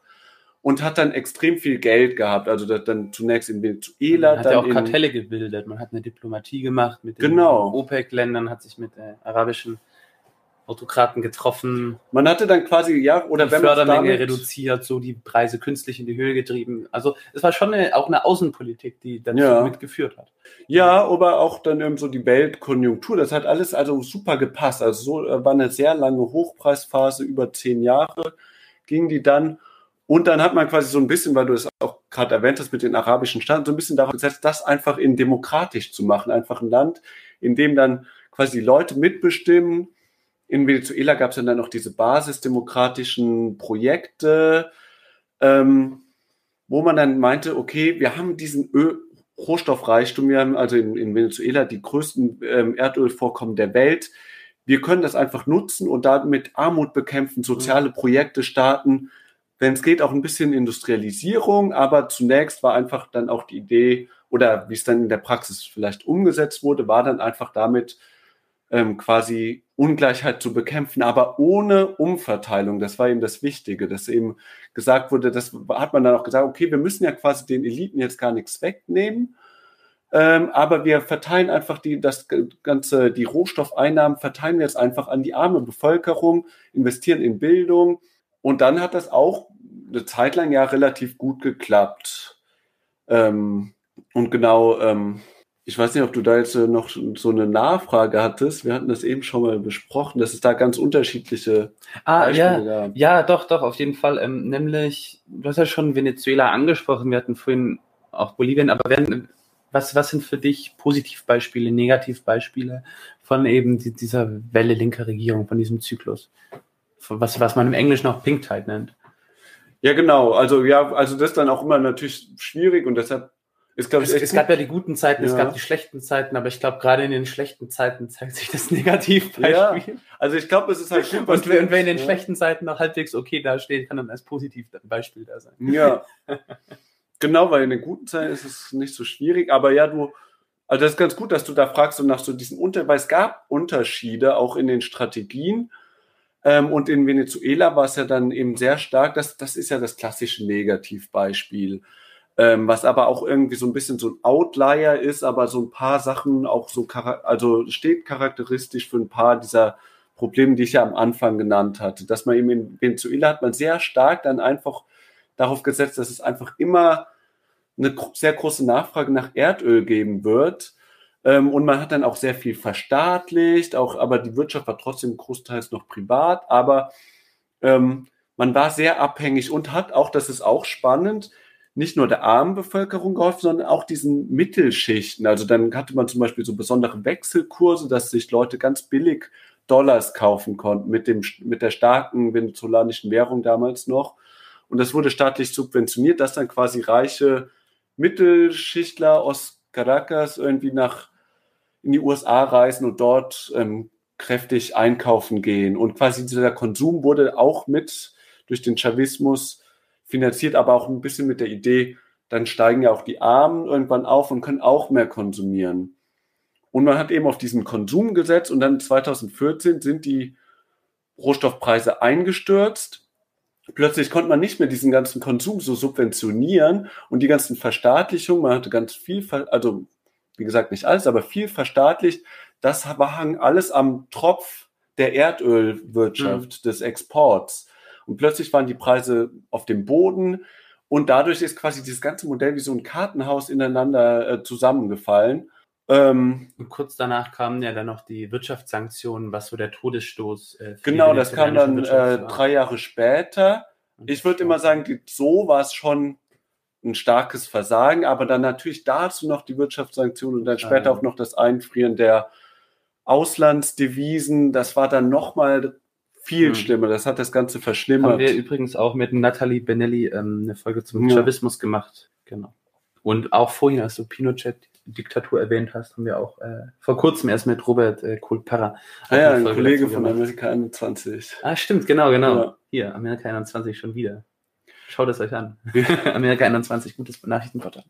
und 0.61 0.83
hat 0.83 0.99
dann 0.99 1.11
extrem 1.11 1.57
viel 1.57 1.79
Geld 1.79 2.17
gehabt. 2.17 2.47
Also 2.47 2.67
dann 2.77 3.11
zunächst 3.11 3.49
in 3.49 3.63
Venezuela. 3.63 4.29
Man 4.29 4.37
hat 4.37 4.45
dann 4.45 4.53
ja 4.53 4.59
auch 4.59 4.69
Kartelle 4.69 5.11
gebildet, 5.11 5.65
man 5.65 5.79
hat 5.79 5.93
eine 5.93 6.01
Diplomatie 6.01 6.61
gemacht 6.61 7.03
mit 7.03 7.17
den 7.17 7.31
genau. 7.31 7.73
OPEC-Ländern, 7.73 8.47
hat 8.47 8.61
sich 8.61 8.77
mit 8.77 8.95
der 8.95 9.17
arabischen 9.23 9.79
Autokraten 10.71 11.21
getroffen. 11.21 11.99
Man 12.11 12.27
hatte 12.27 12.47
dann 12.47 12.65
quasi, 12.65 12.97
ja, 12.97 13.25
oder 13.27 13.45
die 13.45 13.51
wenn 13.51 13.61
man 13.61 13.75
Fördermenge 13.75 14.17
reduziert, 14.17 14.83
so 14.83 14.99
die 14.99 15.13
Preise 15.13 15.59
künstlich 15.59 15.99
in 15.99 16.05
die 16.05 16.15
Höhe 16.15 16.33
getrieben. 16.33 16.87
Also 16.91 17.15
es 17.33 17.43
war 17.43 17.51
schon 17.51 17.73
eine, 17.73 17.95
auch 17.95 18.07
eine 18.07 18.25
Außenpolitik, 18.25 18.99
die 19.01 19.21
dazu 19.21 19.39
Ja. 19.39 19.63
mitgeführt 19.63 20.17
hat. 20.17 20.31
Ja, 20.67 21.05
aber 21.05 21.39
auch 21.39 21.59
dann 21.59 21.81
eben 21.81 21.97
so 21.97 22.07
die 22.07 22.25
Weltkonjunktur, 22.25 23.17
das 23.17 23.31
hat 23.31 23.45
alles 23.45 23.73
also 23.73 24.01
super 24.01 24.37
gepasst. 24.37 24.81
Also 24.81 25.03
so 25.03 25.27
äh, 25.27 25.45
war 25.45 25.53
eine 25.53 25.69
sehr 25.69 25.93
lange 25.93 26.21
Hochpreisphase, 26.21 27.23
über 27.23 27.53
zehn 27.53 27.83
Jahre 27.83 28.33
ging 28.91 29.07
die 29.09 29.23
dann. 29.23 29.57
Und 30.05 30.27
dann 30.27 30.41
hat 30.41 30.53
man 30.53 30.67
quasi 30.67 30.89
so 30.91 30.99
ein 30.99 31.07
bisschen, 31.07 31.33
weil 31.33 31.45
du 31.45 31.53
es 31.53 31.69
auch 31.79 31.99
gerade 32.09 32.35
erwähnt 32.35 32.59
hast 32.59 32.73
mit 32.73 32.83
den 32.83 32.95
arabischen 32.95 33.41
Staaten, 33.41 33.65
so 33.65 33.71
ein 33.71 33.77
bisschen 33.77 33.95
darauf 33.95 34.11
gesetzt, 34.11 34.43
das 34.43 34.61
einfach 34.61 34.97
in 34.97 35.15
demokratisch 35.15 35.93
zu 35.93 36.03
machen. 36.03 36.31
Einfach 36.31 36.61
ein 36.61 36.69
Land, 36.69 37.01
in 37.39 37.55
dem 37.55 37.75
dann 37.75 38.05
quasi 38.29 38.59
die 38.59 38.65
Leute 38.65 38.99
mitbestimmen. 38.99 39.87
In 40.51 40.67
Venezuela 40.67 41.13
gab 41.13 41.29
es 41.29 41.37
dann 41.37 41.55
noch 41.55 41.69
diese 41.69 41.95
basisdemokratischen 41.95 43.57
Projekte, 43.57 44.69
ähm, 45.39 46.01
wo 46.67 46.81
man 46.81 46.97
dann 46.97 47.19
meinte, 47.19 47.55
okay, 47.55 48.01
wir 48.01 48.17
haben 48.17 48.35
diesen 48.35 48.69
Öl, 48.73 48.99
Rohstoffreichtum, 49.37 50.27
wir 50.27 50.41
haben 50.41 50.57
also 50.57 50.75
in, 50.75 50.97
in 50.97 51.15
Venezuela 51.15 51.63
die 51.63 51.81
größten 51.81 52.41
ähm, 52.43 52.75
Erdölvorkommen 52.75 53.55
der 53.55 53.73
Welt. 53.73 54.11
Wir 54.65 54.81
können 54.81 55.01
das 55.01 55.15
einfach 55.15 55.47
nutzen 55.47 55.87
und 55.87 56.03
damit 56.03 56.51
Armut 56.55 56.91
bekämpfen, 56.91 57.43
soziale 57.43 57.89
Projekte 57.89 58.43
starten. 58.43 59.09
Wenn 59.57 59.71
es 59.71 59.81
geht, 59.81 60.01
auch 60.01 60.11
ein 60.11 60.21
bisschen 60.21 60.51
Industrialisierung, 60.51 61.71
aber 61.71 62.09
zunächst 62.09 62.61
war 62.61 62.73
einfach 62.73 63.07
dann 63.09 63.29
auch 63.29 63.43
die 63.43 63.55
Idee, 63.55 64.09
oder 64.29 64.67
wie 64.67 64.73
es 64.73 64.83
dann 64.83 65.03
in 65.03 65.09
der 65.09 65.17
Praxis 65.17 65.63
vielleicht 65.63 66.05
umgesetzt 66.05 66.61
wurde, 66.61 66.89
war 66.89 67.03
dann 67.03 67.21
einfach 67.21 67.53
damit 67.53 67.97
ähm, 68.69 68.97
quasi 68.97 69.63
Ungleichheit 69.81 70.43
zu 70.43 70.53
bekämpfen, 70.53 71.01
aber 71.01 71.39
ohne 71.39 71.87
Umverteilung. 71.87 72.79
Das 72.79 72.99
war 72.99 73.09
eben 73.09 73.19
das 73.19 73.41
Wichtige, 73.41 73.87
dass 73.87 74.07
eben 74.07 74.37
gesagt 74.75 75.11
wurde, 75.11 75.31
das 75.31 75.53
hat 75.69 75.93
man 75.93 76.03
dann 76.03 76.13
auch 76.13 76.23
gesagt, 76.23 76.47
okay, 76.47 76.69
wir 76.69 76.77
müssen 76.77 77.03
ja 77.03 77.11
quasi 77.11 77.47
den 77.47 77.65
Eliten 77.65 77.97
jetzt 77.97 78.19
gar 78.19 78.31
nichts 78.31 78.61
wegnehmen, 78.61 79.35
ähm, 80.11 80.51
aber 80.51 80.85
wir 80.85 81.01
verteilen 81.01 81.49
einfach 81.49 81.79
die, 81.79 81.99
das 81.99 82.27
ganze, 82.61 83.09
die 83.09 83.23
Rohstoffeinnahmen 83.23 84.19
verteilen 84.19 84.59
wir 84.59 84.67
jetzt 84.67 84.77
einfach 84.77 85.07
an 85.07 85.23
die 85.23 85.33
arme 85.33 85.61
Bevölkerung, 85.61 86.45
investieren 86.73 87.23
in 87.23 87.39
Bildung 87.39 88.01
und 88.43 88.61
dann 88.61 88.81
hat 88.81 88.93
das 88.93 89.11
auch 89.11 89.47
eine 89.89 90.05
Zeit 90.05 90.35
lang 90.35 90.51
ja 90.51 90.63
relativ 90.63 91.17
gut 91.17 91.41
geklappt. 91.41 92.39
Ähm, 93.07 93.73
und 94.13 94.29
genau, 94.29 94.79
ähm, 94.79 95.21
ich 95.63 95.77
weiß 95.77 95.93
nicht, 95.93 96.03
ob 96.03 96.11
du 96.11 96.21
da 96.21 96.37
jetzt 96.37 96.55
äh, 96.55 96.67
noch 96.67 96.89
so 96.89 97.29
eine 97.29 97.45
Nachfrage 97.45 98.21
hattest. 98.21 98.65
Wir 98.65 98.73
hatten 98.73 98.87
das 98.87 99.03
eben 99.03 99.21
schon 99.21 99.43
mal 99.43 99.59
besprochen, 99.59 100.19
dass 100.19 100.33
es 100.33 100.41
da 100.41 100.53
ganz 100.53 100.77
unterschiedliche 100.77 101.73
Ah, 102.03 102.29
ja. 102.29 102.49
Beispiele 102.53 102.65
gab. 102.65 102.97
Ja, 102.97 103.23
doch, 103.23 103.45
doch, 103.45 103.61
auf 103.61 103.75
jeden 103.75 103.93
Fall. 103.93 104.17
Ähm, 104.17 104.49
nämlich, 104.49 105.21
du 105.27 105.47
hast 105.47 105.57
ja 105.57 105.65
schon 105.65 105.95
Venezuela 105.95 106.49
angesprochen, 106.49 107.11
wir 107.11 107.17
hatten 107.17 107.35
vorhin 107.35 107.79
auch 108.11 108.33
Bolivien, 108.33 108.69
aber 108.69 108.89
wenn, 108.89 109.29
was, 109.71 109.93
was 109.93 110.09
sind 110.09 110.23
für 110.23 110.37
dich 110.37 110.75
Positivbeispiele, 110.77 111.71
Negativbeispiele 111.71 112.83
von 113.21 113.45
eben 113.45 113.77
die, 113.77 113.93
dieser 113.93 114.29
Welle 114.51 114.73
linker 114.73 115.07
Regierung, 115.07 115.47
von 115.47 115.59
diesem 115.59 115.79
Zyklus? 115.79 116.29
Was, 117.07 117.39
was 117.39 117.55
man 117.55 117.67
im 117.67 117.73
Englischen 117.73 118.07
auch 118.07 118.23
Pink 118.23 118.41
Tide 118.41 118.65
nennt. 118.67 118.95
Ja, 119.81 119.93
genau. 119.93 120.33
Also 120.33 120.63
ja, 120.63 120.91
also 120.91 121.17
das 121.17 121.31
ist 121.31 121.37
dann 121.37 121.49
auch 121.49 121.63
immer 121.63 121.79
natürlich 121.79 122.29
schwierig 122.37 122.85
und 122.85 122.95
deshalb 122.95 123.31
ist, 123.75 123.89
glaube 123.89 124.03
ich, 124.05 124.11
Es, 124.13 124.21
es 124.21 124.33
gab 124.33 124.49
ja 124.49 124.55
die 124.55 124.67
guten 124.67 124.95
Zeiten, 124.95 125.23
es 125.23 125.31
Ja. 125.31 125.37
gab 125.37 125.53
die 125.53 125.59
schlechten 125.59 126.01
Zeiten, 126.01 126.35
aber 126.35 126.47
ich 126.47 126.59
glaube, 126.59 126.79
gerade 126.79 127.03
in 127.03 127.11
den 127.11 127.25
schlechten 127.25 127.69
Zeiten 127.69 128.09
zeigt 128.09 128.35
sich 128.35 128.49
das 128.49 128.69
Negativbeispiel. 128.71 129.49
Ja, 129.49 129.75
also 130.19 130.35
ich 130.37 130.47
glaube, 130.49 130.71
es 130.71 130.81
ist 130.81 130.91
halt 130.91 131.09
gut, 131.09 131.27
Und, 131.27 131.47
wer- 131.47 131.59
in 131.61 131.69
den 131.85 131.97
ja. 131.97 132.03
schlechten 132.03 132.35
Zeiten 132.35 132.65
noch 132.65 132.79
halbwegs 132.79 133.15
okay 133.15 133.41
dasteht, 133.41 133.87
kann 133.87 133.97
dann 133.97 134.09
als 134.09 134.23
Positivbeispiel 134.23 135.25
da 135.25 135.39
sein. 135.39 135.53
Ja. 135.59 136.03
genau, 137.19 137.49
weil 137.51 137.63
in 137.63 137.69
den 137.69 137.81
guten 137.81 138.07
Zeiten 138.07 138.31
ist 138.33 138.45
es 138.45 138.71
nicht 138.73 138.93
so 138.93 139.03
schwierig, 139.03 139.51
aber 139.51 139.71
ja, 139.71 139.87
du, 139.87 140.11
also 140.67 140.83
das 140.83 140.91
ist 140.93 140.97
ganz 140.97 141.15
gut, 141.15 141.31
dass 141.31 141.43
du 141.43 141.53
da 141.53 141.67
fragst 141.67 141.99
und 141.99 142.07
nach 142.07 142.19
so 142.19 142.33
diesen 142.33 142.57
Unter, 142.57 142.87
weil 142.87 142.97
es 142.97 143.07
gab 143.07 143.45
Unterschiede 143.49 144.35
auch 144.37 144.55
in 144.57 144.67
den 144.67 144.81
Strategien. 144.81 145.71
Ähm, 146.43 146.71
und 146.73 146.89
in 146.89 147.05
Venezuela 147.05 147.75
war 147.75 147.85
es 147.85 147.95
ja 147.97 148.03
dann 148.05 148.31
eben 148.31 148.57
sehr 148.57 148.77
stark, 148.79 149.13
das, 149.13 149.37
das 149.37 149.55
ist 149.55 149.69
ja 149.69 149.77
das 149.79 149.95
klassische 149.95 150.45
Negativbeispiel. 150.45 151.81
Ähm, 152.41 152.67
was 152.67 152.85
aber 152.85 153.07
auch 153.07 153.21
irgendwie 153.21 153.55
so 153.55 153.67
ein 153.67 153.73
bisschen 153.73 153.99
so 153.99 154.09
ein 154.09 154.17
Outlier 154.23 154.99
ist, 154.99 155.21
aber 155.21 155.47
so 155.47 155.61
ein 155.61 155.69
paar 155.69 155.99
Sachen 155.99 156.47
auch 156.47 156.69
so, 156.69 156.87
also 157.21 157.67
steht 157.67 158.03
charakteristisch 158.03 158.89
für 158.89 158.97
ein 158.97 159.09
paar 159.09 159.39
dieser 159.39 159.77
Probleme, 160.15 160.55
die 160.55 160.63
ich 160.63 160.73
ja 160.73 160.81
am 160.81 160.95
Anfang 160.95 161.37
genannt 161.37 161.79
hatte. 161.79 162.07
Dass 162.07 162.25
man 162.25 162.35
eben 162.35 162.49
in 162.49 162.81
Venezuela 162.81 163.29
hat 163.29 163.43
man 163.43 163.53
sehr 163.53 163.79
stark 163.79 164.23
dann 164.23 164.39
einfach 164.39 164.85
darauf 165.35 165.61
gesetzt, 165.61 165.99
dass 165.99 166.09
es 166.09 166.19
einfach 166.19 166.55
immer 166.57 167.05
eine 167.77 167.95
sehr 168.15 168.33
große 168.33 168.65
Nachfrage 168.65 169.11
nach 169.11 169.29
Erdöl 169.35 169.85
geben 169.85 170.23
wird. 170.23 170.73
Ähm, 171.23 171.53
und 171.53 171.63
man 171.63 171.79
hat 171.79 171.91
dann 171.91 172.03
auch 172.03 172.15
sehr 172.15 172.33
viel 172.33 172.55
verstaatlicht, 172.55 173.75
auch, 173.75 173.99
aber 173.99 174.17
die 174.17 174.35
Wirtschaft 174.35 174.65
war 174.65 174.79
trotzdem 174.79 175.15
großteils 175.15 175.71
noch 175.71 175.87
privat, 175.87 176.49
aber 176.49 176.91
ähm, 177.61 178.07
man 178.35 178.55
war 178.55 178.71
sehr 178.71 178.99
abhängig 178.99 179.51
und 179.51 179.71
hat 179.71 179.93
auch, 179.93 180.09
das 180.09 180.27
ist 180.27 180.41
auch 180.41 180.65
spannend, 180.65 181.29
nicht 181.73 181.95
nur 181.95 182.07
der 182.07 182.23
armen 182.23 182.55
Bevölkerung 182.55 183.15
geholfen, 183.15 183.41
sondern 183.41 183.67
auch 183.67 183.85
diesen 183.85 184.29
Mittelschichten. 184.29 185.25
Also 185.25 185.45
dann 185.45 185.73
hatte 185.73 185.95
man 185.95 186.07
zum 186.07 186.19
Beispiel 186.19 186.45
so 186.45 186.55
besondere 186.55 187.05
Wechselkurse, 187.05 187.87
dass 187.87 188.11
sich 188.11 188.29
Leute 188.31 188.57
ganz 188.57 188.83
billig 188.83 189.29
Dollars 189.67 190.13
kaufen 190.13 190.57
konnten 190.57 190.89
mit, 190.89 191.07
dem, 191.07 191.21
mit 191.39 191.61
der 191.61 191.71
starken 191.71 192.33
venezolanischen 192.33 193.09
Währung 193.09 193.41
damals 193.41 193.87
noch. 193.87 194.15
Und 194.67 194.79
das 194.79 194.93
wurde 194.93 195.09
staatlich 195.09 195.53
subventioniert, 195.53 196.19
dass 196.19 196.33
dann 196.33 196.47
quasi 196.47 196.81
reiche 196.81 197.49
Mittelschichtler 197.95 199.21
aus 199.21 199.61
Caracas 199.71 200.37
irgendwie 200.37 200.71
nach 200.71 201.09
in 201.83 201.93
die 201.93 201.99
USA 201.99 202.43
reisen 202.43 202.85
und 202.85 202.99
dort 202.99 203.51
ähm, 203.55 203.89
kräftig 204.17 204.75
einkaufen 204.75 205.41
gehen. 205.41 205.77
Und 205.77 205.95
quasi 205.95 206.25
dieser 206.25 206.51
Konsum 206.51 207.03
wurde 207.03 207.37
auch 207.37 207.67
mit 207.67 208.13
durch 208.47 208.61
den 208.61 208.77
Chavismus 208.77 209.60
finanziert, 210.11 210.55
aber 210.55 210.73
auch 210.73 210.87
ein 210.87 211.01
bisschen 211.01 211.27
mit 211.27 211.39
der 211.39 211.47
Idee, 211.47 211.97
dann 212.29 212.45
steigen 212.45 212.83
ja 212.83 212.91
auch 212.91 213.01
die 213.01 213.21
Armen 213.21 213.65
irgendwann 213.65 214.05
auf 214.05 214.31
und 214.31 214.41
können 214.41 214.61
auch 214.61 214.89
mehr 214.89 215.07
konsumieren. 215.07 215.97
Und 216.71 216.83
man 216.83 216.97
hat 216.97 217.11
eben 217.11 217.27
auf 217.27 217.37
diesen 217.37 217.63
Konsum 217.63 218.13
gesetzt 218.13 218.51
und 218.51 218.59
dann 218.59 218.79
2014 218.79 219.81
sind 219.81 220.05
die 220.05 220.37
Rohstoffpreise 221.17 222.01
eingestürzt. 222.01 223.07
Plötzlich 223.73 224.09
konnte 224.09 224.29
man 224.29 224.39
nicht 224.39 224.59
mehr 224.59 224.69
diesen 224.69 224.91
ganzen 224.91 225.21
Konsum 225.21 225.59
so 225.59 225.75
subventionieren 225.75 226.89
und 227.09 227.19
die 227.19 227.27
ganzen 227.27 227.55
Verstaatlichungen, 227.55 228.43
man 228.43 228.53
hatte 228.53 228.69
ganz 228.69 228.93
viel, 228.93 229.27
also 229.51 229.85
wie 230.37 230.45
gesagt 230.45 230.71
nicht 230.71 230.85
alles, 230.85 231.07
aber 231.07 231.21
viel 231.21 231.47
verstaatlicht, 231.47 232.25
das 232.61 232.85
war 232.97 233.17
hang 233.17 233.37
alles 233.37 233.71
am 233.71 234.07
Tropf 234.11 234.67
der 234.97 235.13
Erdölwirtschaft, 235.13 236.65
des 236.65 236.81
Exports. 236.81 237.67
Und 238.11 238.17
plötzlich 238.17 238.51
waren 238.51 238.67
die 238.67 238.73
Preise 238.73 239.31
auf 239.49 239.65
dem 239.65 239.85
Boden 239.85 240.45
und 240.89 241.09
dadurch 241.09 241.41
ist 241.41 241.55
quasi 241.55 241.81
dieses 241.81 242.01
ganze 242.01 242.27
Modell 242.27 242.55
wie 242.55 242.59
so 242.59 242.73
ein 242.73 242.83
Kartenhaus 242.83 243.49
ineinander 243.49 244.29
äh, 244.29 244.43
zusammengefallen. 244.43 245.49
Ähm, 245.87 246.51
Und 246.57 246.69
kurz 246.69 246.97
danach 246.97 247.31
kamen 247.31 247.61
ja 247.61 247.71
dann 247.71 247.85
noch 247.85 248.01
die 248.01 248.31
Wirtschaftssanktionen, 248.31 249.31
was 249.31 249.47
so 249.47 249.55
der 249.55 249.71
Todesstoß. 249.71 250.55
Äh, 250.59 250.75
genau, 250.83 251.13
das 251.13 251.31
kam 251.31 251.55
dann 251.55 251.77
äh, 251.79 252.19
drei 252.27 252.51
Jahre 252.51 252.77
später. 252.77 253.65
Und 253.95 254.09
Ich 254.09 254.25
würde 254.25 254.43
immer 254.43 254.59
sagen, 254.59 254.83
die, 254.83 255.01
so 255.07 255.47
war 255.47 255.61
es 255.61 255.73
schon 255.73 256.17
ein 256.83 256.95
starkes 256.95 257.47
Versagen, 257.47 258.03
aber 258.03 258.25
dann 258.25 258.41
natürlich 258.41 258.83
dazu 258.83 259.27
noch 259.27 259.43
die 259.43 259.57
Wirtschaftssanktionen 259.57 260.39
und 260.39 260.45
dann 260.45 260.59
später 260.59 260.85
Ja. 260.85 260.91
auch 260.91 261.01
noch 261.01 261.15
das 261.15 261.33
Einfrieren 261.33 261.95
der 261.95 262.29
Auslandsdevisen. 263.05 264.51
Das 264.51 264.75
war 264.75 264.87
dann 264.87 265.09
nochmal 265.09 265.79
viel 266.23 266.49
Hm. 266.49 266.55
schlimmer. 266.55 266.87
Das 266.87 267.05
hat 267.05 267.19
das 267.19 267.31
Ganze 267.31 267.57
haben 267.57 267.63
verschlimmert. 267.63 268.19
wir 268.19 268.33
übrigens 268.33 268.75
auch 268.75 268.93
mit 268.95 269.13
Nathalie 269.13 269.61
Benelli 269.61 270.07
ähm, 270.07 270.41
eine 270.43 270.55
Folge 270.55 270.83
zum 270.83 271.07
Ja. 271.09 271.15
Chavismus 271.17 271.59
gemacht. 271.59 272.09
Genau. 272.25 272.53
Und 273.03 273.33
auch 273.33 273.49
vorhin, 273.49 273.81
als 273.81 273.95
du 273.95 274.05
Pinochet-Diktatur 274.05 275.39
erwähnt 275.41 275.73
hast, 275.73 275.97
haben 275.97 276.05
wir 276.05 276.19
auch 276.19 276.39
äh, 276.39 276.67
vor 276.79 276.97
kurzem 276.97 277.29
erst 277.29 277.47
mit 277.47 277.65
Robert 277.67 278.03
äh, 278.03 278.17
Kulperra. 278.17 278.75
Ah 279.09 279.17
ja, 279.17 279.31
ein 279.31 279.43
Kollege 279.43 279.87
von 279.87 280.03
gemacht. 280.03 280.13
Amerika 280.13 280.49
21. 280.49 281.37
Ah, 281.41 281.55
stimmt, 281.55 281.87
genau, 281.87 282.11
genau. 282.11 282.35
Ja. 282.35 282.57
Hier, 282.69 282.95
Amerika 282.95 283.27
21 283.29 283.77
schon 283.77 283.95
wieder. 283.95 284.23
Schaut 284.87 285.09
es 285.09 285.19
euch 285.19 285.33
an. 285.33 285.57
Amerika 286.13 286.45
21, 286.45 286.95
gutes 286.97 287.25
Nachrichtenportal. 287.25 287.83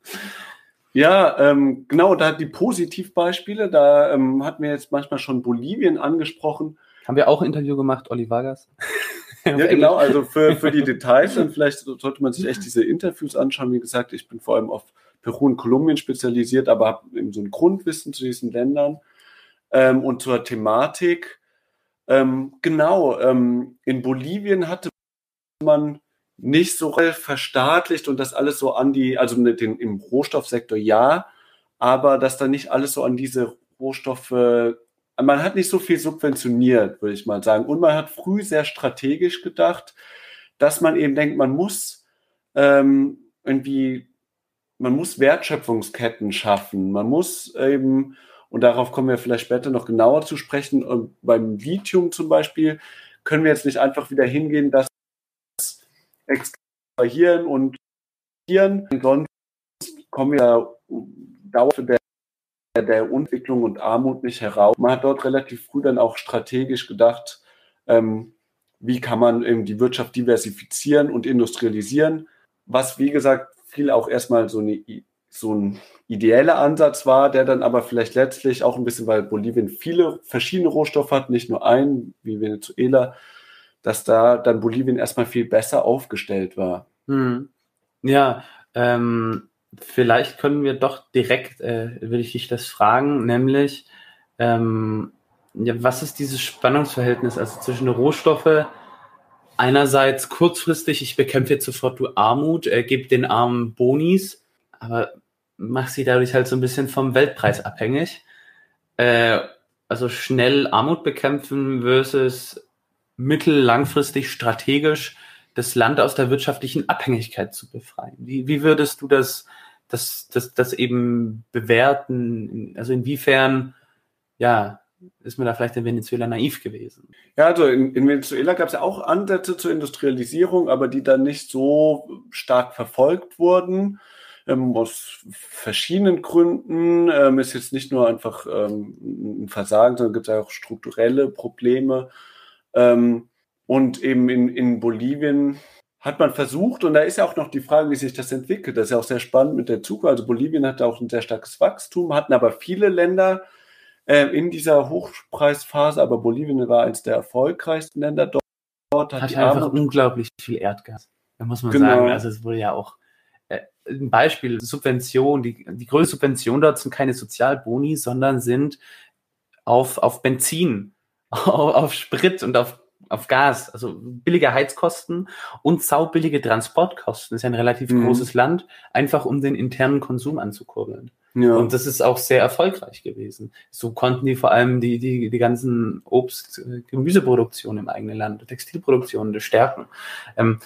Ja, 0.94 1.38
ähm, 1.40 1.86
genau, 1.88 2.16
da 2.16 2.32
die 2.32 2.46
Positivbeispiele, 2.46 3.70
da 3.70 4.14
ähm, 4.14 4.44
hatten 4.46 4.64
wir 4.64 4.72
jetzt 4.72 4.92
manchmal 4.92 5.20
schon 5.20 5.42
Bolivien 5.42 5.98
angesprochen. 5.98 6.78
Haben 7.08 7.16
wir 7.16 7.28
auch 7.28 7.41
ein 7.41 7.47
Interview 7.47 7.76
gemacht, 7.76 8.12
Olli 8.12 8.30
Vargas? 8.30 8.70
Ja, 9.43 9.58
genau, 9.58 9.95
also 9.95 10.24
für, 10.24 10.56
für 10.56 10.70
die 10.70 10.84
Details, 10.84 11.34
dann 11.34 11.49
vielleicht 11.49 11.80
sollte 11.80 12.22
man 12.22 12.32
sich 12.32 12.45
echt 12.45 12.64
diese 12.64 12.84
Interviews 12.84 13.36
anschauen. 13.36 13.74
Wie 13.74 13.80
gesagt, 13.80 14.14
ich 14.14 14.28
bin 14.28 14.39
vor 14.39 14.56
allem 14.56 14.70
auf 14.70 14.93
Peru 15.24 15.47
und 15.47 15.58
Kolumbien 15.58 15.97
spezialisiert, 15.97 16.70
aber 16.70 16.86
habe 16.88 17.20
eben 17.20 17.34
so 17.34 17.41
ein 17.41 17.49
Grundwissen 17.49 18.14
zu 18.14 18.24
diesen 18.24 18.52
Ländern 18.52 18.99
ähm, 19.72 20.04
und 20.04 20.22
zur 20.22 20.43
Thematik. 20.43 21.39
Ähm, 22.08 22.54
genau, 22.62 23.20
ähm, 23.20 23.80
in 23.84 24.04
Bolivien 24.04 24.68
hatte 24.68 24.89
man 25.64 26.02
nicht 26.38 26.78
so 26.78 26.91
verstaatlicht 26.93 28.08
und 28.08 28.20
das 28.20 28.34
alles 28.34 28.60
so 28.60 28.74
an 28.74 28.93
die, 28.93 29.18
also 29.18 29.41
den, 29.54 29.78
im 29.78 29.97
Rohstoffsektor 29.97 30.78
ja, 30.78 31.28
aber 31.78 32.18
dass 32.18 32.38
da 32.38 32.47
nicht 32.47 32.72
alles 32.72 32.93
so 32.93 33.04
an 33.04 33.16
diese 33.16 33.58
Rohstoffe, 33.80 34.76
man 35.20 35.43
hat 35.43 35.55
nicht 35.55 35.70
so 35.70 35.80
viel 35.80 35.99
subventioniert, 35.99 37.01
würde 37.01 37.14
ich 37.14 37.26
mal 37.26 37.43
sagen. 37.43 37.66
Und 37.66 37.80
man 37.80 37.93
hat 37.93 38.09
früh 38.09 38.43
sehr 38.43 38.66
strategisch 38.66 39.41
gedacht, 39.41 39.95
dass 40.57 40.82
man 40.82 40.95
eben 40.95 41.16
denkt, 41.16 41.38
man 41.38 41.51
muss 41.51 42.05
ähm, 42.55 43.18
irgendwie, 43.43 44.09
man 44.78 44.95
muss 44.95 45.20
Wertschöpfungsketten 45.20 46.32
schaffen, 46.32 46.91
man 46.91 47.07
muss 47.07 47.55
eben, 47.55 48.18
und 48.49 48.62
darauf 48.62 48.91
kommen 48.91 49.09
wir 49.09 49.18
vielleicht 49.18 49.45
später 49.45 49.70
noch 49.70 49.86
genauer 49.86 50.26
zu 50.26 50.38
sprechen, 50.38 50.84
und 50.84 51.16
beim 51.22 51.57
Lithium 51.57 52.12
zum 52.12 52.30
Beispiel, 52.30 52.80
können 53.24 53.43
wir 53.43 53.51
jetzt 53.51 53.66
nicht 53.66 53.78
einfach 53.78 54.12
wieder 54.12 54.26
hingehen, 54.26 54.72
dass 54.72 54.88
extrahieren 56.28 57.45
und 57.45 57.78
sonst 59.01 59.28
kommen 60.09 60.34
wir 60.34 60.76
Dauer 60.88 61.72
der, 62.76 63.11
Entwicklung 63.11 63.63
und 63.63 63.80
Armut 63.80 64.24
nicht 64.24 64.41
heraus. 64.41 64.78
Man 64.78 64.91
hat 64.91 65.03
dort 65.03 65.26
relativ 65.26 65.65
früh 65.65 65.82
dann 65.82 65.97
auch 65.97 66.17
strategisch 66.17 66.88
gedacht, 66.88 67.41
ähm, 67.88 68.34
wie 68.80 68.99
kann 68.99 69.19
man 69.19 69.43
eben 69.43 69.65
die 69.65 69.80
Wirtschaft 69.80 70.15
diversifizieren 70.15 71.11
und 71.11 71.26
industrialisieren, 71.26 72.28
was 72.65 72.97
wie 72.97 73.11
gesagt 73.11 73.55
viel 73.65 73.91
auch 73.91 74.07
erstmal 74.09 74.49
so, 74.49 74.59
eine, 74.59 74.84
so 75.30 75.53
ein 75.53 75.80
ideeller 76.07 76.57
Ansatz 76.57 77.05
war, 77.05 77.30
der 77.30 77.45
dann 77.45 77.63
aber 77.63 77.84
vielleicht 77.84 78.15
letztlich 78.15 78.63
auch 78.63 78.78
ein 78.78 78.84
bisschen, 78.84 79.07
weil 79.07 79.24
Bolivien 79.24 79.69
viele 79.69 80.19
verschiedene 80.24 80.69
Rohstoffe 80.69 81.11
hat, 81.11 81.30
nicht 81.30 81.49
nur 81.49 81.65
einen 81.65 82.15
wie 82.24 82.41
Venezuela, 82.41 83.15
dass 83.82 84.03
da 84.03 84.38
dann 84.38 84.59
Bolivien 84.59 84.97
erstmal 84.97 85.26
viel 85.26 85.45
besser 85.45 85.86
aufgestellt 85.86 86.57
war. 86.57 86.88
Hm. 87.07 87.49
Ja, 88.01 88.43
ähm, 88.74 89.49
vielleicht 89.80 90.38
können 90.38 90.63
wir 90.63 90.74
doch 90.74 91.09
direkt, 91.11 91.61
äh, 91.61 92.01
würde 92.01 92.19
ich 92.19 92.34
dich 92.34 92.47
das 92.47 92.67
fragen, 92.67 93.26
nämlich, 93.26 93.86
ähm, 94.39 95.13
ja, 95.53 95.82
was 95.82 96.03
ist 96.03 96.19
dieses 96.19 96.41
Spannungsverhältnis 96.41 97.38
also 97.38 97.59
zwischen 97.59 97.88
Rohstoffe, 97.88 98.65
einerseits 99.57 100.30
kurzfristig, 100.30 101.01
ich 101.01 101.15
bekämpfe 101.15 101.53
jetzt 101.53 101.65
sofort 101.65 101.99
du 101.99 102.09
Armut, 102.15 102.67
äh, 102.67 102.84
gebe 102.84 103.07
den 103.07 103.26
Armen 103.26 103.74
Bonis, 103.76 104.43
aber 104.80 105.11
mach 105.57 105.88
sie 105.88 106.03
dadurch 106.03 106.34
halt 106.34 106.47
so 106.47 106.55
ein 106.55 106.61
bisschen 106.61 106.88
vom 106.88 107.13
Weltpreis 107.13 107.63
abhängig. 107.63 108.24
Äh, 108.97 109.39
also 109.88 110.09
schnell 110.09 110.67
Armut 110.67 111.03
bekämpfen 111.03 111.82
versus 111.82 112.65
mittel-langfristig 113.17 114.32
strategisch 114.32 115.15
das 115.54 115.76
Land 115.76 115.99
aus 115.99 116.16
der 116.16 116.30
wirtschaftlichen 116.30 116.88
Abhängigkeit 116.89 117.54
zu 117.54 117.70
befreien. 117.70 118.16
Wie, 118.18 118.47
wie 118.47 118.64
würdest 118.64 119.02
du 119.02 119.08
das, 119.08 119.45
das, 119.88 120.28
das, 120.30 120.54
das 120.54 120.74
eben 120.74 121.43
bewerten? 121.52 122.74
Also 122.78 122.93
inwiefern, 122.93 123.76
ja, 124.38 124.82
ist 125.24 125.38
man 125.38 125.47
da 125.47 125.54
vielleicht 125.54 125.78
in 125.78 125.86
Venezuela 125.86 126.28
naiv 126.28 126.64
gewesen? 126.64 127.10
Ja, 127.36 127.47
also 127.47 127.68
in, 127.68 127.95
in 127.95 128.08
Venezuela 128.08 128.54
gab 128.54 128.68
es 128.68 128.74
ja 128.74 128.82
auch 128.82 129.02
Ansätze 129.02 129.58
zur 129.58 129.72
Industrialisierung, 129.72 130.70
aber 130.70 130.88
die 130.88 131.04
dann 131.04 131.24
nicht 131.24 131.49
so 131.49 132.24
stark 132.30 132.76
verfolgt 132.76 133.39
wurden. 133.39 133.99
Ähm, 134.47 134.76
aus 134.76 135.20
verschiedenen 135.32 136.22
Gründen 136.22 137.10
ähm, 137.10 137.39
ist 137.39 137.54
jetzt 137.54 137.74
nicht 137.74 137.91
nur 137.91 138.08
einfach 138.08 138.45
ähm, 138.47 139.43
ein 139.43 139.49
Versagen, 139.49 139.97
sondern 139.97 140.14
gibt 140.14 140.28
es 140.28 140.34
auch 140.34 140.52
strukturelle 140.52 141.30
Probleme. 141.30 142.10
Ähm, 142.74 143.30
und 143.72 144.03
eben 144.03 144.28
in, 144.28 144.49
in 144.49 144.82
Bolivien 144.82 145.57
hat 146.01 146.19
man 146.19 146.34
versucht, 146.34 146.84
und 146.84 146.93
da 146.93 147.03
ist 147.03 147.19
ja 147.19 147.24
auch 147.24 147.38
noch 147.38 147.47
die 147.47 147.61
Frage, 147.61 147.89
wie 147.89 147.95
sich 147.95 148.11
das 148.11 148.34
entwickelt. 148.34 148.76
Das 148.76 148.88
ist 148.88 148.91
ja 148.91 148.97
auch 148.97 149.05
sehr 149.05 149.22
spannend 149.22 149.55
mit 149.55 149.69
der 149.69 149.82
Zukunft. 149.82 150.11
Also 150.11 150.28
Bolivien 150.28 150.65
hat 150.65 150.82
auch 150.82 150.99
ein 150.99 151.07
sehr 151.07 151.22
starkes 151.22 151.61
Wachstum, 151.61 152.13
hatten 152.13 152.34
aber 152.34 152.51
viele 152.51 152.89
Länder 152.89 153.43
äh, 154.07 154.26
in 154.38 154.51
dieser 154.51 154.89
Hochpreisphase, 154.89 156.01
aber 156.01 156.17
Bolivien 156.17 156.67
war 156.67 156.84
eines 156.84 157.01
der 157.03 157.15
erfolgreichsten 157.15 158.01
Länder 158.01 158.28
dort. 158.28 158.43
hat, 158.93 159.13
hat 159.13 159.38
einfach 159.38 159.61
Armut 159.61 159.80
unglaublich 159.80 160.28
viel 160.41 160.57
Erdgas. 160.57 161.07
Da 161.38 161.45
muss 161.45 161.63
man 161.63 161.72
genau. 161.72 161.86
sagen, 161.86 162.09
also 162.09 162.28
es 162.28 162.43
wurde 162.43 162.57
ja 162.57 162.74
auch 162.74 162.97
äh, 163.47 163.61
ein 163.88 164.09
Beispiel, 164.09 164.59
Subvention, 164.59 165.43
die, 165.43 165.65
die 165.65 165.86
größte 165.86 166.17
Subvention 166.17 166.59
dort 166.59 166.78
sind 166.78 166.91
keine 166.91 167.13
Sozialboni, 167.13 167.95
sondern 167.95 168.41
sind 168.41 168.80
auf, 169.63 169.97
auf 169.97 170.22
Benzin, 170.22 170.93
auf, 171.30 171.74
auf 171.74 171.93
Sprit 171.93 172.43
und 172.43 172.57
auf 172.57 172.81
auf 173.12 173.28
Gas, 173.28 173.70
also 173.70 173.95
billige 174.01 174.53
Heizkosten 174.53 175.30
und 175.62 175.84
saubillige 175.84 176.41
Transportkosten. 176.41 177.36
Das 177.36 177.39
ist 177.39 177.43
ja 177.43 177.49
ein 177.49 177.55
relativ 177.55 177.91
mhm. 177.91 178.05
großes 178.05 178.34
Land, 178.34 178.68
einfach 178.93 179.26
um 179.26 179.41
den 179.41 179.55
internen 179.55 179.99
Konsum 179.99 180.39
anzukurbeln. 180.39 181.12
Ja. 181.34 181.55
Und 181.55 181.72
das 181.72 181.88
ist 181.88 182.01
auch 182.01 182.18
sehr 182.18 182.41
erfolgreich 182.41 183.03
gewesen. 183.03 183.53
So 183.70 183.91
konnten 183.91 184.26
die 184.26 184.36
vor 184.36 184.51
allem 184.51 184.82
die, 184.82 184.99
die, 184.99 185.30
die 185.30 185.38
ganzen 185.38 186.01
Obst-, 186.03 186.62
Gemüseproduktion 186.88 187.78
im 187.78 187.88
eigenen 187.88 188.18
Land, 188.18 188.47
Textilproduktion 188.47 189.39
stärken. 189.39 189.86
Ähm, 190.36 190.59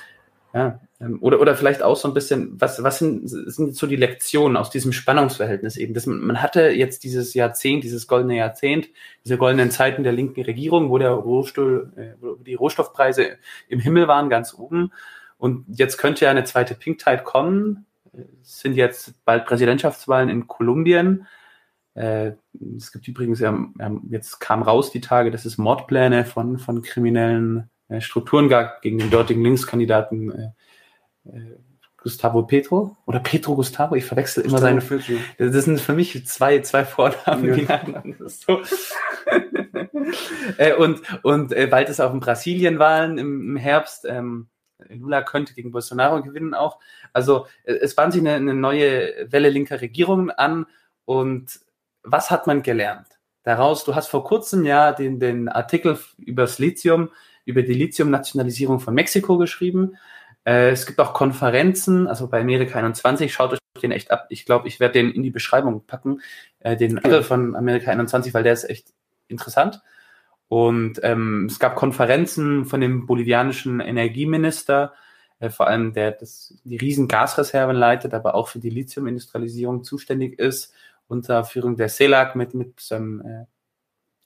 ja, 0.53 0.79
oder, 1.19 1.39
oder 1.41 1.55
vielleicht 1.55 1.83
auch 1.83 1.95
so 1.95 2.07
ein 2.07 2.13
bisschen, 2.13 2.59
was, 2.59 2.81
was 2.83 2.99
sind, 2.99 3.27
sind 3.27 3.75
so 3.75 3.87
die 3.87 3.95
Lektionen 3.95 4.57
aus 4.57 4.69
diesem 4.69 4.93
Spannungsverhältnis 4.93 5.77
eben? 5.77 5.93
Das, 5.93 6.05
man 6.05 6.41
hatte 6.41 6.69
jetzt 6.69 7.03
dieses 7.03 7.33
Jahrzehnt, 7.33 7.83
dieses 7.83 8.07
goldene 8.07 8.37
Jahrzehnt, 8.37 8.89
diese 9.23 9.37
goldenen 9.37 9.71
Zeiten 9.71 10.03
der 10.03 10.13
linken 10.13 10.41
Regierung, 10.43 10.89
wo 10.89 10.97
der 10.97 11.11
Rohstoff, 11.11 11.83
äh, 11.97 12.13
wo 12.19 12.35
die 12.35 12.53
Rohstoffpreise 12.53 13.37
im 13.67 13.79
Himmel 13.79 14.07
waren, 14.07 14.29
ganz 14.29 14.53
oben. 14.53 14.91
Und 15.37 15.65
jetzt 15.67 15.97
könnte 15.97 16.25
ja 16.25 16.31
eine 16.31 16.45
zweite 16.45 16.75
Pink 16.75 17.03
kommen. 17.23 17.85
Es 18.41 18.59
sind 18.59 18.75
jetzt 18.75 19.13
bald 19.25 19.45
Präsidentschaftswahlen 19.45 20.29
in 20.29 20.47
Kolumbien. 20.47 21.27
Äh, 21.93 22.33
es 22.77 22.91
gibt 22.91 23.07
übrigens, 23.07 23.43
jetzt 24.09 24.39
kam 24.39 24.63
raus 24.63 24.91
die 24.91 25.01
Tage, 25.01 25.31
dass 25.31 25.45
es 25.45 25.57
Mordpläne 25.57 26.25
von, 26.25 26.57
von 26.57 26.81
kriminellen 26.81 27.69
äh, 27.87 28.01
Strukturen 28.01 28.49
gab 28.49 28.81
gegen 28.81 28.97
den 28.97 29.11
dortigen 29.11 29.43
Linkskandidaten 29.43 30.31
äh, 30.31 30.49
Gustavo 31.97 32.43
Petro 32.43 32.95
oder 33.07 33.19
Petro 33.19 33.55
Gustavo, 33.55 33.95
ich 33.95 34.05
verwechsel 34.05 34.45
immer 34.45 34.59
seine. 34.59 34.82
Petro. 34.82 35.13
Das 35.39 35.65
sind 35.65 35.82
für 35.82 35.93
mich 35.93 36.26
zwei, 36.28 36.59
zwei 36.59 36.86
Vornamen, 36.86 37.67
ja. 37.67 37.78
die 37.80 38.15
so. 38.28 38.61
äh, 40.57 40.76
und 40.76 41.01
und 41.23 41.51
äh, 41.51 41.65
bald 41.65 41.89
ist 41.89 41.99
auch 41.99 42.13
in 42.13 42.19
Brasilien 42.19 42.78
Wahlen 42.78 43.17
im, 43.17 43.41
im 43.49 43.57
Herbst. 43.57 44.05
Ähm, 44.07 44.49
Lula 44.89 45.23
könnte 45.23 45.53
gegen 45.53 45.71
Bolsonaro 45.71 46.21
gewinnen 46.21 46.53
auch. 46.53 46.80
Also 47.11 47.47
äh, 47.63 47.73
es 47.73 47.95
bahnt 47.95 48.13
sich 48.13 48.21
eine, 48.21 48.36
eine 48.36 48.53
neue 48.53 49.32
Welle 49.32 49.49
linker 49.49 49.82
Regierungen 49.82 50.30
an. 50.30 50.67
Und 51.05 51.59
was 52.03 52.30
hat 52.30 52.45
man 52.45 52.61
gelernt? 52.61 53.07
Daraus, 53.43 53.84
du 53.84 53.95
hast 53.95 54.09
vor 54.09 54.23
kurzem 54.23 54.63
ja 54.63 54.91
den, 54.91 55.19
den 55.19 55.49
Artikel 55.49 55.97
über 56.17 56.43
das 56.43 56.59
Lithium 56.59 57.09
über 57.45 57.61
die 57.61 57.73
Lithium-Nationalisierung 57.73 58.80
von 58.80 58.95
Mexiko 58.95 59.38
geschrieben. 59.38 59.97
Äh, 60.45 60.69
es 60.69 60.85
gibt 60.85 60.99
auch 60.99 61.13
Konferenzen, 61.13 62.07
also 62.07 62.27
bei 62.27 62.39
Amerika 62.39 62.79
21, 62.79 63.33
schaut 63.33 63.53
euch 63.53 63.59
den 63.81 63.91
echt 63.91 64.11
ab. 64.11 64.27
Ich 64.29 64.45
glaube, 64.45 64.67
ich 64.67 64.79
werde 64.79 64.93
den 64.93 65.11
in 65.11 65.23
die 65.23 65.31
Beschreibung 65.31 65.85
packen, 65.85 66.21
äh, 66.59 66.77
den 66.77 66.97
Artikel 66.97 67.23
von 67.23 67.55
Amerika 67.55 67.91
21, 67.91 68.33
weil 68.33 68.43
der 68.43 68.53
ist 68.53 68.69
echt 68.69 68.93
interessant. 69.27 69.81
Und 70.47 70.99
ähm, 71.03 71.47
es 71.49 71.59
gab 71.59 71.75
Konferenzen 71.75 72.65
von 72.65 72.79
dem 72.79 73.07
bolivianischen 73.07 73.79
Energieminister, 73.79 74.93
äh, 75.39 75.49
vor 75.49 75.67
allem 75.67 75.93
der 75.93 76.11
das, 76.11 76.53
die 76.63 76.77
riesen 76.77 77.07
Gasreserven 77.07 77.75
leitet, 77.75 78.13
aber 78.13 78.35
auch 78.35 78.47
für 78.47 78.59
die 78.59 78.69
Lithiumindustrialisierung 78.69 79.83
zuständig 79.83 80.39
ist, 80.39 80.73
unter 81.07 81.43
Führung 81.43 81.75
der 81.75 81.89
CELAC 81.89 82.35
mit, 82.35 82.53
mit 82.53 82.79
seinem 82.79 83.21
äh, 83.21 83.45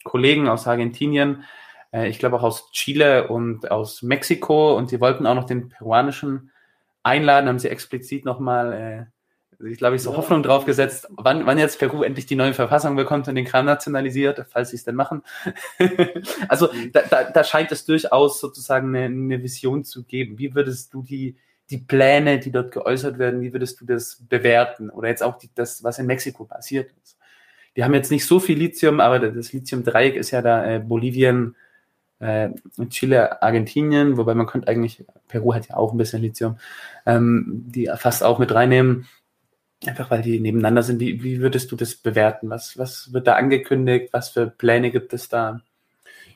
Kollegen 0.03 0.47
aus 0.49 0.67
Argentinien 0.67 1.43
äh, 1.91 2.07
ich 2.07 2.19
glaube 2.19 2.37
auch 2.37 2.43
aus 2.43 2.71
Chile 2.71 3.27
und 3.27 3.71
aus 3.71 4.01
Mexiko 4.01 4.75
und 4.77 4.91
die 4.91 4.99
wollten 4.99 5.25
auch 5.25 5.35
noch 5.35 5.45
den 5.45 5.69
peruanischen 5.69 6.51
einladen, 7.03 7.47
haben 7.47 7.59
sie 7.59 7.69
explizit 7.69 8.25
nochmal, 8.25 9.09
äh, 9.61 9.67
ich 9.67 9.77
glaube, 9.77 9.95
ich 9.95 10.03
so 10.03 10.11
ja. 10.11 10.17
Hoffnung 10.17 10.43
drauf 10.43 10.65
gesetzt, 10.65 11.07
wann, 11.11 11.45
wann 11.45 11.57
jetzt 11.57 11.79
Peru 11.79 12.03
endlich 12.03 12.25
die 12.25 12.35
neue 12.35 12.53
Verfassung 12.53 12.95
bekommt 12.95 13.27
und 13.27 13.35
den 13.35 13.45
Kram 13.45 13.65
nationalisiert, 13.65 14.45
falls 14.49 14.69
sie 14.69 14.77
es 14.77 14.85
denn 14.85 14.95
machen. 14.95 15.21
also 16.47 16.71
mhm. 16.71 16.91
da, 16.93 17.01
da, 17.09 17.23
da 17.25 17.43
scheint 17.43 17.71
es 17.71 17.85
durchaus 17.85 18.39
sozusagen 18.39 18.95
eine, 18.95 19.05
eine 19.05 19.43
Vision 19.43 19.83
zu 19.83 20.03
geben. 20.03 20.37
Wie 20.37 20.55
würdest 20.55 20.93
du 20.93 21.03
die, 21.03 21.35
die 21.69 21.79
Pläne, 21.79 22.39
die 22.39 22.51
dort 22.51 22.71
geäußert 22.71 23.19
werden, 23.19 23.41
wie 23.41 23.51
würdest 23.53 23.81
du 23.81 23.85
das 23.85 24.23
bewerten? 24.29 24.89
Oder 24.89 25.09
jetzt 25.09 25.23
auch 25.23 25.37
die, 25.37 25.49
das, 25.53 25.83
was 25.83 25.99
in 25.99 26.05
Mexiko 26.05 26.45
passiert 26.45 26.91
ist. 27.03 27.17
Die 27.75 27.83
haben 27.83 27.93
jetzt 27.93 28.11
nicht 28.11 28.25
so 28.25 28.39
viel 28.39 28.57
Lithium, 28.57 28.99
aber 28.99 29.19
das 29.19 29.53
Lithium-Dreieck 29.53 30.15
ist 30.15 30.31
ja 30.31 30.41
da 30.41 30.65
äh, 30.65 30.79
Bolivien, 30.79 31.55
äh, 32.19 32.49
Chile, 32.89 33.41
Argentinien, 33.41 34.17
wobei 34.17 34.33
man 34.33 34.47
könnte 34.47 34.67
eigentlich, 34.67 35.03
Peru 35.27 35.53
hat 35.53 35.69
ja 35.69 35.77
auch 35.77 35.91
ein 35.91 35.97
bisschen 35.97 36.21
Lithium, 36.21 36.57
ähm, 37.05 37.65
die 37.67 37.89
fast 37.97 38.23
auch 38.23 38.39
mit 38.39 38.53
reinnehmen, 38.53 39.07
einfach 39.85 40.11
weil 40.11 40.21
die 40.21 40.39
nebeneinander 40.39 40.83
sind. 40.83 40.99
Wie, 40.99 41.23
wie 41.23 41.39
würdest 41.39 41.71
du 41.71 41.75
das 41.75 41.95
bewerten? 41.95 42.49
Was, 42.49 42.77
was 42.77 43.13
wird 43.13 43.27
da 43.27 43.35
angekündigt? 43.35 44.09
Was 44.11 44.29
für 44.29 44.47
Pläne 44.47 44.91
gibt 44.91 45.13
es 45.13 45.29
da? 45.29 45.61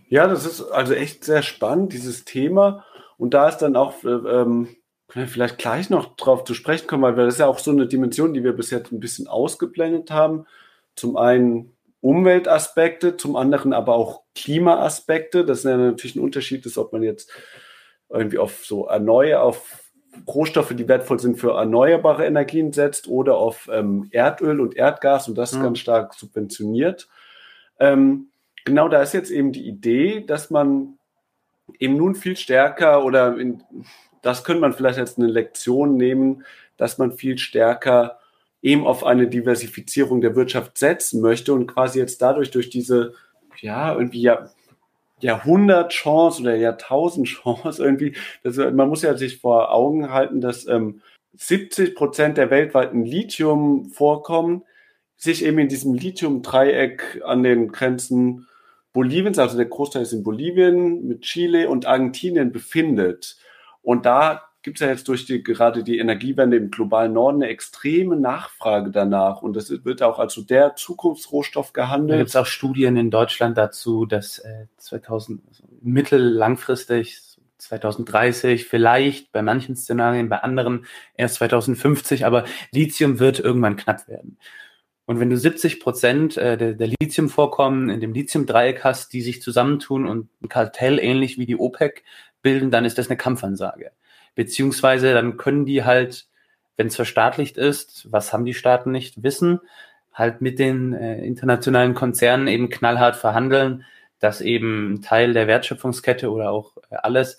Ja, 0.09 0.27
das 0.27 0.45
ist 0.45 0.61
also 0.61 0.93
echt 0.93 1.23
sehr 1.23 1.41
spannend, 1.41 1.93
dieses 1.93 2.25
Thema. 2.25 2.85
Und 3.17 3.33
da 3.33 3.49
ist 3.49 3.57
dann 3.57 3.75
auch, 3.75 4.03
äh, 4.03 4.09
ähm, 4.09 4.69
vielleicht 5.09 5.57
gleich 5.57 5.89
noch 5.89 6.15
drauf 6.15 6.43
zu 6.43 6.53
sprechen 6.53 6.87
kommen, 6.87 7.03
weil 7.03 7.15
das 7.15 7.35
ist 7.35 7.39
ja 7.39 7.47
auch 7.47 7.59
so 7.59 7.71
eine 7.71 7.87
Dimension, 7.87 8.33
die 8.33 8.43
wir 8.43 8.53
bis 8.53 8.71
jetzt 8.71 8.91
ein 8.91 8.99
bisschen 8.99 9.27
ausgeblendet 9.27 10.11
haben. 10.11 10.45
Zum 10.95 11.17
einen 11.17 11.71
Umweltaspekte, 12.03 13.15
zum 13.15 13.37
anderen 13.37 13.71
aber 13.71 13.95
auch 13.95 14.23
Klimaaspekte. 14.35 15.45
Das 15.45 15.59
ist 15.59 15.63
ja 15.63 15.77
natürlich 15.77 16.17
ein 16.17 16.23
Unterschied, 16.23 16.65
ist, 16.65 16.77
ob 16.77 16.91
man 16.91 17.01
jetzt 17.01 17.31
irgendwie 18.09 18.39
auf 18.39 18.65
so 18.65 18.87
erneuer, 18.87 19.41
auf 19.41 19.79
Rohstoffe, 20.27 20.75
die 20.75 20.89
wertvoll 20.89 21.19
sind 21.19 21.39
für 21.39 21.53
erneuerbare 21.53 22.25
Energien 22.25 22.73
setzt 22.73 23.07
oder 23.07 23.37
auf 23.37 23.69
ähm, 23.71 24.09
Erdöl 24.11 24.59
und 24.59 24.75
Erdgas 24.75 25.29
und 25.29 25.37
das 25.37 25.53
mhm. 25.53 25.63
ganz 25.63 25.79
stark 25.79 26.13
subventioniert. 26.13 27.07
Ähm, 27.79 28.27
genau 28.65 28.89
da 28.89 29.01
ist 29.01 29.13
jetzt 29.13 29.31
eben 29.31 29.53
die 29.53 29.65
Idee, 29.65 30.25
dass 30.25 30.49
man 30.49 30.99
eben 31.79 31.95
nun 31.95 32.15
viel 32.15 32.35
stärker 32.35 33.05
oder 33.05 33.37
in, 33.37 33.63
das 34.21 34.43
könnte 34.43 34.59
man 34.59 34.73
vielleicht 34.73 34.99
als 34.99 35.17
eine 35.17 35.27
Lektion 35.27 35.95
nehmen, 35.95 36.43
dass 36.75 36.97
man 36.97 37.13
viel 37.13 37.37
stärker 37.37 38.19
eben 38.63 38.87
auf 38.87 39.03
eine 39.03 39.27
Diversifizierung 39.27 40.21
der 40.21 40.35
Wirtschaft 40.35 40.77
setzen 40.77 41.21
möchte 41.21 41.53
und 41.53 41.67
quasi 41.67 41.99
jetzt 41.99 42.21
dadurch 42.21 42.49
durch 42.49 42.69
diese, 42.69 43.13
ja, 43.59 43.93
irgendwie 43.93 44.21
ja, 44.21 44.49
Jahrhundertchance 45.19 46.41
oder 46.41 46.55
Jahrtausendchance 46.55 47.83
irgendwie, 47.83 48.15
das, 48.41 48.57
man 48.57 48.89
muss 48.89 49.03
ja 49.03 49.15
sich 49.15 49.39
vor 49.39 49.71
Augen 49.71 50.11
halten, 50.11 50.41
dass 50.41 50.65
ähm, 50.67 51.01
70 51.35 51.93
Prozent 51.95 52.37
der 52.37 52.49
weltweiten 52.49 53.05
Lithium-Vorkommen 53.05 54.63
sich 55.17 55.43
eben 55.43 55.59
in 55.59 55.67
diesem 55.67 55.93
Lithium-Dreieck 55.93 57.21
an 57.25 57.43
den 57.43 57.69
Grenzen 57.69 58.47
Boliviens, 58.93 59.39
also 59.39 59.57
der 59.57 59.65
Großteil 59.65 60.03
ist 60.03 60.13
in 60.13 60.23
Bolivien, 60.23 61.05
mit 61.07 61.21
Chile 61.21 61.67
und 61.67 61.85
Argentinien 61.85 62.51
befindet. 62.51 63.37
Und 63.81 64.05
da 64.05 64.43
gibt 64.63 64.77
es 64.77 64.85
ja 64.85 64.91
jetzt 64.91 65.07
durch 65.09 65.25
die, 65.25 65.43
gerade 65.43 65.83
die 65.83 65.99
Energiewende 65.99 66.57
im 66.57 66.71
globalen 66.71 67.13
Norden 67.13 67.43
eine 67.43 67.51
extreme 67.51 68.15
Nachfrage 68.15 68.91
danach. 68.91 69.41
Und 69.41 69.55
das 69.55 69.69
wird 69.83 70.01
auch 70.01 70.19
als 70.19 70.33
so 70.33 70.41
der 70.41 70.75
Zukunftsrohstoff 70.75 71.73
gehandelt. 71.73 72.11
Da 72.11 72.17
gibt 72.17 72.29
es 72.29 72.35
auch 72.37 72.45
Studien 72.45 72.95
in 72.95 73.11
Deutschland 73.11 73.57
dazu, 73.57 74.05
dass 74.05 74.39
äh, 74.39 74.67
2000, 74.77 75.41
also 75.47 75.63
mittellangfristig 75.81 77.19
2030, 77.57 78.65
vielleicht 78.65 79.31
bei 79.33 79.41
manchen 79.41 79.75
Szenarien, 79.75 80.29
bei 80.29 80.39
anderen 80.39 80.85
erst 81.15 81.35
2050, 81.35 82.25
aber 82.25 82.45
Lithium 82.71 83.19
wird 83.19 83.39
irgendwann 83.39 83.75
knapp 83.75 84.07
werden. 84.07 84.37
Und 85.05 85.19
wenn 85.19 85.29
du 85.29 85.37
70 85.37 85.81
Prozent 85.81 86.37
äh, 86.37 86.57
der, 86.57 86.73
der 86.73 86.87
Lithiumvorkommen 86.87 87.89
in 87.89 87.99
dem 87.99 88.13
Lithium-Dreieck 88.13 88.85
hast, 88.85 89.11
die 89.11 89.21
sich 89.21 89.41
zusammentun 89.41 90.07
und 90.07 90.29
ein 90.41 90.47
Kartell 90.47 90.99
ähnlich 90.99 91.37
wie 91.37 91.45
die 91.45 91.57
OPEC 91.57 92.03
bilden, 92.41 92.71
dann 92.71 92.85
ist 92.85 92.97
das 92.97 93.09
eine 93.09 93.17
Kampfansage. 93.17 93.91
Beziehungsweise 94.35 95.13
dann 95.13 95.37
können 95.37 95.65
die 95.65 95.83
halt, 95.83 96.27
wenn 96.77 96.87
es 96.87 96.95
verstaatlicht 96.95 97.57
ist, 97.57 98.11
was 98.11 98.33
haben 98.33 98.45
die 98.45 98.53
Staaten 98.53 98.91
nicht, 98.91 99.23
wissen, 99.23 99.59
halt 100.13 100.41
mit 100.41 100.59
den 100.59 100.93
äh, 100.93 101.23
internationalen 101.25 101.93
Konzernen 101.93 102.47
eben 102.47 102.69
knallhart 102.69 103.15
verhandeln, 103.15 103.85
dass 104.19 104.41
eben 104.41 104.93
ein 104.93 105.01
Teil 105.01 105.33
der 105.33 105.47
Wertschöpfungskette 105.47 106.31
oder 106.31 106.51
auch 106.51 106.77
äh, 106.89 106.95
alles, 106.95 107.37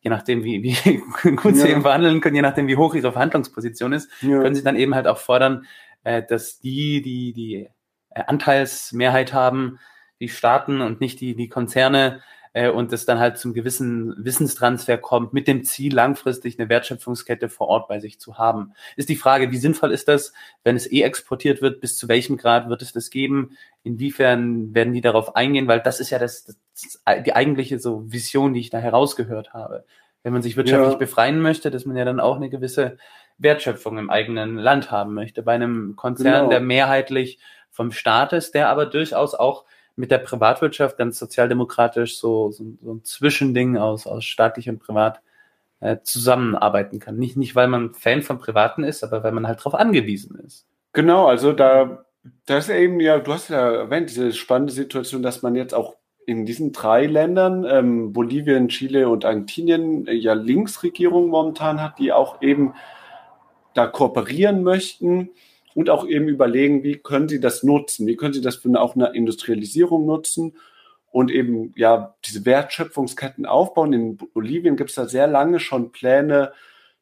je 0.00 0.10
nachdem 0.10 0.44
wie, 0.44 0.62
wie 0.62 1.30
gut 1.36 1.56
sie 1.56 1.68
ja. 1.68 1.72
eben 1.72 1.82
verhandeln 1.82 2.20
können, 2.20 2.36
je 2.36 2.42
nachdem 2.42 2.66
wie 2.68 2.76
hoch 2.76 2.94
ihre 2.94 3.12
Verhandlungsposition 3.12 3.92
ist, 3.92 4.10
ja. 4.22 4.40
können 4.40 4.54
sie 4.54 4.62
dann 4.62 4.76
eben 4.76 4.94
halt 4.94 5.06
auch 5.06 5.18
fordern, 5.18 5.66
äh, 6.04 6.22
dass 6.22 6.60
die, 6.60 7.02
die 7.02 7.32
die 7.32 7.68
äh, 8.10 8.22
Anteilsmehrheit 8.26 9.32
haben, 9.32 9.78
die 10.20 10.28
Staaten 10.28 10.80
und 10.80 11.00
nicht 11.00 11.20
die, 11.20 11.34
die 11.34 11.48
Konzerne 11.48 12.22
äh, 12.54 12.70
und 12.70 12.92
es 12.92 13.04
dann 13.04 13.18
halt 13.18 13.36
zum 13.36 13.52
gewissen 13.52 14.14
Wissenstransfer 14.16 14.96
kommt, 14.96 15.32
mit 15.32 15.46
dem 15.48 15.64
Ziel, 15.64 15.92
langfristig 15.92 16.58
eine 16.58 16.68
Wertschöpfungskette 16.68 17.48
vor 17.48 17.68
Ort 17.68 17.88
bei 17.88 18.00
sich 18.00 18.20
zu 18.20 18.38
haben. 18.38 18.72
Ist 18.96 19.08
die 19.08 19.16
Frage, 19.16 19.50
wie 19.50 19.58
sinnvoll 19.58 19.92
ist 19.92 20.08
das, 20.08 20.32
wenn 20.62 20.76
es 20.76 20.90
eh 20.90 21.02
exportiert 21.02 21.60
wird, 21.60 21.80
bis 21.80 21.98
zu 21.98 22.08
welchem 22.08 22.36
Grad 22.36 22.68
wird 22.68 22.80
es 22.80 22.92
das 22.92 23.10
geben? 23.10 23.56
Inwiefern 23.82 24.72
werden 24.72 24.94
die 24.94 25.00
darauf 25.00 25.36
eingehen? 25.36 25.66
Weil 25.66 25.80
das 25.80 26.00
ist 26.00 26.10
ja 26.10 26.18
das, 26.18 26.44
das 26.44 27.02
die 27.24 27.34
eigentliche 27.34 27.78
so 27.80 28.10
Vision, 28.10 28.54
die 28.54 28.60
ich 28.60 28.70
da 28.70 28.78
herausgehört 28.78 29.52
habe. 29.52 29.84
Wenn 30.22 30.32
man 30.32 30.40
sich 30.40 30.56
wirtschaftlich 30.56 30.92
ja. 30.92 30.98
befreien 30.98 31.40
möchte, 31.40 31.70
dass 31.70 31.84
man 31.84 31.96
ja 31.96 32.04
dann 32.04 32.20
auch 32.20 32.36
eine 32.36 32.48
gewisse 32.48 32.96
Wertschöpfung 33.36 33.98
im 33.98 34.10
eigenen 34.10 34.56
Land 34.56 34.92
haben 34.92 35.12
möchte. 35.12 35.42
Bei 35.42 35.54
einem 35.54 35.96
Konzern, 35.96 36.34
genau. 36.34 36.48
der 36.50 36.60
mehrheitlich 36.60 37.40
vom 37.70 37.90
Staat 37.90 38.32
ist, 38.32 38.54
der 38.54 38.68
aber 38.68 38.86
durchaus 38.86 39.34
auch 39.34 39.64
mit 39.96 40.10
der 40.10 40.18
Privatwirtschaft 40.18 40.98
ganz 40.98 41.18
sozialdemokratisch 41.18 42.18
so, 42.18 42.50
so, 42.50 42.64
so 42.82 42.94
ein 42.94 43.04
Zwischending 43.04 43.76
aus, 43.76 44.06
aus 44.06 44.24
staatlich 44.24 44.68
und 44.68 44.80
privat 44.80 45.20
äh, 45.80 45.98
zusammenarbeiten 46.02 46.98
kann. 46.98 47.16
Nicht, 47.16 47.36
nicht, 47.36 47.54
weil 47.54 47.68
man 47.68 47.94
Fan 47.94 48.22
von 48.22 48.38
Privaten 48.38 48.84
ist, 48.84 49.04
aber 49.04 49.22
weil 49.22 49.32
man 49.32 49.46
halt 49.46 49.60
darauf 49.60 49.74
angewiesen 49.74 50.38
ist. 50.44 50.66
Genau, 50.92 51.26
also 51.26 51.52
da, 51.52 52.04
das 52.46 52.68
ist 52.68 52.74
eben 52.74 53.00
ja, 53.00 53.18
du 53.18 53.32
hast 53.32 53.50
ja 53.50 53.70
erwähnt, 53.70 54.10
diese 54.10 54.32
spannende 54.32 54.72
Situation, 54.72 55.22
dass 55.22 55.42
man 55.42 55.54
jetzt 55.54 55.74
auch 55.74 55.96
in 56.26 56.46
diesen 56.46 56.72
drei 56.72 57.06
Ländern, 57.06 57.64
ähm, 57.68 58.12
Bolivien, 58.12 58.68
Chile 58.68 59.08
und 59.08 59.24
Argentinien, 59.24 60.06
äh, 60.06 60.14
ja 60.14 60.32
Linksregierungen 60.32 61.30
momentan 61.30 61.82
hat, 61.82 61.98
die 61.98 62.12
auch 62.12 62.40
eben 62.42 62.74
da 63.74 63.86
kooperieren 63.86 64.62
möchten 64.62 65.30
und 65.74 65.90
auch 65.90 66.06
eben 66.06 66.28
überlegen, 66.28 66.82
wie 66.82 66.98
können 66.98 67.28
sie 67.28 67.40
das 67.40 67.62
nutzen, 67.62 68.06
wie 68.06 68.16
können 68.16 68.32
sie 68.32 68.40
das 68.40 68.56
für 68.56 68.68
eine, 68.68 68.80
auch 68.80 68.94
eine 68.94 69.14
Industrialisierung 69.14 70.06
nutzen 70.06 70.56
und 71.10 71.30
eben 71.30 71.74
ja 71.76 72.14
diese 72.24 72.46
Wertschöpfungsketten 72.46 73.44
aufbauen. 73.46 73.92
In 73.92 74.16
Bolivien 74.16 74.76
gibt 74.76 74.90
es 74.90 74.96
da 74.96 75.06
sehr 75.06 75.26
lange 75.26 75.60
schon 75.60 75.92
Pläne, 75.92 76.52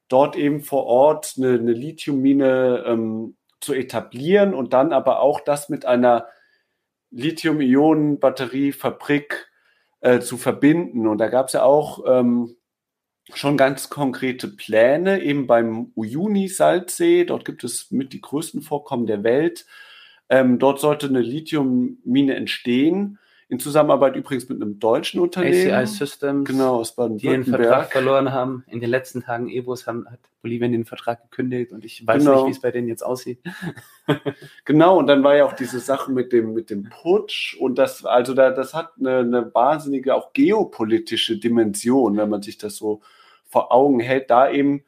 dort 0.09 0.37
eben 0.37 0.61
vor 0.61 0.87
Ort 0.87 1.35
eine, 1.37 1.55
eine 1.55 1.73
Lithiummine 1.73 2.85
ähm, 2.87 3.37
zu 3.61 3.75
etablieren 3.75 4.55
und 4.55 4.73
dann 4.73 4.93
aber 4.93 5.21
auch 5.21 5.41
das 5.41 5.69
mit 5.69 5.87
einer 5.87 6.27
Lithium-Ionen-Batteriefabrik 7.11 9.51
äh, 10.01 10.21
zu 10.21 10.37
verbinden. 10.37 11.07
Und 11.07 11.19
da 11.19 11.29
gab 11.29 11.47
es 11.47 11.53
ja 11.53 11.63
auch 11.63 12.03
ähm, 12.07 12.57
schon 13.35 13.57
ganz 13.57 13.89
konkrete 13.89 14.49
Pläne, 14.49 15.23
eben 15.23 15.47
beim 15.47 15.93
Uyuni-Salzsee. 15.95 17.25
Dort 17.25 17.45
gibt 17.45 17.65
es 17.65 17.91
mit 17.91 18.13
die 18.13 18.21
größten 18.21 18.63
Vorkommen 18.63 19.07
der 19.07 19.23
Welt. 19.23 19.67
Ähm, 20.29 20.59
dort 20.59 20.81
sollte 20.81 21.07
eine 21.07 21.21
Lithiummine 21.21 22.35
entstehen. 22.35 23.19
In 23.53 23.61
Zusammenarbeit 23.61 24.17
übrigens 24.17 24.49
mit 24.49 24.63
einem 24.63 24.79
deutschen 24.79 25.21
Unternehmen. 25.21 25.75
ACI 25.75 25.87
Systems. 25.87 26.49
Genau, 26.49 26.77
aus 26.77 26.97
Die 26.97 27.19
den 27.19 27.45
Vertrag 27.45 27.93
verloren 27.93 28.33
haben. 28.33 28.65
In 28.67 28.81
den 28.81 28.89
letzten 28.89 29.23
Tagen 29.23 29.51
Evos 29.51 29.87
haben, 29.87 30.11
hat 30.11 30.21
Bolivien 30.41 30.73
den 30.73 30.87
Vertrag 30.87 31.21
gekündigt 31.21 31.71
und 31.71 31.85
ich 31.85 32.07
weiß 32.07 32.25
genau. 32.25 32.37
nicht, 32.37 32.47
wie 32.47 32.51
es 32.53 32.61
bei 32.63 32.71
denen 32.71 32.89
jetzt 32.89 33.03
aussieht. 33.03 33.41
genau, 34.65 34.97
und 34.97 35.07
dann 35.07 35.23
war 35.23 35.37
ja 35.37 35.45
auch 35.45 35.53
diese 35.53 35.81
Sache 35.81 36.11
mit 36.11 36.33
dem, 36.33 36.55
mit 36.55 36.71
dem 36.71 36.89
Putsch 36.89 37.55
und 37.61 37.77
das, 37.77 38.07
also 38.07 38.33
da, 38.33 38.53
das 38.53 38.73
hat 38.73 38.93
eine, 38.99 39.19
eine 39.19 39.55
wahnsinnige 39.55 40.15
auch 40.15 40.33
geopolitische 40.33 41.37
Dimension, 41.37 42.17
wenn 42.17 42.31
man 42.31 42.41
sich 42.41 42.57
das 42.57 42.77
so 42.77 43.03
vor 43.45 43.71
Augen 43.71 44.01
hält. 44.01 44.31
Da 44.31 44.51
eben 44.51 44.83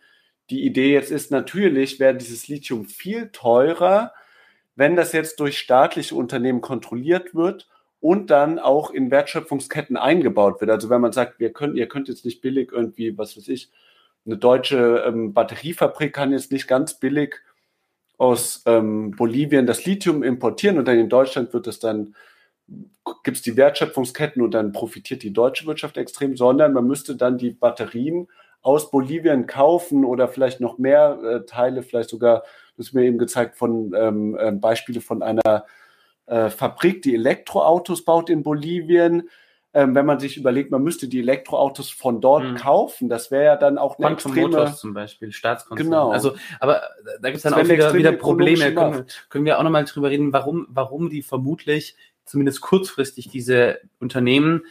die 0.49 0.65
Idee 0.65 0.91
jetzt 0.91 1.11
ist, 1.11 1.31
natürlich 1.31 2.01
wäre 2.01 2.15
dieses 2.15 2.49
Lithium 2.49 2.87
viel 2.87 3.29
teurer, 3.29 4.15
wenn 4.75 4.97
das 4.97 5.13
jetzt 5.13 5.39
durch 5.39 5.59
staatliche 5.59 6.15
Unternehmen 6.15 6.63
kontrolliert 6.63 7.35
wird 7.35 7.69
und 8.05 8.29
dann 8.29 8.59
auch 8.59 8.91
in 8.91 9.11
Wertschöpfungsketten 9.11 9.97
eingebaut 9.97 10.61
wird. 10.61 10.71
Also 10.71 10.91
wenn 10.91 11.01
man 11.01 11.13
sagt, 11.13 11.41
wir 11.41 11.55
können, 11.55 11.75
ihr 11.75 11.89
könnt 11.89 12.09
jetzt 12.09 12.27
nicht 12.27 12.43
billig 12.43 12.71
irgendwie, 12.71 13.17
was 13.17 13.35
weiß 13.35 13.49
ich, 13.49 13.71
eine 14.27 14.37
deutsche 14.37 15.05
ähm, 15.07 15.33
Batteriefabrik 15.33 16.13
kann 16.13 16.31
jetzt 16.31 16.53
nicht 16.53 16.69
ganz 16.69 17.01
billig 17.01 17.37
aus 18.19 18.63
ähm, 18.67 19.13
Bolivien 19.13 19.65
das 19.65 19.87
Lithium 19.87 20.23
importieren 20.23 20.77
und 20.77 20.87
dann 20.87 20.99
in 20.99 21.09
Deutschland 21.09 21.55
wird 21.55 21.67
es 21.67 21.79
dann, 21.79 22.15
gibt 23.23 23.39
es 23.39 23.43
die 23.43 23.57
Wertschöpfungsketten 23.57 24.43
und 24.43 24.51
dann 24.51 24.73
profitiert 24.73 25.23
die 25.23 25.33
deutsche 25.33 25.65
Wirtschaft 25.67 25.97
extrem, 25.97 26.37
sondern 26.37 26.75
man 26.75 26.87
müsste 26.87 27.17
dann 27.17 27.39
die 27.39 27.53
Batterien 27.53 28.29
aus 28.61 28.91
Bolivien 28.91 29.47
kaufen 29.47 30.05
oder 30.05 30.29
vielleicht 30.29 30.61
noch 30.61 30.77
mehr 30.77 31.19
äh, 31.25 31.47
Teile, 31.47 31.83
vielleicht 31.83 32.11
sogar, 32.11 32.43
das 32.77 32.89
ist 32.89 32.93
mir 32.93 33.05
eben 33.05 33.17
gezeigt 33.17 33.57
von 33.57 33.95
ähm, 33.97 34.37
äh, 34.39 34.53
Beispiele 34.53 35.01
von 35.01 35.23
einer 35.23 35.65
äh, 36.27 36.51
Fabrik, 36.51 37.03
die 37.03 37.15
Elektroautos 37.15 38.05
baut 38.05 38.31
in 38.31 38.43
Bolivien. 38.43 39.29
Ähm, 39.77 39.97
wenn 39.97 40.07
man 40.07 40.21
sich 40.21 40.37
überlegt, 40.37 40.71
man 40.71 40.85
müsste 40.85 41.09
die 41.09 41.19
Elektroautos 41.19 41.91
von 41.91 42.21
dort 42.21 42.45
mhm. 42.45 42.55
kaufen, 42.55 43.09
das 43.09 43.33
wäre 43.33 43.45
ja 43.45 43.57
dann 43.57 43.77
auch 43.77 43.99
eine 43.99 44.15
Quantum 44.15 44.33
extreme... 44.33 44.49
Motors 44.49 44.79
zum 44.79 44.95
Beispiel, 44.95 45.33
Staatskonzern. 45.33 45.87
Genau. 45.87 46.11
Also, 46.13 46.37
aber 46.61 46.83
da 47.21 47.31
gibt 47.31 47.39
es 47.39 47.43
dann 47.43 47.55
auch 47.55 47.69
wieder, 47.69 47.93
wieder 47.93 48.13
Probleme. 48.13 48.73
Können, 48.73 49.07
können 49.29 49.45
wir 49.45 49.59
auch 49.59 49.65
nochmal 49.65 49.85
drüber 49.85 50.11
reden, 50.11 50.33
warum, 50.33 50.69
warum 50.69 51.11
die 51.11 51.23
vermutlich 51.23 51.97
zumindest 52.25 52.61
kurzfristig 52.61 53.29
diese 53.31 53.81
Unternehmen, 53.99 54.63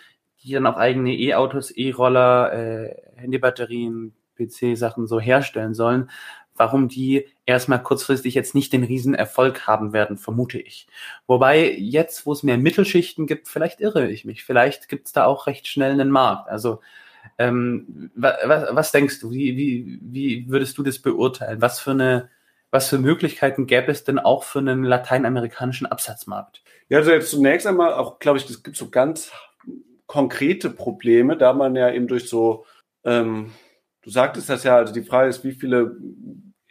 die 0.42 0.54
dann 0.54 0.66
auch 0.66 0.78
eigene 0.78 1.14
E-Autos, 1.14 1.72
E-Roller, 1.72 2.54
äh, 2.54 2.96
Handybatterien, 3.16 4.14
PC-Sachen 4.38 5.06
so 5.06 5.20
herstellen 5.20 5.74
sollen, 5.74 6.10
warum 6.56 6.88
die 6.88 7.28
erstmal 7.46 7.82
kurzfristig 7.82 8.34
jetzt 8.34 8.56
nicht 8.56 8.74
den 8.74 8.84
Riesenerfolg 8.84 9.68
haben 9.68 9.94
werden, 9.94 10.18
vermute 10.18 10.60
ich. 10.60 10.88
Wobei 11.28 11.72
jetzt, 11.72 12.26
wo 12.26 12.34
es 12.34 12.44
mehr 12.44 12.58
Mittelschichten 12.58 13.28
gibt, 13.28 13.48
vielleicht 13.48 13.82
irre 13.82 14.10
ich 14.10 14.26
mich. 14.26 14.44
Vielleicht 14.44 14.90
gibt 14.90 15.08
es 15.08 15.14
da 15.14 15.26
auch 15.26 15.48
recht 15.48 15.68
schnell 15.68 15.92
einen 15.92 16.12
Markt. 16.12 16.50
Also 16.50 16.80
ähm, 17.38 18.12
was, 18.16 18.36
was 18.72 18.92
denkst 18.92 19.20
du? 19.20 19.32
Wie, 19.32 19.58
wie, 19.58 20.00
wie 20.02 20.50
würdest 20.50 20.78
du 20.78 20.84
das 20.84 21.00
beurteilen? 21.00 21.62
Was 21.62 21.80
für 21.80 21.92
eine 21.92 22.30
was 22.74 22.90
für 22.90 22.98
Möglichkeiten 22.98 23.68
gäbe 23.68 23.92
es 23.92 24.04
denn 24.04 24.18
auch 24.18 24.44
für 24.44 24.58
einen 24.58 24.84
lateinamerikanischen 24.84 25.86
Absatzmarkt? 25.86 26.64
Ja, 26.90 26.98
also 26.98 27.12
jetzt 27.12 27.30
zunächst 27.30 27.68
einmal 27.68 27.94
auch, 27.94 28.18
glaube 28.18 28.40
ich, 28.40 28.50
es 28.50 28.64
gibt 28.64 28.78
so 28.78 28.90
ganz 28.90 29.32
konkrete 30.08 30.72
Probleme, 30.72 31.38
da 31.38 31.54
man 31.54 31.76
ja 31.76 31.92
eben 31.92 32.08
durch 32.08 32.28
so, 32.28 32.66
ähm, 33.04 33.52
du 34.02 34.10
sagtest 34.10 34.50
das 34.50 34.64
ja, 34.64 34.78
also 34.78 34.92
die 34.92 35.04
Frage 35.04 35.30
ist, 35.30 35.44
wie 35.44 35.52
viele 35.52 35.96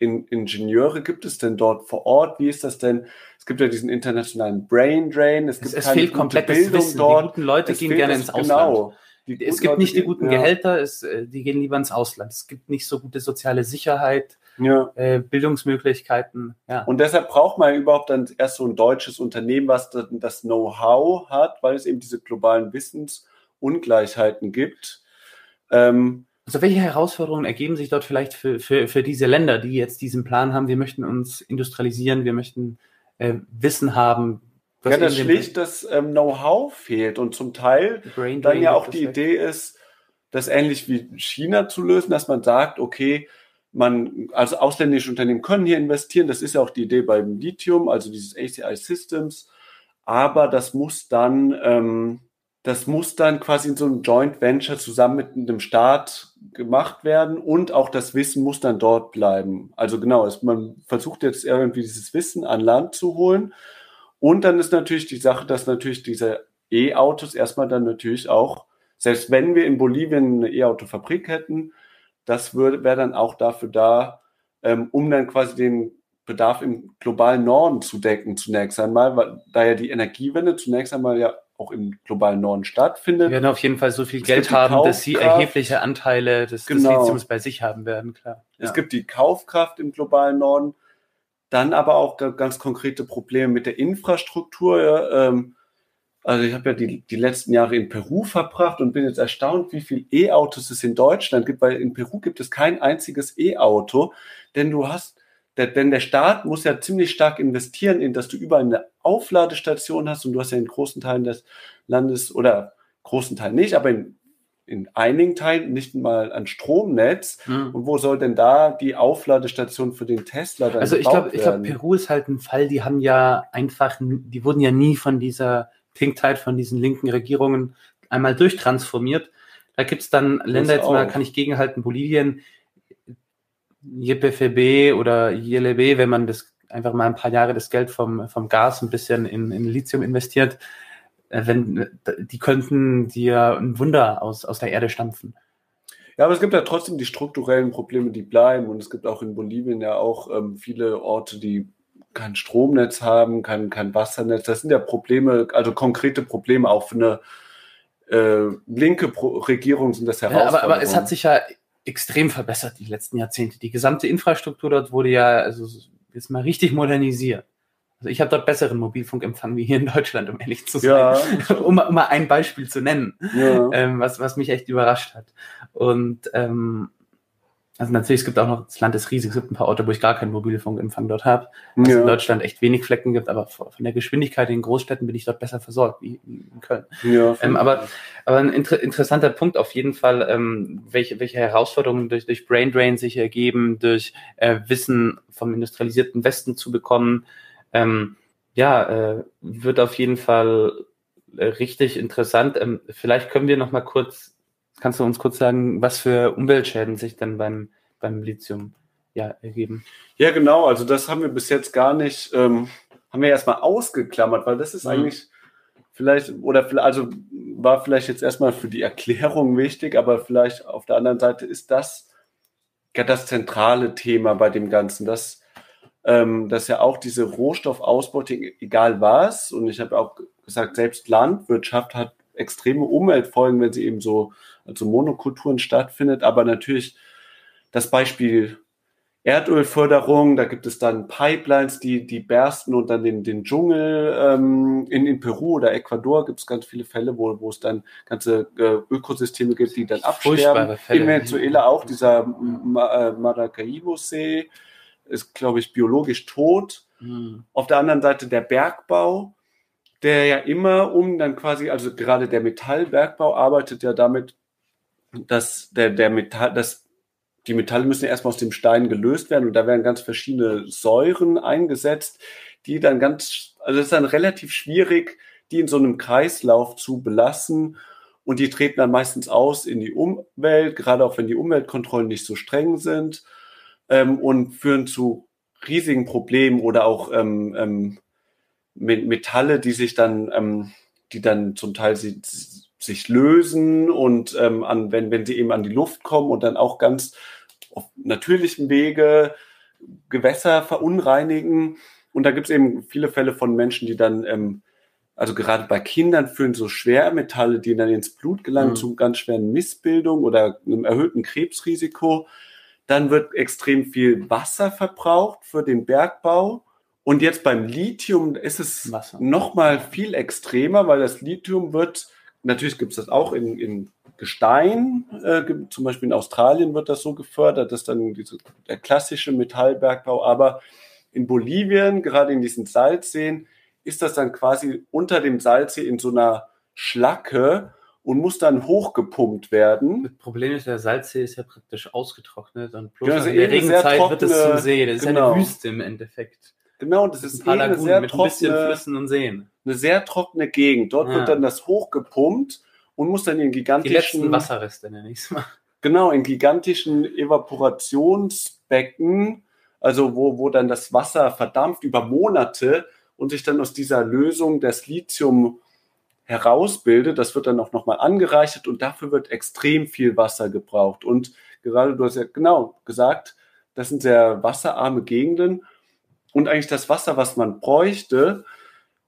in 0.03 0.27
Ingenieure 0.27 1.01
gibt 1.01 1.25
es 1.25 1.39
denn 1.39 1.57
dort 1.57 1.89
vor 1.89 2.05
Ort? 2.07 2.41
Wie 2.41 2.49
ist 2.49 2.65
das 2.65 2.79
denn? 2.79 3.07
Es 3.39 3.47
gibt 3.47 3.61
ja 3.61 3.69
diesen 3.69 3.89
internationalen 3.89 4.67
Brain 4.67 5.11
Drain. 5.11 5.49
Es, 5.49 5.61
gibt 5.61 5.73
es, 5.73 5.87
es 5.87 5.89
fehlt 5.89 6.13
komplett 6.13 6.49
Bildung 6.49 6.81
Wissen. 6.81 6.99
dort. 6.99 7.23
Die 7.23 7.29
guten 7.29 7.43
Leute 7.43 7.73
es 7.73 7.79
gehen 7.79 7.95
gerne 7.95 8.15
ins 8.15 8.29
Ausland. 8.29 8.95
Genau. 9.27 9.47
es 9.49 9.61
gibt 9.61 9.79
nicht 9.79 9.95
die 9.95 10.03
guten 10.03 10.29
Gehälter, 10.29 10.81
es, 10.81 11.05
äh, 11.05 11.27
die 11.29 11.45
gehen 11.45 11.61
lieber 11.61 11.77
ins 11.77 11.93
Ausland. 11.93 12.33
Es 12.33 12.49
gibt 12.49 12.69
nicht 12.69 12.89
so 12.89 12.99
gute 12.99 13.21
soziale 13.21 13.63
Sicherheit 13.63 14.39
ja. 14.59 14.91
äh, 14.97 15.21
Bildungsmöglichkeiten. 15.21 16.57
Ja. 16.69 16.83
Und 16.83 16.99
deshalb 16.99 17.29
braucht 17.29 17.59
man 17.59 17.75
überhaupt 17.77 18.11
dann 18.11 18.29
erst 18.39 18.57
so 18.57 18.67
ein 18.67 18.75
deutsches 18.75 19.21
Unternehmen, 19.21 19.69
was 19.69 19.91
das 20.11 20.41
Know-how 20.41 21.31
hat, 21.31 21.63
weil 21.63 21.77
es 21.77 21.87
eben 21.87 22.01
diese 22.01 22.21
globalen 22.21 22.73
Wissensungleichheiten 22.73 24.51
gibt. 24.51 25.03
Ähm, 25.71 26.27
also 26.47 26.61
welche 26.61 26.81
Herausforderungen 26.81 27.45
ergeben 27.45 27.77
sich 27.77 27.89
dort 27.89 28.05
vielleicht 28.05 28.35
für, 28.35 28.59
für, 28.59 28.89
für 28.89 29.03
diese 29.03 29.27
Länder, 29.27 29.59
die 29.59 29.73
jetzt 29.73 30.01
diesen 30.01 30.25
Plan 30.25 30.53
haben, 30.53 30.69
wir 30.69 30.77
möchten 30.77 31.05
uns 31.05 31.41
industrialisieren, 31.41 32.25
wir 32.25 32.33
möchten 32.33 32.79
äh, 33.19 33.35
Wissen 33.51 33.95
haben? 33.95 34.41
Ja, 34.85 34.97
das 34.97 35.17
schlicht 35.17 35.57
das 35.57 35.87
ähm, 35.89 36.11
Know-how 36.11 36.75
fehlt 36.75 37.21
und 37.21 37.35
zum 37.35 37.55
Teil 37.55 38.03
dann 38.41 38.61
ja 38.61 38.73
auch 38.73 38.89
die 38.89 39.05
Idee 39.05 39.37
ist, 39.37 39.79
das 40.33 40.49
ähnlich 40.49 40.89
wie 40.89 41.09
China 41.17 41.69
zu 41.69 41.83
lösen, 41.83 42.11
dass 42.11 42.27
man 42.27 42.43
sagt, 42.43 42.81
okay, 42.81 43.29
man, 43.73 44.29
also 44.33 44.57
ausländische 44.57 45.11
Unternehmen 45.11 45.43
können 45.43 45.67
hier 45.67 45.79
investieren. 45.79 46.27
Das 46.27 46.43
ist 46.43 46.55
ja 46.55 46.61
auch 46.61 46.71
die 46.71 46.83
Idee 46.83 47.03
beim 47.03 47.39
Lithium, 47.39 47.89
also 47.89 48.11
dieses 48.11 48.37
ACI 48.37 48.77
Systems. 48.77 49.49
Aber 50.05 50.49
das 50.49 50.75
muss 50.75 51.09
dann, 51.09 51.59
ähm, 51.63 52.21
das 52.63 52.87
muss 52.87 53.17
dann 53.17 53.41
quasi 53.41 53.69
in 53.69 53.77
so 53.77 53.87
einem 53.87 54.03
Joint 54.03 54.41
Venture 54.41 54.79
zusammen 54.79 55.17
mit 55.17 55.49
dem 55.49 55.59
Staat 55.59 56.33
gemacht 56.53 57.03
werden 57.03 57.39
und 57.39 57.73
auch 57.73 57.89
das 57.89 58.15
Wissen 58.15 58.45
muss 58.45 58.61
dann 58.61 58.79
dort 58.79 59.11
bleiben. 59.11 59.73
Also 59.77 59.99
genau, 59.99 60.27
es, 60.27 60.43
man 60.43 60.77
versucht 60.87 61.25
jetzt 61.25 61.45
irgendwie 61.45 61.83
dieses 61.83 62.15
Wissen 62.15 62.45
an 62.45 62.61
Land 62.61 62.95
zu 62.95 63.15
holen. 63.15 63.53
Und 64.21 64.45
dann 64.45 64.61
ist 64.61 64.71
natürlich 64.71 65.07
die 65.07 65.17
Sache, 65.17 65.45
dass 65.45 65.67
natürlich 65.67 66.05
diese 66.05 66.47
E-Autos 66.71 67.35
erstmal 67.35 67.67
dann 67.67 67.83
natürlich 67.83 68.29
auch, 68.29 68.67
selbst 68.97 69.33
wenn 69.33 69.57
wir 69.57 69.67
in 69.67 69.79
Bolivien 69.79 70.37
eine 70.37 70.53
E-Auto-Fabrik 70.53 71.27
hätten, 71.27 71.73
das 72.25 72.57
wäre 72.57 72.97
dann 72.97 73.15
auch 73.15 73.35
dafür 73.35 73.69
da, 73.69 74.21
ähm, 74.63 74.89
um 74.93 75.11
dann 75.11 75.27
quasi 75.27 75.57
den 75.57 75.91
Bedarf 76.25 76.63
im 76.63 76.95
globalen 77.01 77.45
Norden 77.45 77.83
zu 77.83 77.99
decken, 77.99 78.37
zunächst 78.37 78.79
einmal, 78.79 79.17
weil 79.17 79.43
da 79.53 79.65
ja 79.65 79.75
die 79.75 79.91
Energiewende 79.91 80.55
zunächst 80.55 80.95
einmal 80.95 81.19
ja 81.19 81.35
auch 81.63 81.71
im 81.71 81.99
globalen 82.05 82.41
Norden 82.41 82.65
stattfindet. 82.65 83.29
Die 83.29 83.33
werden 83.33 83.47
auf 83.47 83.59
jeden 83.59 83.79
Fall 83.79 83.93
so 83.93 84.05
viel 84.05 84.21
es 84.21 84.27
Geld 84.27 84.51
haben, 84.51 84.83
dass 84.85 85.03
sie 85.03 85.15
erhebliche 85.15 85.81
Anteile 85.81 86.47
des, 86.47 86.67
genau. 86.67 86.91
des 86.91 86.99
Lithiums 86.99 87.25
bei 87.27 87.39
sich 87.39 87.63
haben 87.63 87.87
werden, 87.87 88.15
klar. 88.15 88.45
Ja. 88.59 88.67
Es 88.67 88.75
gibt 88.75 88.93
die 88.93 89.07
Kaufkraft 89.07 89.79
im 89.79 89.93
globalen 89.93 90.39
Norden, 90.39 90.75
dann 91.51 91.73
aber 91.73 91.97
auch 91.97 92.17
ganz 92.17 92.59
konkrete 92.59 93.05
Probleme 93.05 93.53
mit 93.53 93.67
der 93.67 93.79
Infrastruktur. 93.79 94.83
Ja, 94.83 95.29
ähm, 95.29 95.55
also 96.25 96.45
ich 96.45 96.55
habe 96.55 96.71
ja 96.71 96.75
die, 96.75 97.03
die 97.03 97.17
letzten 97.17 97.53
Jahre 97.53 97.77
in 97.77 97.89
Peru 97.89 98.25
verbracht 98.25 98.81
und 98.81 98.93
bin 98.93 99.05
jetzt 99.05 99.19
erstaunt, 99.19 99.73
wie 99.73 99.81
viel 99.81 100.07
E-Autos 100.13 100.71
es 100.71 100.85
in 100.85 100.95
Deutschland 100.95 101.47
gibt, 101.47 101.61
weil 101.61 101.81
in 101.81 101.95
Peru 101.95 102.21
gibt 102.21 102.41
es 102.41 102.51
kein 102.51 102.81
einziges 102.81 103.37
E-Auto, 103.39 104.13
denn 104.55 104.71
du 104.71 104.89
hast, 104.89 105.19
denn 105.57 105.91
der 105.91 106.01
Staat 106.01 106.45
muss 106.45 106.65
ja 106.65 106.81
ziemlich 106.81 107.11
stark 107.11 107.39
investieren, 107.39 108.01
in 108.01 108.13
dass 108.13 108.29
du 108.29 108.37
überall 108.37 108.63
eine 108.63 108.87
Aufladestation 109.03 110.09
hast 110.09 110.25
und 110.25 110.33
du 110.33 110.41
hast 110.41 110.51
ja 110.51 110.59
in 110.59 110.67
großen 110.67 111.03
Teilen 111.03 111.25
des 111.25 111.45
Landes 111.87 112.35
oder 112.35 112.73
großen 113.03 113.37
Teilen 113.37 113.57
nicht, 113.57 113.75
aber 113.75 113.91
in, 113.91 114.17
in 114.65 114.89
einigen 114.95 115.37
Teilen 115.37 115.73
nicht 115.73 115.95
mal 115.95 116.33
ein 116.33 116.47
Stromnetz. 116.47 117.39
Hm. 117.45 117.75
Und 117.75 117.87
wo 117.87 117.99
soll 117.99 118.19
denn 118.19 118.35
da 118.35 118.71
die 118.71 118.95
Aufladestation 118.95 119.93
für 119.93 120.07
den 120.07 120.25
Tesla 120.25 120.71
dann 120.71 120.81
Also 120.81 120.97
ich 120.97 121.09
glaube, 121.09 121.31
ich 121.33 121.43
glaube, 121.43 121.59
Peru 121.59 121.95
ist 121.95 122.09
halt 122.09 122.29
ein 122.29 122.39
Fall, 122.39 122.69
die 122.69 122.83
haben 122.83 123.01
ja 123.01 123.45
einfach, 123.53 123.97
die 124.01 124.45
wurden 124.45 124.61
ja 124.61 124.71
nie 124.71 124.97
von 124.97 125.21
dieser 125.21 125.71
Pink 125.95 126.17
Tide 126.17 126.37
von 126.37 126.57
diesen 126.57 126.81
linken 126.81 127.11
Regierungen 127.11 127.75
einmal 128.09 128.35
durchtransformiert. 128.35 129.31
Da 129.77 129.85
gibt 129.85 130.03
es 130.03 130.11
dann 130.11 130.41
Länder, 130.45 130.77
jetzt 130.77 130.89
mal 130.89 131.07
kann 131.07 131.23
ich 131.23 131.33
gegenhalten, 131.33 131.83
Bolivien, 131.83 132.41
JPFB 133.83 134.99
oder 134.99 135.31
JLB, 135.31 135.99
wenn 135.99 136.09
man 136.09 136.27
das 136.27 136.55
einfach 136.69 136.93
mal 136.93 137.07
ein 137.07 137.15
paar 137.15 137.31
Jahre 137.31 137.55
das 137.55 137.71
Geld 137.71 137.91
vom, 137.91 138.29
vom 138.29 138.49
Gas 138.49 138.83
ein 138.83 138.91
bisschen 138.91 139.27
in, 139.27 139.53
in 139.53 139.65
Lithium 139.65 140.03
investiert, 140.03 140.59
äh, 141.29 141.43
wenn, 141.47 141.91
die 142.19 142.39
könnten 142.39 143.09
dir 143.09 143.57
ein 143.59 143.79
Wunder 143.79 144.23
aus, 144.23 144.45
aus 144.45 144.59
der 144.59 144.71
Erde 144.71 144.89
stampfen. 144.89 145.35
Ja, 146.17 146.27
aber 146.27 146.35
es 146.35 146.41
gibt 146.41 146.53
ja 146.53 146.61
trotzdem 146.61 146.99
die 146.99 147.07
strukturellen 147.07 147.71
Probleme, 147.71 148.11
die 148.11 148.23
bleiben. 148.23 148.67
Und 148.67 148.83
es 148.83 148.91
gibt 148.91 149.07
auch 149.07 149.23
in 149.23 149.35
Bolivien 149.35 149.81
ja 149.81 149.95
auch 149.95 150.29
ähm, 150.31 150.57
viele 150.57 151.03
Orte, 151.03 151.39
die 151.39 151.69
kein 152.13 152.37
Stromnetz 152.37 153.01
haben, 153.01 153.43
kein, 153.43 153.71
kein 153.71 153.95
Wassernetz. 153.95 154.45
Das 154.45 154.61
sind 154.61 154.71
ja 154.71 154.79
Probleme, 154.79 155.49
also 155.55 155.73
konkrete 155.73 156.23
Probleme 156.23 156.69
auch 156.69 156.89
für 156.89 156.95
eine 156.97 157.21
äh, 158.09 158.55
linke 158.67 159.09
Pro 159.09 159.39
Regierung 159.39 159.95
sind 159.95 160.07
das 160.07 160.21
Herausforderungen. 160.21 160.55
Ja, 160.55 160.63
aber, 160.63 160.75
aber 160.75 160.83
es 160.83 160.95
hat 160.95 161.09
sich 161.09 161.23
ja 161.23 161.41
extrem 161.85 162.31
verbessert 162.31 162.79
die 162.79 162.85
letzten 162.85 163.19
Jahrzehnte. 163.19 163.59
Die 163.59 163.71
gesamte 163.71 164.07
Infrastruktur 164.07 164.71
dort 164.71 164.93
wurde 164.93 165.11
ja 165.11 165.39
also 165.41 165.67
jetzt 166.13 166.31
mal 166.31 166.43
richtig 166.43 166.73
modernisiert. 166.73 167.47
Also 167.99 168.11
ich 168.11 168.21
habe 168.21 168.31
dort 168.31 168.47
besseren 168.47 168.79
Mobilfunkempfang 168.79 169.57
wie 169.57 169.65
hier 169.65 169.77
in 169.77 169.87
Deutschland, 169.87 170.29
um 170.29 170.41
ehrlich 170.41 170.67
zu 170.67 170.79
sein. 170.79 170.91
Ja. 170.91 171.57
um, 171.57 171.79
um, 171.89 171.95
mal 171.95 172.07
ein 172.07 172.27
Beispiel 172.27 172.69
zu 172.69 172.81
nennen, 172.81 173.15
ja. 173.35 173.71
ähm, 173.73 174.01
was, 174.01 174.19
was 174.19 174.37
mich 174.37 174.49
echt 174.49 174.69
überrascht 174.69 175.15
hat. 175.15 175.33
Und 175.73 176.29
ähm, 176.35 176.91
also 177.83 177.93
natürlich, 177.93 178.21
es 178.21 178.25
gibt 178.25 178.39
auch 178.39 178.47
noch, 178.47 178.65
das 178.67 178.79
Land 178.79 178.95
ist 178.95 179.11
riesig, 179.11 179.31
es 179.31 179.35
gibt 179.35 179.51
ein 179.51 179.57
paar 179.57 179.67
Orte, 179.67 179.85
wo 179.85 179.91
ich 179.91 180.01
gar 180.01 180.17
keinen 180.17 180.31
Mobilfunkempfang 180.31 181.09
dort 181.09 181.25
habe. 181.25 181.49
Was 181.75 181.89
ja. 181.89 182.01
in 182.01 182.07
Deutschland 182.07 182.41
echt 182.41 182.63
wenig 182.63 182.85
Flecken 182.85 183.13
gibt, 183.13 183.29
aber 183.29 183.49
von 183.49 183.73
der 183.81 183.93
Geschwindigkeit 183.93 184.51
in 184.51 184.63
Großstädten 184.63 185.05
bin 185.05 185.17
ich 185.17 185.25
dort 185.25 185.41
besser 185.41 185.59
versorgt, 185.59 186.01
wie 186.01 186.21
in 186.25 186.61
Köln. 186.61 186.85
Ja, 187.03 187.37
ähm, 187.43 187.57
aber, 187.57 187.89
aber 188.25 188.37
ein 188.37 188.53
inter 188.53 188.81
interessanter 188.81 189.31
Punkt 189.31 189.57
auf 189.57 189.73
jeden 189.73 189.95
Fall, 189.95 190.25
ähm, 190.31 190.85
welche, 190.89 191.19
welche 191.19 191.39
Herausforderungen 191.39 192.09
durch, 192.09 192.25
durch 192.25 192.47
Brain 192.47 192.71
Drain 192.71 192.99
sich 192.99 193.17
ergeben, 193.17 193.81
durch 193.81 194.13
äh, 194.37 194.61
Wissen 194.69 195.19
vom 195.29 195.53
industrialisierten 195.53 196.23
Westen 196.23 196.57
zu 196.57 196.71
bekommen. 196.71 197.27
Ähm, 197.73 198.15
ja, 198.55 199.17
äh, 199.17 199.25
wird 199.41 199.81
auf 199.81 199.97
jeden 199.97 200.17
Fall 200.17 200.85
äh, 201.37 201.47
richtig 201.47 201.97
interessant. 201.99 202.57
Ähm, 202.61 202.81
vielleicht 202.91 203.29
können 203.31 203.49
wir 203.49 203.57
noch 203.57 203.73
mal 203.73 203.81
kurz 203.81 204.32
Kannst 204.83 204.99
du 204.99 205.05
uns 205.05 205.21
kurz 205.21 205.39
sagen, 205.39 205.81
was 205.81 205.99
für 206.01 206.35
Umweltschäden 206.35 206.97
sich 206.97 207.17
dann 207.17 207.39
beim, 207.39 207.69
beim 208.01 208.25
Lithium 208.25 208.75
ja, 209.15 209.37
ergeben? 209.41 209.85
Ja, 210.17 210.33
genau. 210.33 210.65
Also 210.67 210.85
das 210.85 211.09
haben 211.09 211.23
wir 211.23 211.29
bis 211.29 211.51
jetzt 211.51 211.73
gar 211.73 211.95
nicht, 211.95 212.35
ähm, 212.35 212.69
haben 213.13 213.23
wir 213.23 213.29
erstmal 213.29 213.61
ausgeklammert, 213.61 214.45
weil 214.45 214.57
das 214.57 214.75
ist 214.75 214.83
mhm. 214.83 214.91
eigentlich 214.91 215.29
vielleicht, 215.93 216.33
oder 216.43 216.69
also 216.83 217.09
war 217.31 217.85
vielleicht 217.85 218.09
jetzt 218.09 218.25
erstmal 218.25 218.53
für 218.53 218.67
die 218.67 218.83
Erklärung 218.83 219.57
wichtig, 219.57 219.97
aber 219.97 220.19
vielleicht 220.19 220.67
auf 220.67 220.85
der 220.85 220.97
anderen 220.97 221.21
Seite 221.21 221.47
ist 221.47 221.71
das 221.71 222.11
ja 222.97 223.05
das 223.05 223.27
zentrale 223.27 223.95
Thema 223.95 224.35
bei 224.35 224.51
dem 224.51 224.69
Ganzen, 224.69 225.07
dass, 225.07 225.43
ähm, 226.03 226.49
dass 226.49 226.67
ja 226.67 226.81
auch 226.81 226.97
diese 226.97 227.23
Rohstoffausbeutung, 227.23 228.39
egal 228.59 229.01
was, 229.01 229.53
und 229.53 229.69
ich 229.69 229.79
habe 229.79 229.97
auch 229.97 230.17
gesagt, 230.45 230.75
selbst 230.75 231.09
Landwirtschaft 231.09 231.95
hat 231.95 232.17
extreme 232.35 232.85
Umweltfolgen, 232.85 233.61
wenn 233.61 233.73
sie 233.73 233.85
eben 233.85 234.01
so 234.01 234.33
also 234.65 234.85
Monokulturen 234.85 235.59
stattfindet. 235.59 236.23
Aber 236.23 236.45
natürlich 236.45 236.97
das 237.71 237.91
Beispiel 237.91 238.59
Erdölförderung, 239.25 240.35
da 240.35 240.45
gibt 240.47 240.67
es 240.67 240.81
dann 240.81 241.07
Pipelines, 241.07 241.79
die, 241.79 242.07
die 242.07 242.19
bersten 242.19 242.75
und 242.75 242.91
dann 242.91 243.05
den, 243.05 243.23
den 243.23 243.45
Dschungel 243.45 244.17
ähm, 244.19 244.85
in, 244.91 245.07
in 245.07 245.21
Peru 245.21 245.55
oder 245.55 245.73
Ecuador 245.73 246.25
gibt 246.25 246.41
es 246.41 246.47
ganz 246.47 246.67
viele 246.67 246.85
Fälle, 246.85 247.17
wo, 247.17 247.41
wo 247.41 247.51
es 247.51 247.61
dann 247.61 247.85
ganze 248.07 248.51
äh, 248.59 248.79
Ökosysteme 248.93 249.55
gibt, 249.55 249.77
die 249.77 249.87
dann 249.87 250.03
absterben. 250.03 250.77
In 250.89 251.07
Venezuela 251.07 251.67
auch 251.67 251.85
dieser 251.85 252.23
äh, 252.23 253.13
Maracaibo-See 253.13 254.51
ist, 255.05 255.35
glaube 255.35 255.61
ich, 255.61 255.73
biologisch 255.73 256.27
tot. 256.27 256.85
Mhm. 256.99 257.45
Auf 257.53 257.69
der 257.69 257.79
anderen 257.79 258.03
Seite 258.03 258.27
der 258.27 258.41
Bergbau, 258.41 259.35
der 260.03 260.27
ja 260.27 260.37
immer 260.39 260.95
um 260.95 261.19
dann 261.19 261.37
quasi, 261.37 261.71
also 261.71 261.95
gerade 261.95 262.29
der 262.29 262.41
Metallbergbau 262.41 263.35
arbeitet 263.35 263.83
ja 263.83 263.93
damit, 263.93 264.37
dass 265.13 265.71
der, 265.71 265.91
der 265.91 266.11
Metall, 266.11 266.53
dass 266.55 266.85
die 267.47 267.55
Metalle 267.55 267.85
müssen 267.85 268.05
ja 268.05 268.11
erstmal 268.11 268.33
aus 268.33 268.39
dem 268.39 268.53
Stein 268.53 268.89
gelöst 268.89 269.31
werden 269.31 269.49
und 269.49 269.55
da 269.55 269.67
werden 269.67 269.83
ganz 269.83 270.01
verschiedene 270.01 270.67
Säuren 270.69 271.39
eingesetzt, 271.39 272.21
die 272.67 272.81
dann 272.81 273.01
ganz, 273.01 273.55
also 273.61 273.81
es 273.81 273.87
ist 273.87 273.93
dann 273.93 274.05
relativ 274.05 274.53
schwierig, 274.53 275.19
die 275.51 275.61
in 275.61 275.69
so 275.69 275.77
einem 275.77 275.99
Kreislauf 275.99 276.77
zu 276.77 277.03
belassen 277.03 277.77
und 278.25 278.39
die 278.39 278.51
treten 278.51 278.79
dann 278.79 278.91
meistens 278.91 279.29
aus 279.29 279.67
in 279.67 279.81
die 279.81 279.93
Umwelt, 279.93 280.77
gerade 280.77 281.05
auch 281.05 281.19
wenn 281.19 281.27
die 281.27 281.35
Umweltkontrollen 281.35 282.07
nicht 282.07 282.25
so 282.25 282.37
streng 282.37 282.77
sind 282.79 283.25
ähm, 283.89 284.19
und 284.19 284.53
führen 284.53 284.87
zu 284.87 285.29
riesigen 285.67 286.05
Problemen 286.05 286.61
oder 286.61 286.85
auch 286.85 287.13
ähm, 287.13 287.55
ähm, 287.59 287.99
Metalle, 288.75 289.61
die 289.61 289.73
sich 289.73 289.95
dann, 289.95 290.31
ähm, 290.33 290.73
die 291.13 291.21
dann 291.21 291.57
zum 291.57 291.75
Teil 291.75 291.97
sie, 291.97 292.21
sich 292.79 293.09
lösen 293.09 293.91
und 293.91 294.37
ähm, 294.41 294.65
an, 294.65 294.91
wenn, 294.91 295.11
wenn 295.11 295.25
sie 295.25 295.39
eben 295.39 295.53
an 295.53 295.63
die 295.63 295.73
Luft 295.73 296.03
kommen 296.03 296.31
und 296.31 296.43
dann 296.43 296.57
auch 296.57 296.79
ganz 296.79 297.15
auf 297.71 297.85
natürlichem 297.97 298.69
Wege 298.69 299.35
Gewässer 300.09 300.63
verunreinigen. 300.63 301.79
Und 302.13 302.25
da 302.25 302.31
gibt 302.31 302.49
es 302.49 302.55
eben 302.55 302.83
viele 302.83 303.09
Fälle 303.09 303.35
von 303.35 303.55
Menschen, 303.57 303.87
die 303.87 303.97
dann, 303.97 304.25
ähm, 304.25 304.63
also 305.17 305.35
gerade 305.35 305.67
bei 305.69 305.81
Kindern 305.81 306.29
führen 306.29 306.55
so 306.55 306.69
Schwermetalle, 306.69 307.61
die 307.61 307.77
dann 307.77 307.89
ins 307.89 308.15
Blut 308.15 308.45
gelangen, 308.45 308.71
mhm. 308.71 308.77
zu 308.77 308.95
ganz 308.95 309.19
schweren 309.19 309.53
Missbildungen 309.53 310.25
oder 310.25 310.59
einem 310.67 310.85
erhöhten 310.85 311.23
Krebsrisiko. 311.23 312.27
Dann 312.87 313.11
wird 313.11 313.35
extrem 313.35 313.87
viel 313.87 314.29
Wasser 314.29 314.71
verbraucht 314.71 315.41
für 315.43 315.63
den 315.63 315.87
Bergbau. 315.87 316.65
Und 317.05 317.23
jetzt 317.23 317.43
beim 317.43 317.67
Lithium 317.67 318.37
ist 318.37 318.61
es 318.61 318.93
noch 319.19 319.55
mal 319.55 319.81
viel 319.81 320.15
extremer, 320.15 320.87
weil 320.87 321.01
das 321.01 321.21
Lithium 321.21 321.73
wird, 321.73 322.07
natürlich 322.43 322.79
gibt 322.79 322.93
es 322.93 322.97
das 322.97 323.09
auch 323.09 323.33
in, 323.33 323.59
in 323.59 323.91
Gestein, 324.19 325.05
äh, 325.25 325.43
zum 325.69 325.83
Beispiel 325.83 326.09
in 326.09 326.13
Australien 326.13 326.75
wird 326.75 326.89
das 326.89 327.03
so 327.03 327.15
gefördert, 327.15 327.73
das 327.73 327.81
ist 327.81 327.89
dann 327.89 328.15
diese, 328.15 328.37
der 328.69 328.77
klassische 328.77 329.33
Metallbergbau, 329.33 330.25
aber 330.25 330.61
in 331.11 331.27
Bolivien, 331.27 332.03
gerade 332.03 332.33
in 332.33 332.41
diesen 332.41 332.67
Salzseen, 332.67 333.49
ist 333.83 334.01
das 334.01 334.15
dann 334.15 334.31
quasi 334.31 334.87
unter 334.93 335.21
dem 335.21 335.41
Salzsee 335.41 335.87
in 335.87 335.99
so 335.99 336.11
einer 336.11 336.49
Schlacke 336.75 337.75
und 338.05 338.19
muss 338.19 338.39
dann 338.39 338.67
hochgepumpt 338.67 339.51
werden. 339.53 340.05
Das 340.05 340.13
Problem 340.19 340.53
ist, 340.53 340.67
der 340.67 340.79
Salzsee 340.79 341.25
ist 341.25 341.37
ja 341.37 341.43
praktisch 341.43 341.93
ausgetrocknet 341.93 342.75
und 342.75 342.95
bloß 342.95 343.11
also 343.11 343.29
in 343.29 343.37
der 343.37 343.51
Regenzeit 343.51 344.11
wird 344.11 344.23
es 344.23 344.43
zum 344.43 344.59
See. 344.59 344.87
Das 344.87 344.97
ist 344.97 345.07
genau. 345.07 345.33
eine 345.33 345.41
Wüste 345.41 345.69
im 345.69 345.81
Endeffekt. 345.81 346.55
Genau, 346.83 347.05
und 347.05 347.15
das 347.15 347.23
ist 347.23 347.47
eh 347.47 347.51
eine 347.51 347.79
sehr 347.79 348.01
mit 348.01 348.11
trockene, 348.11 348.25
ein 348.25 348.31
bisschen 348.31 348.67
Flüssen 348.67 348.97
und 348.97 349.07
Seen. 349.07 349.49
Eine 349.65 349.75
sehr 349.75 350.05
trockene 350.05 350.49
Gegend. 350.49 350.93
Dort 350.93 351.11
ja. 351.11 351.15
wird 351.15 351.29
dann 351.29 351.41
das 351.41 351.69
hochgepumpt 351.69 352.61
und 352.97 353.09
muss 353.09 353.23
dann 353.23 353.39
in 353.39 353.53
gigantischen... 353.53 353.93
Die 353.93 353.95
letzten 353.95 354.33
Wasserreste 354.33 354.91
nenne 354.91 355.13
ich 355.13 355.31
mal. 355.31 355.45
Genau, 355.81 356.11
in 356.11 356.25
gigantischen 356.25 357.05
Evaporationsbecken, 357.05 359.45
also 359.79 360.17
wo, 360.17 360.39
wo 360.39 360.51
dann 360.51 360.67
das 360.67 360.93
Wasser 360.93 361.31
verdampft 361.31 361.85
über 361.85 362.05
Monate 362.05 362.87
und 363.17 363.31
sich 363.31 363.45
dann 363.45 363.61
aus 363.61 363.73
dieser 363.73 364.03
Lösung 364.03 364.59
das 364.59 364.89
Lithium 364.89 365.61
herausbildet. 366.25 367.17
Das 367.17 367.37
wird 367.37 367.47
dann 367.47 367.61
auch 367.61 367.71
nochmal 367.71 368.01
angereichert 368.01 368.67
und 368.67 368.83
dafür 368.83 369.13
wird 369.13 369.31
extrem 369.31 369.87
viel 369.87 370.17
Wasser 370.17 370.51
gebraucht. 370.51 371.05
Und 371.05 371.33
gerade 371.63 371.95
du 371.95 372.05
hast 372.05 372.17
ja 372.17 372.25
genau 372.25 372.81
gesagt, 372.85 373.37
das 373.77 373.89
sind 373.89 374.03
sehr 374.03 374.43
wasserarme 374.43 375.05
Gegenden 375.05 375.65
und 376.33 376.49
eigentlich 376.49 376.67
das 376.67 376.89
Wasser, 376.89 377.17
was 377.17 377.37
man 377.37 377.61
bräuchte, 377.61 378.45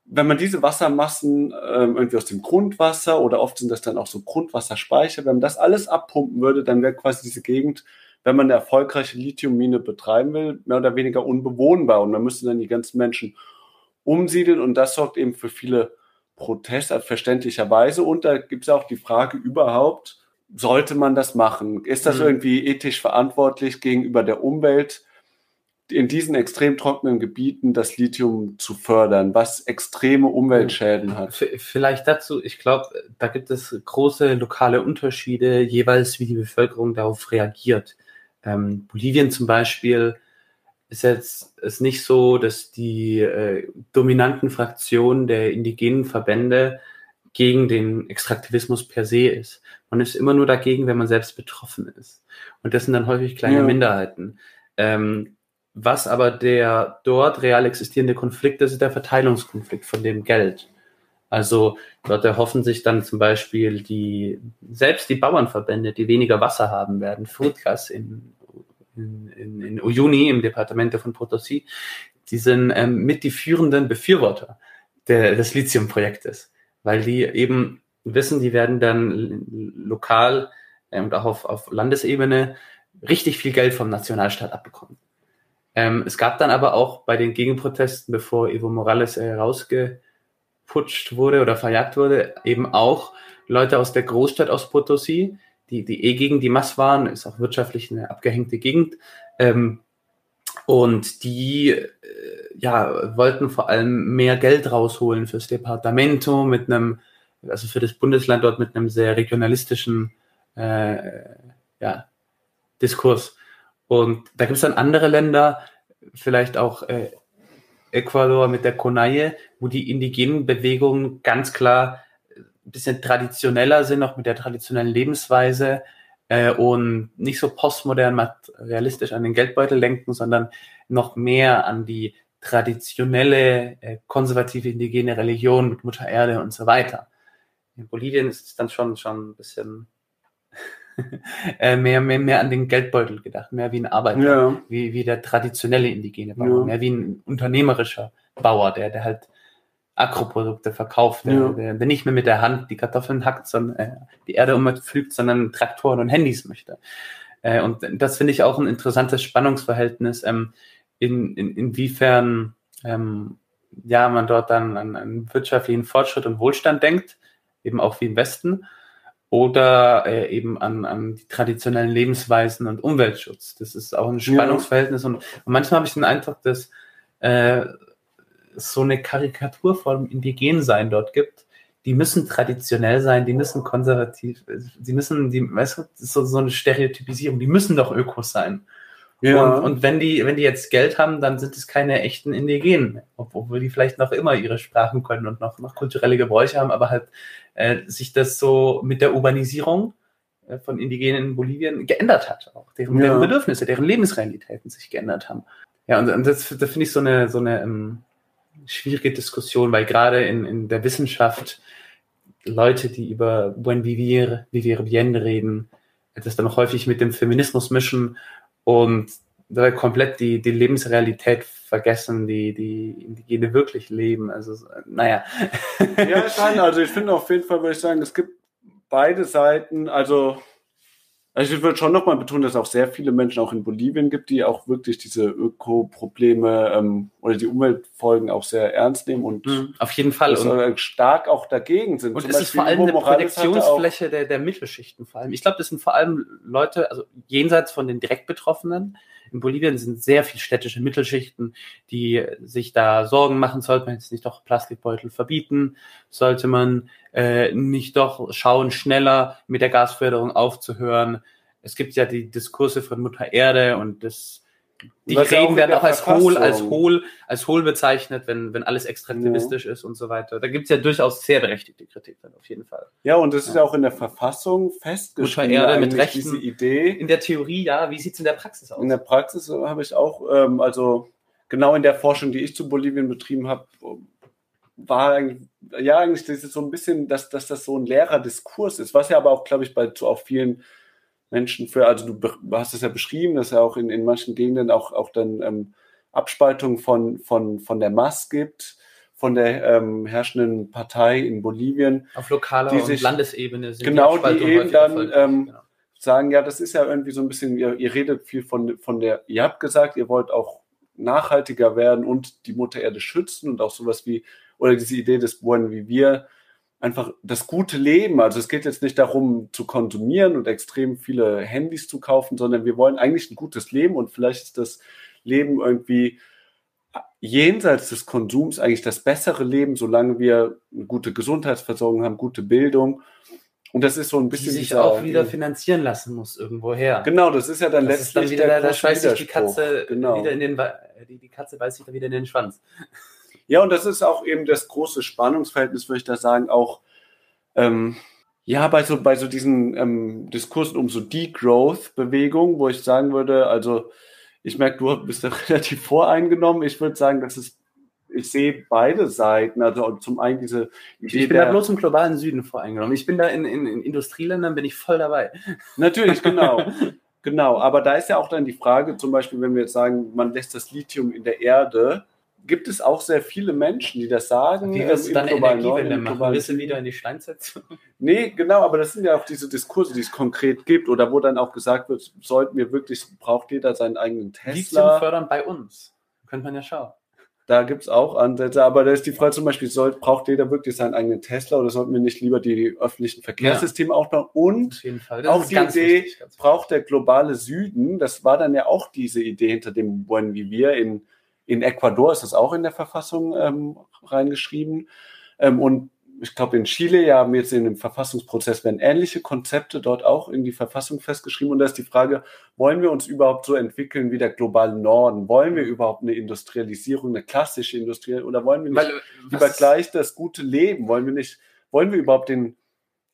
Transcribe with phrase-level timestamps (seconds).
[0.07, 4.07] wenn man diese Wassermassen ähm, irgendwie aus dem Grundwasser oder oft sind das dann auch
[4.07, 7.85] so Grundwasserspeicher, wenn man das alles abpumpen würde, dann wäre quasi diese Gegend,
[8.23, 12.59] wenn man eine erfolgreiche Lithiummine betreiben will, mehr oder weniger unbewohnbar und man müsste dann
[12.59, 13.37] die ganzen Menschen
[14.05, 15.93] umsiedeln und das sorgt eben für viele
[16.37, 18.03] Proteste verständlicherweise.
[18.03, 20.19] Und da gibt es auch die Frage überhaupt,
[20.55, 21.85] sollte man das machen?
[21.85, 22.25] Ist das mhm.
[22.25, 25.05] irgendwie ethisch verantwortlich gegenüber der Umwelt,
[25.91, 31.35] in diesen extrem trockenen Gebieten das Lithium zu fördern, was extreme Umweltschäden hat?
[31.35, 32.87] Vielleicht dazu, ich glaube,
[33.19, 37.97] da gibt es große lokale Unterschiede, jeweils wie die Bevölkerung darauf reagiert.
[38.43, 40.17] Ähm, Bolivien zum Beispiel
[40.89, 46.81] ist jetzt ist nicht so, dass die äh, dominanten Fraktionen der indigenen Verbände
[47.33, 49.61] gegen den Extraktivismus per se ist.
[49.91, 52.25] Man ist immer nur dagegen, wenn man selbst betroffen ist.
[52.63, 53.63] Und das sind dann häufig kleine ja.
[53.63, 54.39] Minderheiten.
[54.77, 55.37] Ähm,
[55.75, 60.71] was aber der dort real existierende Konflikt ist, ist der Verteilungskonflikt von dem Geld.
[61.31, 67.01] Also dort erhoffen sich dann zum Beispiel die, selbst die Bauernverbände, die weniger Wasser haben
[67.01, 68.35] werden, Fruitgas in
[68.97, 71.65] in, in, Uyuni im Departamento von Potosí,
[72.31, 74.59] die sind ähm, mit die führenden Befürworter
[75.09, 76.53] der, des Lithium-Projektes,
[76.83, 79.45] weil die eben wissen, die werden dann
[79.77, 80.51] lokal
[80.91, 82.57] äh, und auch auf, auf Landesebene
[83.03, 84.97] richtig viel Geld vom Nationalstaat abbekommen.
[85.75, 91.43] Ähm, es gab dann aber auch bei den Gegenprotesten, bevor Evo Morales äh, rausgeputscht wurde
[91.43, 93.13] oder verjagt wurde, eben auch
[93.49, 95.37] Leute aus der Großstadt aus Potosí,
[95.71, 98.97] die, die eh gegen die Mass waren, ist auch wirtschaftlich eine abgehängte Gegend.
[99.39, 99.81] Ähm,
[100.67, 101.89] und die äh,
[102.57, 107.01] ja, wollten vor allem mehr Geld rausholen fürs Departamento mit einem,
[107.47, 110.13] also für das Bundesland dort mit einem sehr regionalistischen
[110.55, 111.21] äh,
[111.81, 112.09] ja,
[112.81, 113.37] Diskurs.
[113.87, 115.61] Und da gibt es dann andere Länder,
[116.15, 117.11] vielleicht auch äh,
[117.93, 122.01] Ecuador mit der Konaye, wo die indigenen Bewegungen ganz klar
[122.37, 125.83] ein bisschen traditioneller sind, auch mit der traditionellen Lebensweise
[126.29, 130.49] äh, und nicht so postmodern, materialistisch an den Geldbeutel lenken, sondern
[130.89, 137.09] noch mehr an die traditionelle, äh, konservative indigene Religion mit Mutter Erde und so weiter.
[137.77, 139.89] In Bolivien ist es dann schon, schon ein bisschen
[141.59, 144.63] äh, mehr, mehr, mehr an den Geldbeutel gedacht, mehr wie ein Arbeiter, ja.
[144.69, 146.65] wie, wie der traditionelle indigene Bauer, ja.
[146.65, 149.29] mehr wie ein unternehmerischer Bauer, der, der halt
[149.97, 151.49] Agroprodukte verkauft, ja.
[151.51, 153.97] der, der, nicht mehr mit der Hand die Kartoffeln hackt, sondern äh,
[154.27, 156.79] die Erde umflügt, sondern Traktoren und Handys möchte.
[157.43, 160.53] Äh, und das finde ich auch ein interessantes Spannungsverhältnis, ähm,
[160.99, 162.55] in, in, inwiefern
[162.85, 163.39] ähm,
[163.85, 167.19] ja man dort dann an, an wirtschaftlichen Fortschritt und Wohlstand denkt,
[167.63, 168.65] eben auch wie im Westen,
[169.31, 173.55] oder äh, eben an, an die traditionellen Lebensweisen und Umweltschutz.
[173.57, 175.09] Das ist auch ein Spannungsverhältnis ja.
[175.09, 176.71] und, und manchmal habe ich den Eindruck, dass
[177.21, 177.65] äh,
[178.57, 181.47] so eine Karikatur vom Indigensein dort gibt,
[181.85, 184.43] die müssen traditionell sein, die müssen konservativ,
[184.79, 188.67] die müssen, die, weißt du, so, so eine Stereotypisierung, die müssen doch Ökos sein.
[189.25, 189.43] Ja.
[189.43, 193.01] Und, und, wenn die, wenn die jetzt Geld haben, dann sind es keine echten Indigenen,
[193.17, 196.91] obwohl die vielleicht noch immer ihre Sprachen können und noch, noch kulturelle Gebräuche haben, aber
[196.91, 197.09] halt
[197.55, 199.95] äh, sich das so mit der Urbanisierung
[200.47, 203.07] äh, von Indigenen in Bolivien geändert hat, auch deren, ja.
[203.07, 205.45] deren Bedürfnisse, deren Lebensrealitäten sich geändert haben.
[205.87, 208.03] Ja, und, und das, das finde ich so eine, so eine ähm,
[208.67, 211.63] schwierige Diskussion, weil gerade in, in der Wissenschaft
[212.45, 215.71] Leute, die über Buen Vivir, Vivir Bien reden,
[216.15, 218.19] das dann häufig mit dem Feminismus mischen
[218.65, 219.11] und
[219.49, 224.31] da komplett die, die Lebensrealität vergessen, die die Indigene wirklich leben.
[224.31, 225.25] Also, naja.
[225.97, 228.31] Ja, meine, also ich finde auf jeden Fall, würde ich sagen, es gibt
[228.89, 230.43] beide Seiten, also
[231.37, 234.09] also ich würde schon nochmal betonen, dass es auch sehr viele Menschen auch in Bolivien
[234.09, 239.45] gibt, die auch wirklich diese Ökoprobleme ähm, oder die Umweltfolgen auch sehr ernst nehmen und
[239.45, 242.15] mhm, auf jeden Fall und stark auch dagegen sind.
[242.15, 245.33] Und Zum es ist vor allem eine Projektionsfläche der, der Mittelschichten vor allem.
[245.33, 248.97] Ich glaube, das sind vor allem Leute, also jenseits von den direkt Betroffenen.
[249.33, 251.55] In Bolivien sind sehr viele städtische Mittelschichten,
[251.91, 255.77] die sich da Sorgen machen, sollte man jetzt nicht doch Plastikbeutel verbieten,
[256.11, 261.23] sollte man äh, nicht doch schauen, schneller mit der Gasförderung aufzuhören.
[261.63, 264.44] Es gibt ja die Diskurse von Mutter Erde und das
[265.07, 268.85] die Was Reden werden auch als hohl, als hohl, als hohl bezeichnet, wenn, wenn alles
[268.87, 269.73] extraktivistisch ja.
[269.73, 270.41] ist und so weiter.
[270.41, 272.87] Da gibt es ja durchaus sehr berechtigte Kritik dann auf jeden Fall.
[273.03, 275.53] Ja, und das ist ja auch in der Verfassung festgeschrieben.
[275.53, 276.19] Erde mit Rechten.
[276.19, 276.91] Diese Idee.
[276.91, 277.91] In der Theorie, ja.
[277.91, 278.83] Wie sieht's in der Praxis aus?
[278.83, 281.09] In der Praxis habe ich auch, ähm, also
[281.49, 283.67] genau in der Forschung, die ich zu Bolivien betrieben habe,
[284.77, 285.49] war eigentlich,
[285.79, 288.93] ja, eigentlich das ist so ein bisschen, dass, dass das so ein leerer Diskurs ist,
[288.93, 290.65] was ja aber auch, glaube ich, bei so auch vielen
[291.35, 294.71] Menschen für, also du hast es ja beschrieben, dass ja auch in, in manchen Gegenden
[294.71, 295.75] auch, auch dann ähm,
[296.13, 298.77] Abspaltung von, von, von der Mass gibt,
[299.15, 302.07] von der ähm, herrschenden Partei in Bolivien.
[302.15, 305.59] Auf lokaler die sich, und Landesebene sind Genau, die, die eben dann ähm, genau.
[305.99, 309.01] sagen, ja, das ist ja irgendwie so ein bisschen, ihr, ihr redet viel von, von
[309.01, 310.61] der, ihr habt gesagt, ihr wollt auch
[310.95, 314.25] nachhaltiger werden und die Mutter Erde schützen und auch sowas wie
[314.59, 316.29] oder diese Idee des Buen Vivir,
[316.85, 318.21] einfach das gute Leben.
[318.21, 322.67] Also es geht jetzt nicht darum zu konsumieren und extrem viele Handys zu kaufen, sondern
[322.67, 324.81] wir wollen eigentlich ein gutes Leben und vielleicht ist das
[325.25, 326.21] Leben irgendwie
[327.21, 333.01] jenseits des Konsums eigentlich das bessere Leben, solange wir eine gute Gesundheitsversorgung haben, gute Bildung.
[333.73, 334.53] Und das ist so ein bisschen.
[334.53, 337.01] Die sich auch wieder finanzieren lassen muss, irgendwoher.
[337.03, 338.07] Genau, das ist ja dann das letztlich.
[338.07, 340.21] Ist dann wieder, der da, da scheißt sich die Katze genau.
[340.21, 340.61] wieder in den,
[341.09, 342.61] die, die Katze beißt sich da wieder in den Schwanz.
[343.47, 346.81] Ja, und das ist auch eben das große Spannungsverhältnis, würde ich da sagen, auch
[347.55, 347.97] ähm,
[348.45, 353.47] ja, bei so, bei so diesen ähm, Diskursen um so Degrowth-Bewegung, wo ich sagen würde,
[353.47, 353.91] also
[354.43, 356.63] ich merke, du bist da relativ voreingenommen.
[356.63, 357.59] Ich würde sagen, das ist,
[358.09, 359.63] ich sehe beide Seiten.
[359.63, 362.95] Also zum einen diese Idee Ich bin da bloß im globalen Süden voreingenommen.
[362.95, 365.33] Ich bin da in, in, in Industrieländern, bin ich voll dabei.
[365.79, 366.63] Natürlich, genau.
[367.23, 367.59] genau.
[367.59, 370.35] Aber da ist ja auch dann die Frage, zum Beispiel, wenn wir jetzt sagen, man
[370.35, 372.05] lässt das Lithium in der Erde,
[372.47, 374.75] gibt es auch sehr viele Menschen, die das sagen.
[374.75, 376.33] Wie wirst du dann Energiewende machen?
[376.33, 377.55] Wirst du wieder in die Steinzeit?
[377.99, 381.21] Nee, genau, aber das sind ja auch diese Diskurse, die es konkret gibt oder wo
[381.21, 384.53] dann auch gesagt wird, sollten wir wirklich, braucht jeder seinen eigenen Tesla.
[384.55, 385.95] Lithium fördern bei uns.
[386.27, 386.93] Könnte man ja schauen.
[387.47, 390.51] Da gibt es auch Ansätze, aber da ist die Frage zum Beispiel, soll, braucht jeder
[390.51, 393.95] wirklich seinen eigenen Tesla oder sollten wir nicht lieber die öffentlichen Verkehrssysteme ja.
[393.95, 394.29] aufbauen?
[394.33, 394.83] Und
[395.27, 399.51] auch die Idee, wichtig, braucht der globale Süden, das war dann ja auch diese Idee
[399.51, 401.03] hinter dem Buen Vivir in
[401.47, 404.89] in Ecuador ist das auch in der Verfassung ähm, reingeschrieben.
[405.39, 405.91] Ähm, und
[406.21, 410.29] ich glaube, in Chile ja haben jetzt in dem Verfassungsprozess werden ähnliche Konzepte dort auch
[410.29, 411.53] in die Verfassung festgeschrieben.
[411.53, 412.23] Und da ist die Frage,
[412.57, 415.29] wollen wir uns überhaupt so entwickeln wie der globale Norden?
[415.29, 418.29] Wollen wir überhaupt eine Industrialisierung, eine klassische Industrialisierung?
[418.29, 419.01] Oder wollen wir nicht Weil,
[419.31, 420.89] lieber gleich das gute Leben?
[420.89, 421.39] Wollen wir nicht,
[421.71, 422.57] wollen wir überhaupt den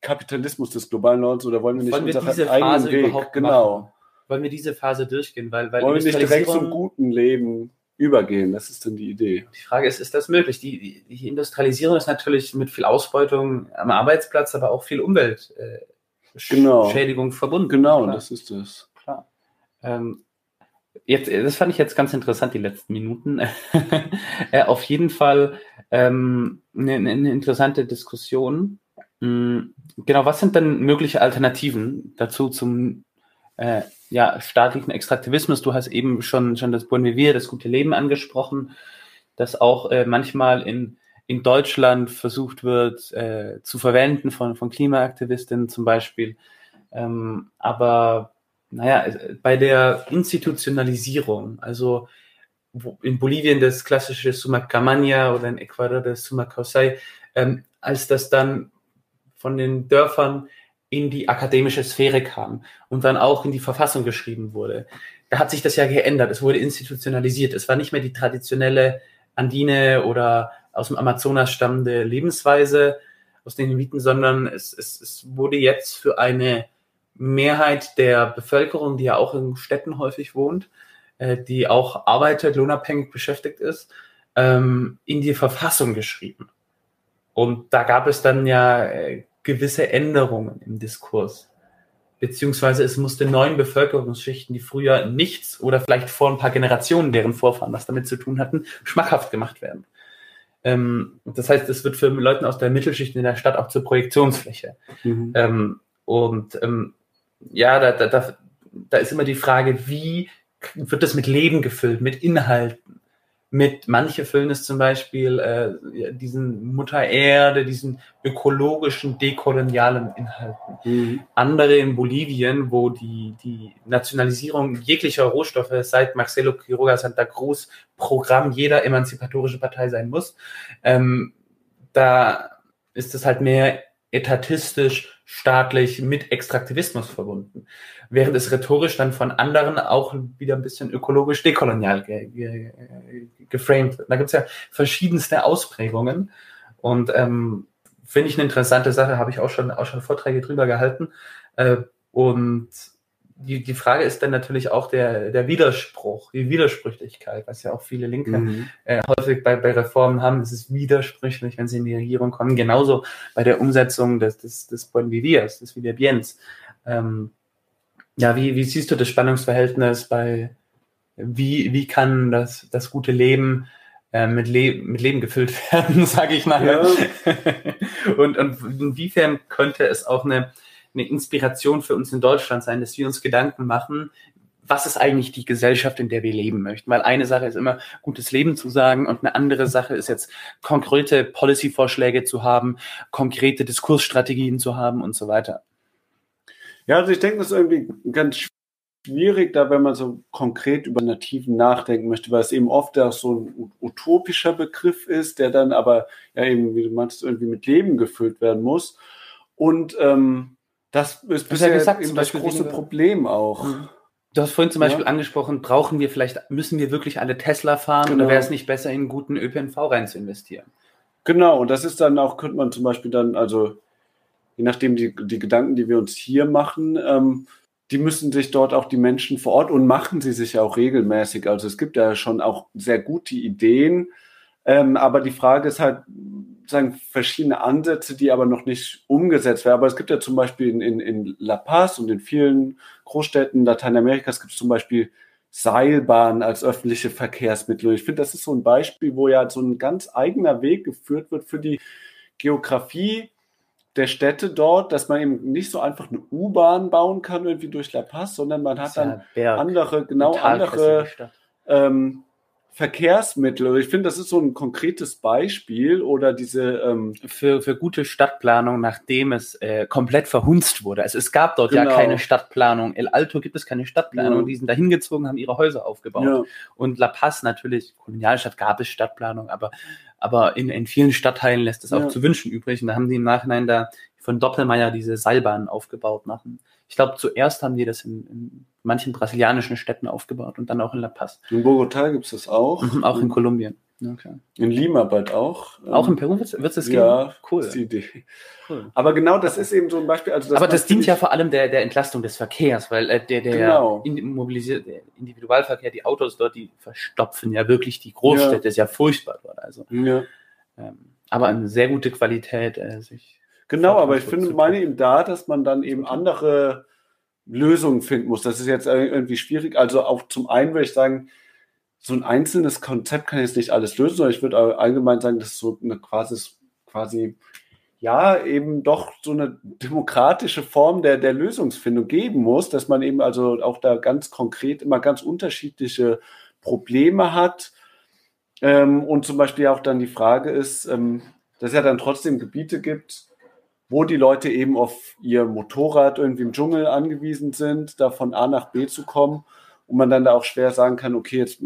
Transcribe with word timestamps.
Kapitalismus 0.02 0.70
des 0.70 0.88
globalen 0.88 1.20
Nordens 1.20 1.46
oder 1.46 1.62
wollen 1.62 1.78
wir 1.78 1.84
nicht 1.84 1.92
wollen 1.92 2.04
unseren 2.04 2.48
eigenen 2.48 2.92
Weg? 2.92 3.32
Genau. 3.32 3.78
Machen? 3.80 3.92
Wollen 4.28 4.42
wir 4.42 4.50
diese 4.50 4.74
Phase 4.74 5.06
durchgehen? 5.06 5.50
Weil, 5.50 5.72
weil 5.72 5.82
wollen 5.82 5.96
wir 5.96 6.04
nicht 6.04 6.20
direkt 6.20 6.48
zum 6.48 6.70
guten 6.70 7.10
Leben 7.10 7.72
übergehen. 8.00 8.52
Das 8.52 8.70
ist 8.70 8.86
dann 8.86 8.96
die 8.96 9.10
Idee. 9.10 9.46
Die 9.54 9.60
Frage 9.60 9.86
ist, 9.86 10.00
ist 10.00 10.14
das 10.14 10.28
möglich? 10.28 10.58
Die, 10.58 11.04
die 11.06 11.28
Industrialisierung 11.28 11.98
ist 11.98 12.06
natürlich 12.06 12.54
mit 12.54 12.70
viel 12.70 12.86
Ausbeutung 12.86 13.70
am 13.74 13.90
Arbeitsplatz, 13.90 14.54
aber 14.54 14.70
auch 14.70 14.84
viel 14.84 15.00
Umweltschädigung 15.00 15.84
äh, 16.34 16.48
genau. 16.48 17.30
verbunden. 17.30 17.68
Genau, 17.68 18.04
klar. 18.04 18.14
das 18.14 18.30
ist 18.30 18.50
das. 18.50 18.88
Klar. 18.94 19.30
Ähm, 19.82 20.24
jetzt, 21.04 21.30
das 21.30 21.56
fand 21.56 21.72
ich 21.72 21.78
jetzt 21.78 21.94
ganz 21.94 22.14
interessant, 22.14 22.54
die 22.54 22.58
letzten 22.58 22.94
Minuten. 22.94 23.38
äh, 24.50 24.62
auf 24.62 24.82
jeden 24.84 25.10
Fall 25.10 25.58
ähm, 25.90 26.62
eine, 26.74 26.94
eine 26.94 27.30
interessante 27.30 27.84
Diskussion. 27.84 28.80
Mhm. 29.20 29.74
Genau, 29.98 30.24
was 30.24 30.40
sind 30.40 30.56
denn 30.56 30.80
mögliche 30.80 31.20
Alternativen 31.20 32.14
dazu 32.16 32.48
zum 32.48 33.04
äh, 33.58 33.82
ja, 34.10 34.40
staatlichen 34.40 34.90
Extraktivismus. 34.90 35.62
Du 35.62 35.72
hast 35.72 35.86
eben 35.86 36.20
schon, 36.20 36.56
schon 36.56 36.72
das 36.72 36.86
Buen 36.86 37.04
Vivir, 37.04 37.32
das 37.32 37.48
gute 37.48 37.68
Leben 37.68 37.94
angesprochen, 37.94 38.76
das 39.36 39.58
auch 39.58 39.90
äh, 39.90 40.04
manchmal 40.04 40.62
in, 40.62 40.98
in 41.26 41.42
Deutschland 41.42 42.10
versucht 42.10 42.64
wird 42.64 43.12
äh, 43.12 43.62
zu 43.62 43.78
verwenden 43.78 44.32
von, 44.32 44.56
von 44.56 44.68
Klimaaktivistinnen 44.68 45.68
zum 45.68 45.84
Beispiel. 45.84 46.36
Ähm, 46.90 47.50
aber 47.58 48.34
naja, 48.70 49.06
bei 49.42 49.56
der 49.56 50.06
Institutionalisierung, 50.10 51.58
also 51.60 52.08
in 53.02 53.18
Bolivien 53.18 53.60
das 53.60 53.84
klassische 53.84 54.32
Sumacamania 54.32 55.34
oder 55.34 55.48
in 55.48 55.58
Ecuador 55.58 56.00
das 56.00 56.24
Sumacosay, 56.24 56.98
ähm, 57.34 57.64
als 57.80 58.06
das 58.08 58.28
dann 58.28 58.70
von 59.36 59.56
den 59.56 59.88
Dörfern 59.88 60.48
in 60.90 61.08
die 61.08 61.28
akademische 61.28 61.84
Sphäre 61.84 62.22
kam 62.22 62.64
und 62.88 63.04
dann 63.04 63.16
auch 63.16 63.44
in 63.44 63.52
die 63.52 63.60
Verfassung 63.60 64.04
geschrieben 64.04 64.52
wurde. 64.52 64.86
Da 65.30 65.38
hat 65.38 65.50
sich 65.50 65.62
das 65.62 65.76
ja 65.76 65.86
geändert. 65.86 66.30
Es 66.30 66.42
wurde 66.42 66.58
institutionalisiert. 66.58 67.54
Es 67.54 67.68
war 67.68 67.76
nicht 67.76 67.92
mehr 67.92 68.02
die 68.02 68.12
traditionelle 68.12 69.00
Andine 69.36 70.04
oder 70.04 70.50
aus 70.72 70.88
dem 70.88 70.96
Amazonas 70.96 71.52
stammende 71.52 72.02
Lebensweise 72.02 72.98
aus 73.44 73.54
den 73.54 73.70
Eliten, 73.70 74.00
sondern 74.00 74.46
es, 74.48 74.72
es, 74.72 75.00
es 75.00 75.26
wurde 75.36 75.56
jetzt 75.56 75.96
für 75.96 76.18
eine 76.18 76.66
Mehrheit 77.14 77.96
der 77.96 78.26
Bevölkerung, 78.26 78.96
die 78.96 79.04
ja 79.04 79.16
auch 79.16 79.34
in 79.34 79.56
Städten 79.56 79.98
häufig 79.98 80.34
wohnt, 80.34 80.68
äh, 81.18 81.36
die 81.36 81.68
auch 81.68 82.06
arbeitet, 82.06 82.56
lohnabhängig 82.56 83.10
beschäftigt 83.10 83.60
ist, 83.60 83.92
ähm, 84.36 84.98
in 85.04 85.20
die 85.20 85.34
Verfassung 85.34 85.94
geschrieben. 85.94 86.48
Und 87.32 87.72
da 87.72 87.84
gab 87.84 88.06
es 88.06 88.22
dann 88.22 88.46
ja 88.46 88.84
äh, 88.84 89.24
gewisse 89.42 89.90
Änderungen 89.90 90.60
im 90.64 90.78
Diskurs. 90.78 91.50
Beziehungsweise 92.18 92.84
es 92.84 92.98
musste 92.98 93.24
neuen 93.24 93.56
Bevölkerungsschichten, 93.56 94.52
die 94.52 94.60
früher 94.60 95.06
nichts 95.06 95.60
oder 95.60 95.80
vielleicht 95.80 96.10
vor 96.10 96.30
ein 96.30 96.36
paar 96.36 96.50
Generationen 96.50 97.12
deren 97.12 97.32
Vorfahren 97.32 97.72
was 97.72 97.86
damit 97.86 98.06
zu 98.06 98.16
tun 98.16 98.38
hatten, 98.38 98.66
schmackhaft 98.84 99.30
gemacht 99.30 99.62
werden. 99.62 99.86
Ähm, 100.62 101.20
das 101.24 101.48
heißt, 101.48 101.68
es 101.70 101.82
wird 101.84 101.96
für 101.96 102.08
Leute 102.08 102.46
aus 102.46 102.58
der 102.58 102.68
Mittelschicht 102.68 103.16
in 103.16 103.22
der 103.22 103.36
Stadt 103.36 103.56
auch 103.56 103.68
zur 103.68 103.84
Projektionsfläche. 103.84 104.76
Mhm. 105.02 105.32
Ähm, 105.34 105.80
und 106.04 106.58
ähm, 106.62 106.94
ja, 107.40 107.80
da, 107.80 107.92
da, 107.92 108.06
da, 108.08 108.36
da 108.72 108.98
ist 108.98 109.12
immer 109.12 109.24
die 109.24 109.34
Frage, 109.34 109.88
wie 109.88 110.28
wird 110.74 111.02
das 111.02 111.14
mit 111.14 111.26
Leben 111.26 111.62
gefüllt, 111.62 112.02
mit 112.02 112.22
Inhalten? 112.22 112.99
Mit, 113.52 113.88
manche 113.88 114.24
füllen 114.24 114.50
es 114.50 114.62
zum 114.64 114.78
Beispiel 114.78 115.40
äh, 115.40 116.12
diesen 116.12 116.72
Mutter 116.72 117.02
Erde, 117.02 117.64
diesen 117.64 118.00
ökologischen, 118.22 119.18
dekolonialen 119.18 120.12
Inhalten. 120.16 120.78
Mhm. 120.84 121.20
Andere 121.34 121.76
in 121.76 121.96
Bolivien, 121.96 122.70
wo 122.70 122.90
die, 122.90 123.34
die 123.42 123.74
Nationalisierung 123.84 124.76
jeglicher 124.76 125.24
Rohstoffe 125.24 125.74
seit 125.82 126.14
Marcelo 126.14 126.52
Quiroga 126.52 126.96
Santa 126.96 127.24
Cruz 127.24 127.68
Programm 127.96 128.52
jeder 128.52 128.84
emanzipatorische 128.84 129.58
Partei 129.58 129.88
sein 129.88 130.10
muss, 130.10 130.36
ähm, 130.84 131.32
da 131.92 132.50
ist 132.94 133.14
es 133.16 133.26
halt 133.26 133.40
mehr 133.40 133.82
etatistisch, 134.12 135.19
staatlich 135.32 136.02
mit 136.02 136.32
Extraktivismus 136.32 137.08
verbunden. 137.08 137.66
Während 138.10 138.36
es 138.36 138.50
rhetorisch 138.50 138.96
dann 138.96 139.12
von 139.12 139.30
anderen 139.30 139.78
auch 139.78 140.12
wieder 140.38 140.56
ein 140.56 140.62
bisschen 140.62 140.90
ökologisch 140.90 141.44
dekolonial 141.44 142.02
ge 142.02 142.26
ge 142.26 142.72
geframed 143.48 143.96
wird. 143.96 144.10
Da 144.10 144.16
gibt 144.16 144.26
es 144.26 144.32
ja 144.32 144.44
verschiedenste 144.72 145.44
Ausprägungen 145.44 146.32
und 146.78 147.12
ähm, 147.14 147.68
finde 148.04 148.28
ich 148.28 148.36
eine 148.36 148.48
interessante 148.48 148.92
Sache, 148.92 149.18
habe 149.18 149.30
ich 149.30 149.38
auch 149.38 149.50
schon, 149.50 149.70
auch 149.70 149.86
schon 149.86 150.02
Vorträge 150.02 150.40
drüber 150.40 150.66
gehalten. 150.66 151.12
Äh, 151.54 151.76
und 152.10 152.68
die, 153.42 153.62
die 153.62 153.74
Frage 153.74 154.04
ist 154.04 154.22
dann 154.22 154.30
natürlich 154.30 154.70
auch 154.70 154.88
der, 154.88 155.30
der 155.30 155.46
Widerspruch, 155.46 156.30
die 156.32 156.50
Widersprüchlichkeit, 156.50 157.46
was 157.46 157.62
ja 157.62 157.72
auch 157.72 157.82
viele 157.82 158.06
Linke 158.06 158.38
mhm. 158.38 158.68
äh, 158.84 159.00
häufig 159.08 159.42
bei, 159.42 159.56
bei 159.56 159.72
Reformen 159.72 160.20
haben. 160.20 160.40
Es 160.40 160.52
ist 160.52 160.72
widersprüchlich, 160.72 161.56
wenn 161.56 161.66
sie 161.66 161.78
in 161.78 161.84
die 161.84 161.94
Regierung 161.94 162.30
kommen. 162.30 162.54
Genauso 162.54 163.04
bei 163.34 163.42
der 163.42 163.60
Umsetzung 163.60 164.20
des, 164.20 164.38
des, 164.38 164.66
des 164.66 164.84
Buen 164.86 165.10
Viviers, 165.10 165.58
des 165.58 165.74
Viviers. 165.74 166.38
Ähm, 166.84 167.30
ja, 168.16 168.36
wie, 168.36 168.54
wie 168.54 168.64
siehst 168.64 168.90
du 168.90 168.96
das 168.96 169.08
Spannungsverhältnis 169.08 170.08
bei, 170.08 170.54
wie, 171.16 171.72
wie 171.72 171.86
kann 171.86 172.30
das, 172.30 172.68
das 172.70 172.90
gute 172.90 173.12
Leben 173.12 173.66
äh, 174.12 174.26
mit, 174.26 174.48
Le 174.48 174.74
mit 174.74 175.00
Leben 175.00 175.20
gefüllt 175.20 175.52
werden, 175.72 176.04
sage 176.04 176.34
ich 176.34 176.44
mal. 176.44 176.66
Ja. 176.66 176.80
und, 178.18 178.36
und 178.36 178.80
inwiefern 178.80 179.40
könnte 179.48 179.86
es 179.86 180.04
auch 180.04 180.24
eine 180.26 180.52
eine 180.94 181.08
Inspiration 181.08 181.82
für 181.82 181.94
uns 181.94 182.12
in 182.12 182.20
Deutschland 182.20 182.64
sein, 182.64 182.80
dass 182.80 182.98
wir 182.98 183.06
uns 183.06 183.22
Gedanken 183.22 183.66
machen, 183.66 184.10
was 184.70 184.86
ist 184.86 184.96
eigentlich 184.96 185.32
die 185.32 185.44
Gesellschaft, 185.44 185.98
in 185.98 186.08
der 186.08 186.22
wir 186.22 186.32
leben 186.32 186.62
möchten? 186.62 186.90
Weil 186.90 187.02
eine 187.02 187.26
Sache 187.26 187.46
ist 187.46 187.56
immer, 187.56 187.78
gutes 188.02 188.30
Leben 188.30 188.56
zu 188.56 188.70
sagen 188.70 189.06
und 189.06 189.22
eine 189.22 189.34
andere 189.34 189.66
Sache 189.66 189.96
ist 189.96 190.08
jetzt, 190.08 190.30
konkrete 190.62 191.24
Policy-Vorschläge 191.24 192.22
zu 192.22 192.44
haben, 192.44 192.76
konkrete 193.10 193.64
Diskursstrategien 193.64 194.60
zu 194.60 194.76
haben 194.76 195.02
und 195.02 195.16
so 195.16 195.26
weiter. 195.26 195.62
Ja, 196.86 196.98
also 196.98 197.10
ich 197.10 197.18
denke, 197.18 197.38
das 197.38 197.48
ist 197.48 197.58
irgendwie 197.58 197.88
ganz 198.12 198.48
schwierig, 199.04 199.52
da 199.52 199.70
wenn 199.70 199.82
man 199.82 199.94
so 199.94 200.22
konkret 200.30 200.86
über 200.86 201.02
Nativen 201.02 201.56
nachdenken 201.56 202.08
möchte, 202.08 202.30
weil 202.30 202.40
es 202.40 202.52
eben 202.52 202.68
oft 202.68 202.98
auch 202.98 203.12
so 203.12 203.40
ein 203.40 203.72
utopischer 203.80 204.52
Begriff 204.52 205.08
ist, 205.08 205.40
der 205.40 205.50
dann 205.50 205.72
aber 205.72 206.06
ja 206.34 206.44
eben, 206.44 206.76
wie 206.76 206.84
du 206.84 206.90
meinst, 206.90 207.24
irgendwie 207.24 207.46
mit 207.46 207.66
Leben 207.66 207.96
gefüllt 207.96 208.40
werden 208.40 208.62
muss. 208.62 208.96
Und 209.56 209.96
ähm, 209.98 210.56
das 210.90 211.22
ist 211.24 211.48
bisher 211.48 211.68
ja 211.68 211.74
gesagt, 211.74 212.02
eben 212.02 212.14
das 212.14 212.32
große 212.32 212.60
weniger. 212.60 212.70
Problem 212.70 213.26
auch. 213.26 213.64
Mhm. 213.64 213.88
Du 214.32 214.42
hast 214.42 214.52
vorhin 214.52 214.70
zum 214.70 214.80
Beispiel 214.80 215.04
ja. 215.04 215.10
angesprochen, 215.10 215.60
brauchen 215.60 215.98
wir 215.98 216.08
vielleicht, 216.08 216.50
müssen 216.50 216.78
wir 216.78 216.92
wirklich 216.92 217.20
alle 217.20 217.36
Tesla 217.36 217.76
fahren 217.76 218.10
genau. 218.10 218.24
oder 218.24 218.30
wäre 218.30 218.40
es 218.40 218.50
nicht 218.50 218.66
besser, 218.66 218.90
in 218.90 219.00
einen 219.00 219.08
guten 219.08 219.36
ÖPNV 219.36 219.76
rein 219.76 220.06
zu 220.06 220.18
investieren? 220.18 220.66
Genau, 221.24 221.58
und 221.58 221.68
das 221.68 221.84
ist 221.84 222.00
dann 222.00 222.18
auch, 222.18 222.36
könnte 222.36 222.56
man 222.56 222.70
zum 222.70 222.84
Beispiel 222.84 223.10
dann, 223.10 223.34
also 223.34 223.76
je 224.56 224.64
nachdem 224.64 224.94
die, 224.94 225.14
die 225.16 225.38
Gedanken, 225.38 225.74
die 225.74 225.88
wir 225.88 225.98
uns 225.98 226.14
hier 226.14 226.44
machen, 226.44 226.96
ähm, 226.96 227.46
die 227.90 227.98
müssen 227.98 228.30
sich 228.30 228.52
dort 228.52 228.72
auch 228.72 228.84
die 228.84 228.96
Menschen 228.96 229.38
vor 229.38 229.52
Ort 229.54 229.70
und 229.72 229.86
machen 229.86 230.20
sie 230.20 230.32
sich 230.32 230.58
auch 230.60 230.76
regelmäßig. 230.76 231.48
Also 231.48 231.66
es 231.66 231.76
gibt 231.76 231.96
ja 231.96 232.14
schon 232.14 232.40
auch 232.40 232.66
sehr 232.74 233.00
gute 233.00 233.34
Ideen, 233.34 234.08
ähm, 234.64 234.96
aber 234.96 235.20
die 235.20 235.32
Frage 235.32 235.68
ist 235.68 235.80
halt, 235.80 236.02
sagen, 236.70 237.00
verschiedene 237.10 237.60
Ansätze, 237.60 238.16
die 238.16 238.30
aber 238.30 238.46
noch 238.46 238.64
nicht 238.64 239.04
umgesetzt 239.06 239.64
werden. 239.64 239.78
Aber 239.78 239.86
es 239.86 239.96
gibt 239.96 240.10
ja 240.10 240.20
zum 240.20 240.36
Beispiel 240.36 240.68
in, 240.68 240.80
in, 240.80 241.00
in 241.00 241.36
La 241.38 241.56
Paz 241.56 241.98
und 241.98 242.10
in 242.10 242.20
vielen 242.20 242.78
Großstädten 243.04 243.64
Lateinamerikas 243.64 244.40
gibt 244.40 244.52
es 244.52 244.58
zum 244.58 244.68
Beispiel 244.68 245.10
Seilbahnen 245.50 246.42
als 246.42 246.62
öffentliche 246.62 247.10
Verkehrsmittel. 247.10 247.88
Und 247.88 247.94
ich 247.94 248.04
finde, 248.04 248.22
das 248.22 248.34
ist 248.34 248.44
so 248.44 248.54
ein 248.54 248.62
Beispiel, 248.62 249.16
wo 249.16 249.28
ja 249.28 249.48
so 249.50 249.60
ein 249.60 249.78
ganz 249.78 250.08
eigener 250.14 250.62
Weg 250.62 250.84
geführt 250.84 251.30
wird 251.32 251.44
für 251.44 251.58
die 251.58 251.80
Geografie 252.38 253.30
der 253.96 254.06
Städte 254.06 254.50
dort, 254.50 254.92
dass 254.92 255.08
man 255.08 255.20
eben 255.20 255.52
nicht 255.52 255.70
so 255.70 255.80
einfach 255.80 256.10
eine 256.10 256.20
U-Bahn 256.30 256.90
bauen 256.90 257.22
kann 257.22 257.44
irgendwie 257.44 257.68
durch 257.68 257.92
La 257.92 258.02
Paz, 258.02 258.36
sondern 258.36 258.62
man 258.62 258.78
hat 258.78 258.96
dann 258.96 259.22
ja 259.34 259.56
andere, 259.56 260.06
genau 260.06 260.34
andere 260.36 261.08
ähm, 261.66 262.22
Verkehrsmittel. 262.72 263.66
Und 263.66 263.78
ich 263.78 263.88
finde, 263.88 264.04
das 264.04 264.18
ist 264.18 264.28
so 264.28 264.40
ein 264.40 264.54
konkretes 264.54 265.16
Beispiel 265.16 266.02
oder 266.02 266.32
diese 266.32 266.78
ähm 266.78 267.14
für, 267.26 267.62
für 267.62 267.76
gute 267.76 268.04
Stadtplanung, 268.04 268.80
nachdem 268.80 269.32
es 269.32 269.54
äh, 269.56 269.86
komplett 269.86 270.28
verhunzt 270.28 270.84
wurde. 270.84 271.02
Also 271.02 271.18
es 271.18 271.32
gab 271.32 271.56
dort 271.56 271.70
genau. 271.70 271.90
ja 271.90 271.96
keine 271.96 272.18
Stadtplanung. 272.18 272.94
El 272.94 273.08
Alto 273.08 273.40
gibt 273.40 273.56
es 273.56 273.66
keine 273.66 273.86
Stadtplanung. 273.86 274.40
Ja. 274.40 274.46
Die 274.46 274.56
sind 274.56 274.68
da 274.68 274.74
hingezogen, 274.74 275.26
haben 275.26 275.36
ihre 275.36 275.58
Häuser 275.58 275.84
aufgebaut. 275.84 276.24
Ja. 276.24 276.42
Und 276.76 276.98
La 276.98 277.08
Paz 277.08 277.42
natürlich, 277.42 277.94
Kolonialstadt 277.98 278.56
gab 278.56 278.80
es 278.80 278.88
Stadtplanung, 278.88 279.50
aber, 279.50 279.70
aber 280.18 280.56
in, 280.56 280.68
in 280.68 280.86
vielen 280.86 281.12
Stadtteilen 281.12 281.60
lässt 281.60 281.84
es 281.84 281.92
auch 281.92 282.02
ja. 282.02 282.08
zu 282.08 282.22
wünschen 282.22 282.52
übrig. 282.52 282.82
Und 282.82 282.88
da 282.88 282.94
haben 282.94 283.08
die 283.08 283.16
im 283.16 283.24
Nachhinein 283.24 283.66
da 283.66 283.90
von 284.16 284.38
Doppelmeier 284.38 284.90
diese 284.90 285.16
Seilbahnen 285.16 285.68
aufgebaut 285.68 286.26
nach 286.26 286.44
ich 286.90 286.96
glaube, 286.96 287.14
zuerst 287.16 287.62
haben 287.62 287.76
die 287.76 287.84
das 287.84 288.04
in, 288.04 288.26
in, 288.26 288.66
manchen 288.82 289.12
brasilianischen 289.12 289.76
Städten 289.76 290.08
aufgebaut 290.08 290.58
und 290.58 290.70
dann 290.70 290.80
auch 290.80 290.94
in 290.94 291.00
La 291.00 291.08
Paz. 291.08 291.40
In 291.50 291.62
Bogotá 291.62 292.10
gibt 292.10 292.24
es 292.24 292.30
das 292.30 292.48
auch. 292.48 292.82
Mhm, 292.82 293.04
auch 293.04 293.20
in 293.20 293.28
Kolumbien. 293.28 293.76
Okay. 294.02 294.34
In 294.56 294.70
Lima 294.70 295.04
bald 295.04 295.32
auch. 295.34 295.78
Auch 295.86 296.08
in 296.08 296.16
Peru 296.16 296.38
wird 296.38 296.76
es 296.76 296.86
geben? 296.86 297.02
Ja, 297.02 297.34
cool. 297.50 297.62
ist 297.62 297.74
die 297.74 297.82
Idee. 297.82 298.04
Cool. 298.66 298.90
Aber 298.94 299.12
genau 299.12 299.38
das 299.38 299.58
ist 299.58 299.72
eben 299.72 299.90
so 299.90 299.98
ein 299.98 300.06
Beispiel. 300.06 300.32
Also 300.32 300.48
das 300.48 300.56
Aber 300.56 300.68
das 300.68 300.86
dient 300.86 301.04
ja 301.04 301.16
vor 301.16 301.32
allem 301.32 301.50
der, 301.50 301.68
der 301.68 301.82
Entlastung 301.82 302.22
des 302.22 302.38
Verkehrs, 302.38 302.90
weil 302.90 303.10
äh, 303.10 303.24
der, 303.24 303.42
der 303.42 303.56
genau. 303.56 304.02
mobilisierte 304.22 305.02
Individualverkehr, 305.18 305.90
die 305.90 306.04
Autos 306.06 306.38
dort, 306.38 306.54
die 306.54 306.70
verstopfen 306.78 307.52
ja 307.52 307.68
wirklich 307.68 308.00
die 308.00 308.14
Großstädte, 308.14 308.64
ja. 308.64 308.68
ist 308.68 308.76
ja 308.76 308.86
furchtbar 308.86 309.38
dort. 309.42 309.58
Also. 309.58 309.84
Ja. 309.90 310.22
Ähm, 310.78 310.96
aber 311.28 311.48
eine 311.48 311.68
sehr 311.68 311.88
gute 311.88 312.10
Qualität, 312.10 312.78
äh, 312.78 313.02
sich 313.02 313.40
Genau, 313.68 313.98
aber 313.98 314.16
ich 314.16 314.24
finde, 314.24 314.52
meine 314.52 314.80
eben 314.80 314.96
da, 314.96 315.22
dass 315.22 315.46
man 315.46 315.62
dann 315.62 315.84
eben 315.84 316.04
andere 316.04 316.86
Lösungen 317.46 318.02
finden 318.02 318.28
muss. 318.28 318.42
Das 318.42 318.60
ist 318.60 318.66
jetzt 318.66 318.86
irgendwie 318.86 319.36
schwierig. 319.36 319.76
Also 319.76 320.02
auch 320.02 320.28
zum 320.28 320.48
einen 320.48 320.72
würde 320.72 320.84
ich 320.84 320.92
sagen, 320.92 321.30
so 321.98 322.14
ein 322.14 322.22
einzelnes 322.22 322.80
Konzept 322.80 323.26
kann 323.26 323.40
jetzt 323.40 323.56
nicht 323.56 323.70
alles 323.70 323.98
lösen, 323.98 324.16
sondern 324.16 324.34
ich 324.34 324.42
würde 324.42 324.78
allgemein 324.78 325.20
sagen, 325.20 325.38
dass 325.38 325.58
so 325.58 325.78
eine 325.82 325.98
quasi, 325.98 326.36
quasi 326.86 327.36
ja, 327.98 328.42
eben 328.42 328.82
doch 328.82 329.12
so 329.22 329.32
eine 329.32 329.58
demokratische 329.62 330.62
Form 330.62 331.02
der, 331.02 331.18
der 331.18 331.34
Lösungsfindung 331.34 332.08
geben 332.08 332.42
muss, 332.42 332.70
dass 332.70 332.88
man 332.88 333.02
eben 333.02 333.20
also 333.20 333.62
auch 333.62 333.78
da 333.78 333.96
ganz 333.96 334.30
konkret 334.30 334.80
immer 334.80 335.00
ganz 335.00 335.20
unterschiedliche 335.20 336.20
Probleme 336.62 337.34
hat. 337.34 337.72
Ähm, 338.62 339.04
und 339.04 339.26
zum 339.26 339.36
Beispiel 339.36 339.66
auch 339.66 339.80
dann 339.80 339.98
die 339.98 340.06
Frage 340.06 340.50
ist, 340.50 340.86
ähm, 340.86 341.22
dass 341.58 341.70
es 341.70 341.74
ja 341.74 341.82
dann 341.82 341.98
trotzdem 341.98 342.38
Gebiete 342.38 342.80
gibt, 342.80 343.26
wo 343.90 344.04
die 344.04 344.16
Leute 344.16 344.48
eben 344.48 344.76
auf 344.78 345.16
ihr 345.20 345.44
Motorrad 345.44 346.18
irgendwie 346.18 346.42
im 346.44 346.52
Dschungel 346.52 346.86
angewiesen 346.86 347.52
sind, 347.52 348.00
da 348.00 348.10
von 348.10 348.32
A 348.32 348.46
nach 348.46 348.70
B 348.72 348.86
zu 348.86 349.04
kommen. 349.04 349.44
und 349.86 349.96
man 349.96 350.08
dann 350.08 350.24
da 350.24 350.32
auch 350.32 350.44
schwer 350.44 350.70
sagen 350.70 350.94
kann, 350.96 351.16
okay, 351.16 351.38
jetzt 351.38 351.60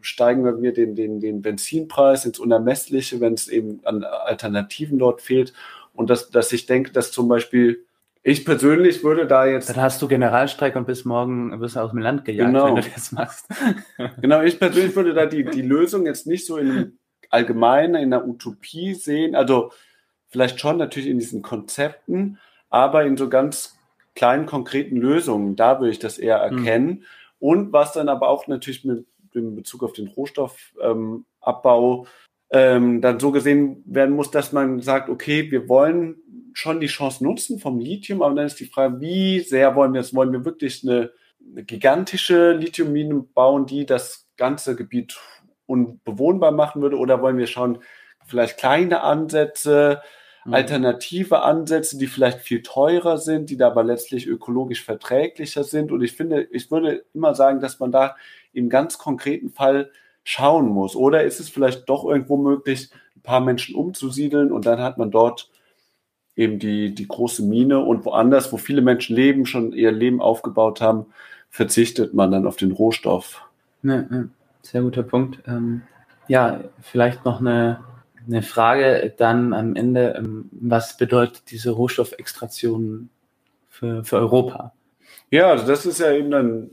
steigen 0.00 0.62
wir 0.62 0.72
den, 0.72 0.94
den, 0.96 1.20
den 1.20 1.42
Benzinpreis 1.42 2.24
ins 2.24 2.38
Unermessliche, 2.38 3.20
wenn 3.20 3.34
es 3.34 3.48
eben 3.48 3.80
an 3.84 4.02
Alternativen 4.02 4.98
dort 4.98 5.20
fehlt. 5.20 5.52
Und 5.92 6.08
dass, 6.08 6.30
dass 6.30 6.50
ich 6.52 6.64
denke, 6.64 6.92
dass 6.92 7.12
zum 7.12 7.28
Beispiel 7.28 7.84
ich 8.22 8.44
persönlich 8.46 9.04
würde 9.04 9.26
da 9.26 9.44
jetzt. 9.46 9.68
Dann 9.68 9.80
hast 9.82 10.00
du 10.02 10.08
Generalstreik 10.08 10.74
und 10.74 10.86
bis 10.86 11.04
morgen 11.04 11.60
wirst 11.60 11.76
du 11.76 11.80
aus 11.80 11.90
dem 11.90 12.00
Land 12.00 12.24
gejagt, 12.24 12.48
Genau. 12.48 12.74
wenn 12.74 12.82
du 12.82 12.88
das 12.94 13.12
machst. 13.12 13.46
Genau, 14.22 14.40
ich 14.42 14.58
persönlich 14.58 14.96
würde 14.96 15.12
da 15.14 15.26
die, 15.26 15.44
die 15.44 15.62
Lösung 15.62 16.06
jetzt 16.06 16.26
nicht 16.26 16.46
so 16.46 16.56
in 16.56 16.98
allgemein 17.30 17.94
in 17.94 18.10
der 18.10 18.26
Utopie 18.26 18.94
sehen. 18.94 19.34
Also 19.34 19.70
vielleicht 20.36 20.60
schon 20.60 20.76
natürlich 20.76 21.08
in 21.08 21.18
diesen 21.18 21.40
Konzepten, 21.40 22.38
aber 22.68 23.04
in 23.04 23.16
so 23.16 23.30
ganz 23.30 23.78
kleinen, 24.14 24.44
konkreten 24.44 24.98
Lösungen. 24.98 25.56
Da 25.56 25.80
würde 25.80 25.92
ich 25.92 25.98
das 25.98 26.18
eher 26.18 26.36
erkennen. 26.36 27.04
Und 27.38 27.72
was 27.72 27.92
dann 27.92 28.10
aber 28.10 28.28
auch 28.28 28.46
natürlich 28.46 28.84
mit 28.84 29.06
dem 29.34 29.56
Bezug 29.56 29.82
auf 29.82 29.94
den 29.94 30.08
Rohstoffabbau 30.08 32.02
ähm, 32.02 32.06
ähm, 32.50 33.00
dann 33.00 33.18
so 33.18 33.32
gesehen 33.32 33.82
werden 33.86 34.14
muss, 34.14 34.30
dass 34.30 34.52
man 34.52 34.82
sagt, 34.82 35.08
okay, 35.08 35.50
wir 35.50 35.70
wollen 35.70 36.16
schon 36.52 36.80
die 36.80 36.86
Chance 36.86 37.24
nutzen 37.24 37.58
vom 37.58 37.78
Lithium, 37.78 38.20
aber 38.20 38.34
dann 38.34 38.46
ist 38.46 38.60
die 38.60 38.66
Frage, 38.66 39.00
wie 39.00 39.40
sehr 39.40 39.74
wollen 39.74 39.94
wir 39.94 40.02
es? 40.02 40.14
Wollen 40.14 40.32
wir 40.32 40.44
wirklich 40.44 40.82
eine, 40.86 41.12
eine 41.50 41.64
gigantische 41.64 42.52
Lithiummine 42.52 43.24
bauen, 43.32 43.64
die 43.64 43.86
das 43.86 44.28
ganze 44.36 44.76
Gebiet 44.76 45.18
unbewohnbar 45.64 46.52
machen 46.52 46.82
würde? 46.82 46.98
Oder 46.98 47.22
wollen 47.22 47.38
wir 47.38 47.46
schauen, 47.46 47.78
vielleicht 48.26 48.58
kleine 48.58 49.00
Ansätze, 49.00 50.02
Mhm. 50.02 50.15
Alternative 50.52 51.42
Ansätze, 51.42 51.98
die 51.98 52.06
vielleicht 52.06 52.40
viel 52.40 52.62
teurer 52.62 53.18
sind, 53.18 53.50
die 53.50 53.56
da 53.56 53.68
aber 53.68 53.84
letztlich 53.84 54.26
ökologisch 54.26 54.84
verträglicher 54.84 55.64
sind? 55.64 55.92
Und 55.92 56.02
ich 56.02 56.12
finde, 56.12 56.42
ich 56.50 56.70
würde 56.70 57.04
immer 57.14 57.34
sagen, 57.34 57.60
dass 57.60 57.80
man 57.80 57.92
da 57.92 58.16
im 58.52 58.68
ganz 58.68 58.98
konkreten 58.98 59.50
Fall 59.50 59.90
schauen 60.24 60.68
muss. 60.68 60.96
Oder 60.96 61.24
ist 61.24 61.40
es 61.40 61.48
vielleicht 61.48 61.88
doch 61.88 62.04
irgendwo 62.04 62.36
möglich, 62.36 62.90
ein 63.14 63.22
paar 63.22 63.40
Menschen 63.40 63.74
umzusiedeln 63.74 64.50
und 64.52 64.66
dann 64.66 64.80
hat 64.80 64.98
man 64.98 65.10
dort 65.10 65.50
eben 66.36 66.58
die, 66.58 66.94
die 66.94 67.08
große 67.08 67.42
Mine 67.42 67.80
und 67.80 68.04
woanders, 68.04 68.52
wo 68.52 68.56
viele 68.56 68.82
Menschen 68.82 69.16
leben, 69.16 69.46
schon 69.46 69.72
ihr 69.72 69.92
Leben 69.92 70.20
aufgebaut 70.20 70.80
haben, 70.80 71.06
verzichtet 71.48 72.12
man 72.12 72.30
dann 72.30 72.46
auf 72.46 72.56
den 72.56 72.72
Rohstoff. 72.72 73.48
Ja. 73.82 74.04
Sehr 74.62 74.82
guter 74.82 75.04
Punkt. 75.04 75.38
Ähm, 75.46 75.82
ja, 76.28 76.60
vielleicht 76.82 77.24
noch 77.24 77.40
eine, 77.40 77.80
eine 78.26 78.42
Frage 78.42 79.14
dann 79.16 79.52
am 79.52 79.76
Ende. 79.76 80.14
Ähm, 80.16 80.48
was 80.52 80.96
bedeutet 80.96 81.50
diese 81.50 81.70
Rohstoffextraktion 81.70 83.10
für, 83.68 84.04
für 84.04 84.16
Europa? 84.16 84.72
Ja, 85.30 85.50
also 85.50 85.66
das 85.66 85.86
ist 85.86 86.00
ja 86.00 86.12
eben 86.12 86.30
dann 86.30 86.70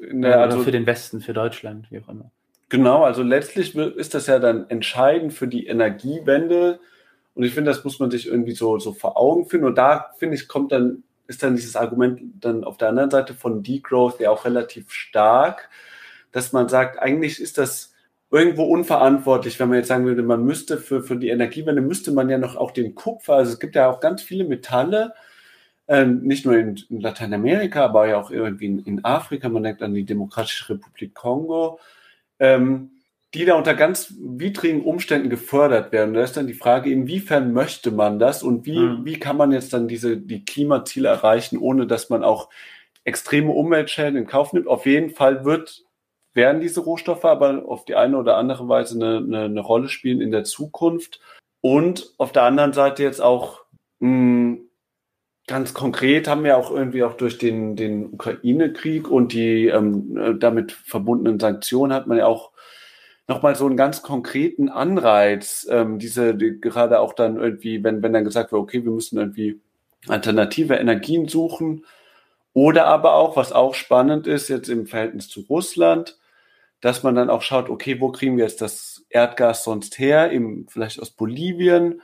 in 0.00 0.22
der, 0.22 0.40
also 0.40 0.60
für 0.60 0.72
den 0.72 0.86
Westen, 0.86 1.20
für 1.20 1.32
Deutschland, 1.32 1.90
wie 1.90 2.00
auch 2.00 2.08
immer. 2.08 2.30
Genau, 2.68 3.04
also 3.04 3.22
letztlich 3.22 3.76
ist 3.76 4.14
das 4.14 4.26
ja 4.26 4.38
dann 4.38 4.68
entscheidend 4.68 5.32
für 5.32 5.46
die 5.46 5.66
Energiewende. 5.66 6.80
Und 7.34 7.44
ich 7.44 7.54
finde, 7.54 7.70
das 7.70 7.84
muss 7.84 8.00
man 8.00 8.10
sich 8.10 8.26
irgendwie 8.26 8.54
so, 8.54 8.78
so 8.78 8.92
vor 8.92 9.16
Augen 9.16 9.46
führen. 9.46 9.64
Und 9.64 9.78
da, 9.78 10.10
finde 10.18 10.34
ich, 10.34 10.48
kommt 10.48 10.72
dann, 10.72 11.04
ist 11.28 11.42
dann 11.42 11.54
dieses 11.54 11.76
Argument 11.76 12.20
dann 12.40 12.64
auf 12.64 12.76
der 12.76 12.88
anderen 12.88 13.10
Seite 13.10 13.34
von 13.34 13.62
Degrowth 13.62 14.20
ja 14.20 14.30
auch 14.30 14.44
relativ 14.44 14.90
stark, 14.90 15.68
dass 16.32 16.52
man 16.52 16.68
sagt, 16.68 16.98
eigentlich 16.98 17.40
ist 17.40 17.58
das 17.58 17.94
irgendwo 18.36 18.64
unverantwortlich, 18.64 19.58
wenn 19.58 19.68
man 19.68 19.78
jetzt 19.78 19.88
sagen 19.88 20.04
würde, 20.06 20.22
man 20.22 20.44
müsste 20.44 20.78
für, 20.78 21.02
für 21.02 21.16
die 21.16 21.28
Energiewende, 21.28 21.82
müsste 21.82 22.12
man 22.12 22.28
ja 22.28 22.38
noch 22.38 22.56
auch 22.56 22.70
den 22.70 22.94
Kupfer, 22.94 23.34
also 23.34 23.52
es 23.52 23.60
gibt 23.60 23.74
ja 23.74 23.90
auch 23.90 24.00
ganz 24.00 24.22
viele 24.22 24.44
Metalle, 24.44 25.14
ähm, 25.88 26.22
nicht 26.22 26.44
nur 26.44 26.56
in, 26.56 26.76
in 26.90 27.00
Lateinamerika, 27.00 27.84
aber 27.84 28.08
ja 28.08 28.18
auch 28.18 28.30
irgendwie 28.30 28.66
in, 28.66 28.78
in 28.80 29.04
Afrika, 29.04 29.48
man 29.48 29.62
denkt 29.62 29.82
an 29.82 29.94
die 29.94 30.04
Demokratische 30.04 30.70
Republik 30.74 31.14
Kongo, 31.14 31.78
ähm, 32.38 32.90
die 33.34 33.44
da 33.44 33.54
unter 33.54 33.74
ganz 33.74 34.14
widrigen 34.18 34.82
Umständen 34.82 35.30
gefördert 35.30 35.92
werden. 35.92 36.14
Da 36.14 36.22
ist 36.22 36.36
dann 36.36 36.46
die 36.46 36.54
Frage, 36.54 36.90
inwiefern 36.90 37.52
möchte 37.52 37.90
man 37.90 38.18
das 38.18 38.42
und 38.42 38.66
wie, 38.66 38.78
Mhm. 38.78 39.04
wie 39.04 39.18
kann 39.18 39.36
man 39.36 39.52
jetzt 39.52 39.72
dann 39.72 39.88
diese, 39.88 40.16
die 40.16 40.44
Klimaziele 40.44 41.08
erreichen, 41.08 41.58
ohne 41.58 41.86
dass 41.86 42.08
man 42.10 42.24
auch 42.24 42.48
extreme 43.04 43.52
Umweltschäden 43.52 44.16
in 44.16 44.26
Kauf 44.26 44.52
nimmt. 44.52 44.66
Auf 44.66 44.86
jeden 44.86 45.10
Fall 45.10 45.44
wird, 45.44 45.84
werden 46.36 46.60
diese 46.60 46.80
Rohstoffe 46.80 47.24
aber 47.24 47.64
auf 47.66 47.84
die 47.84 47.96
eine 47.96 48.16
oder 48.18 48.36
andere 48.36 48.68
Weise 48.68 48.94
eine, 48.94 49.18
eine, 49.18 49.44
eine 49.44 49.60
Rolle 49.60 49.88
spielen 49.88 50.20
in 50.20 50.30
der 50.30 50.44
Zukunft. 50.44 51.20
Und 51.60 52.12
auf 52.18 52.32
der 52.32 52.44
anderen 52.44 52.72
Seite 52.72 53.02
jetzt 53.02 53.20
auch 53.20 53.60
mh, 53.98 54.58
ganz 55.46 55.74
konkret 55.74 56.28
haben 56.28 56.44
wir 56.44 56.56
auch 56.56 56.70
irgendwie 56.70 57.04
auch 57.04 57.14
durch 57.14 57.38
den, 57.38 57.76
den 57.76 58.12
Ukraine-Krieg 58.12 59.08
und 59.08 59.32
die 59.32 59.66
ähm, 59.66 60.16
äh, 60.16 60.34
damit 60.38 60.72
verbundenen 60.72 61.40
Sanktionen 61.40 61.92
hat 61.92 62.06
man 62.06 62.18
ja 62.18 62.26
auch 62.26 62.52
nochmal 63.28 63.56
so 63.56 63.66
einen 63.66 63.76
ganz 63.76 64.02
konkreten 64.02 64.68
Anreiz, 64.68 65.66
ähm, 65.70 65.98
diese, 65.98 66.34
die, 66.34 66.60
gerade 66.60 67.00
auch 67.00 67.12
dann 67.12 67.36
irgendwie, 67.36 67.82
wenn, 67.82 68.02
wenn 68.02 68.12
dann 68.12 68.24
gesagt 68.24 68.52
wird, 68.52 68.62
okay, 68.62 68.84
wir 68.84 68.92
müssen 68.92 69.18
irgendwie 69.18 69.60
alternative 70.08 70.74
Energien 70.74 71.28
suchen. 71.28 71.84
Oder 72.52 72.86
aber 72.86 73.14
auch, 73.14 73.36
was 73.36 73.52
auch 73.52 73.74
spannend 73.74 74.26
ist, 74.26 74.48
jetzt 74.48 74.68
im 74.68 74.86
Verhältnis 74.86 75.28
zu 75.28 75.40
Russland, 75.42 76.18
dass 76.86 77.02
man 77.02 77.16
dann 77.16 77.30
auch 77.30 77.42
schaut, 77.42 77.68
okay, 77.68 78.00
wo 78.00 78.12
kriegen 78.12 78.36
wir 78.36 78.44
jetzt 78.44 78.60
das 78.60 79.04
Erdgas 79.10 79.64
sonst 79.64 79.98
her? 79.98 80.30
Eben 80.30 80.68
vielleicht 80.68 81.02
aus 81.02 81.10
Bolivien 81.10 82.00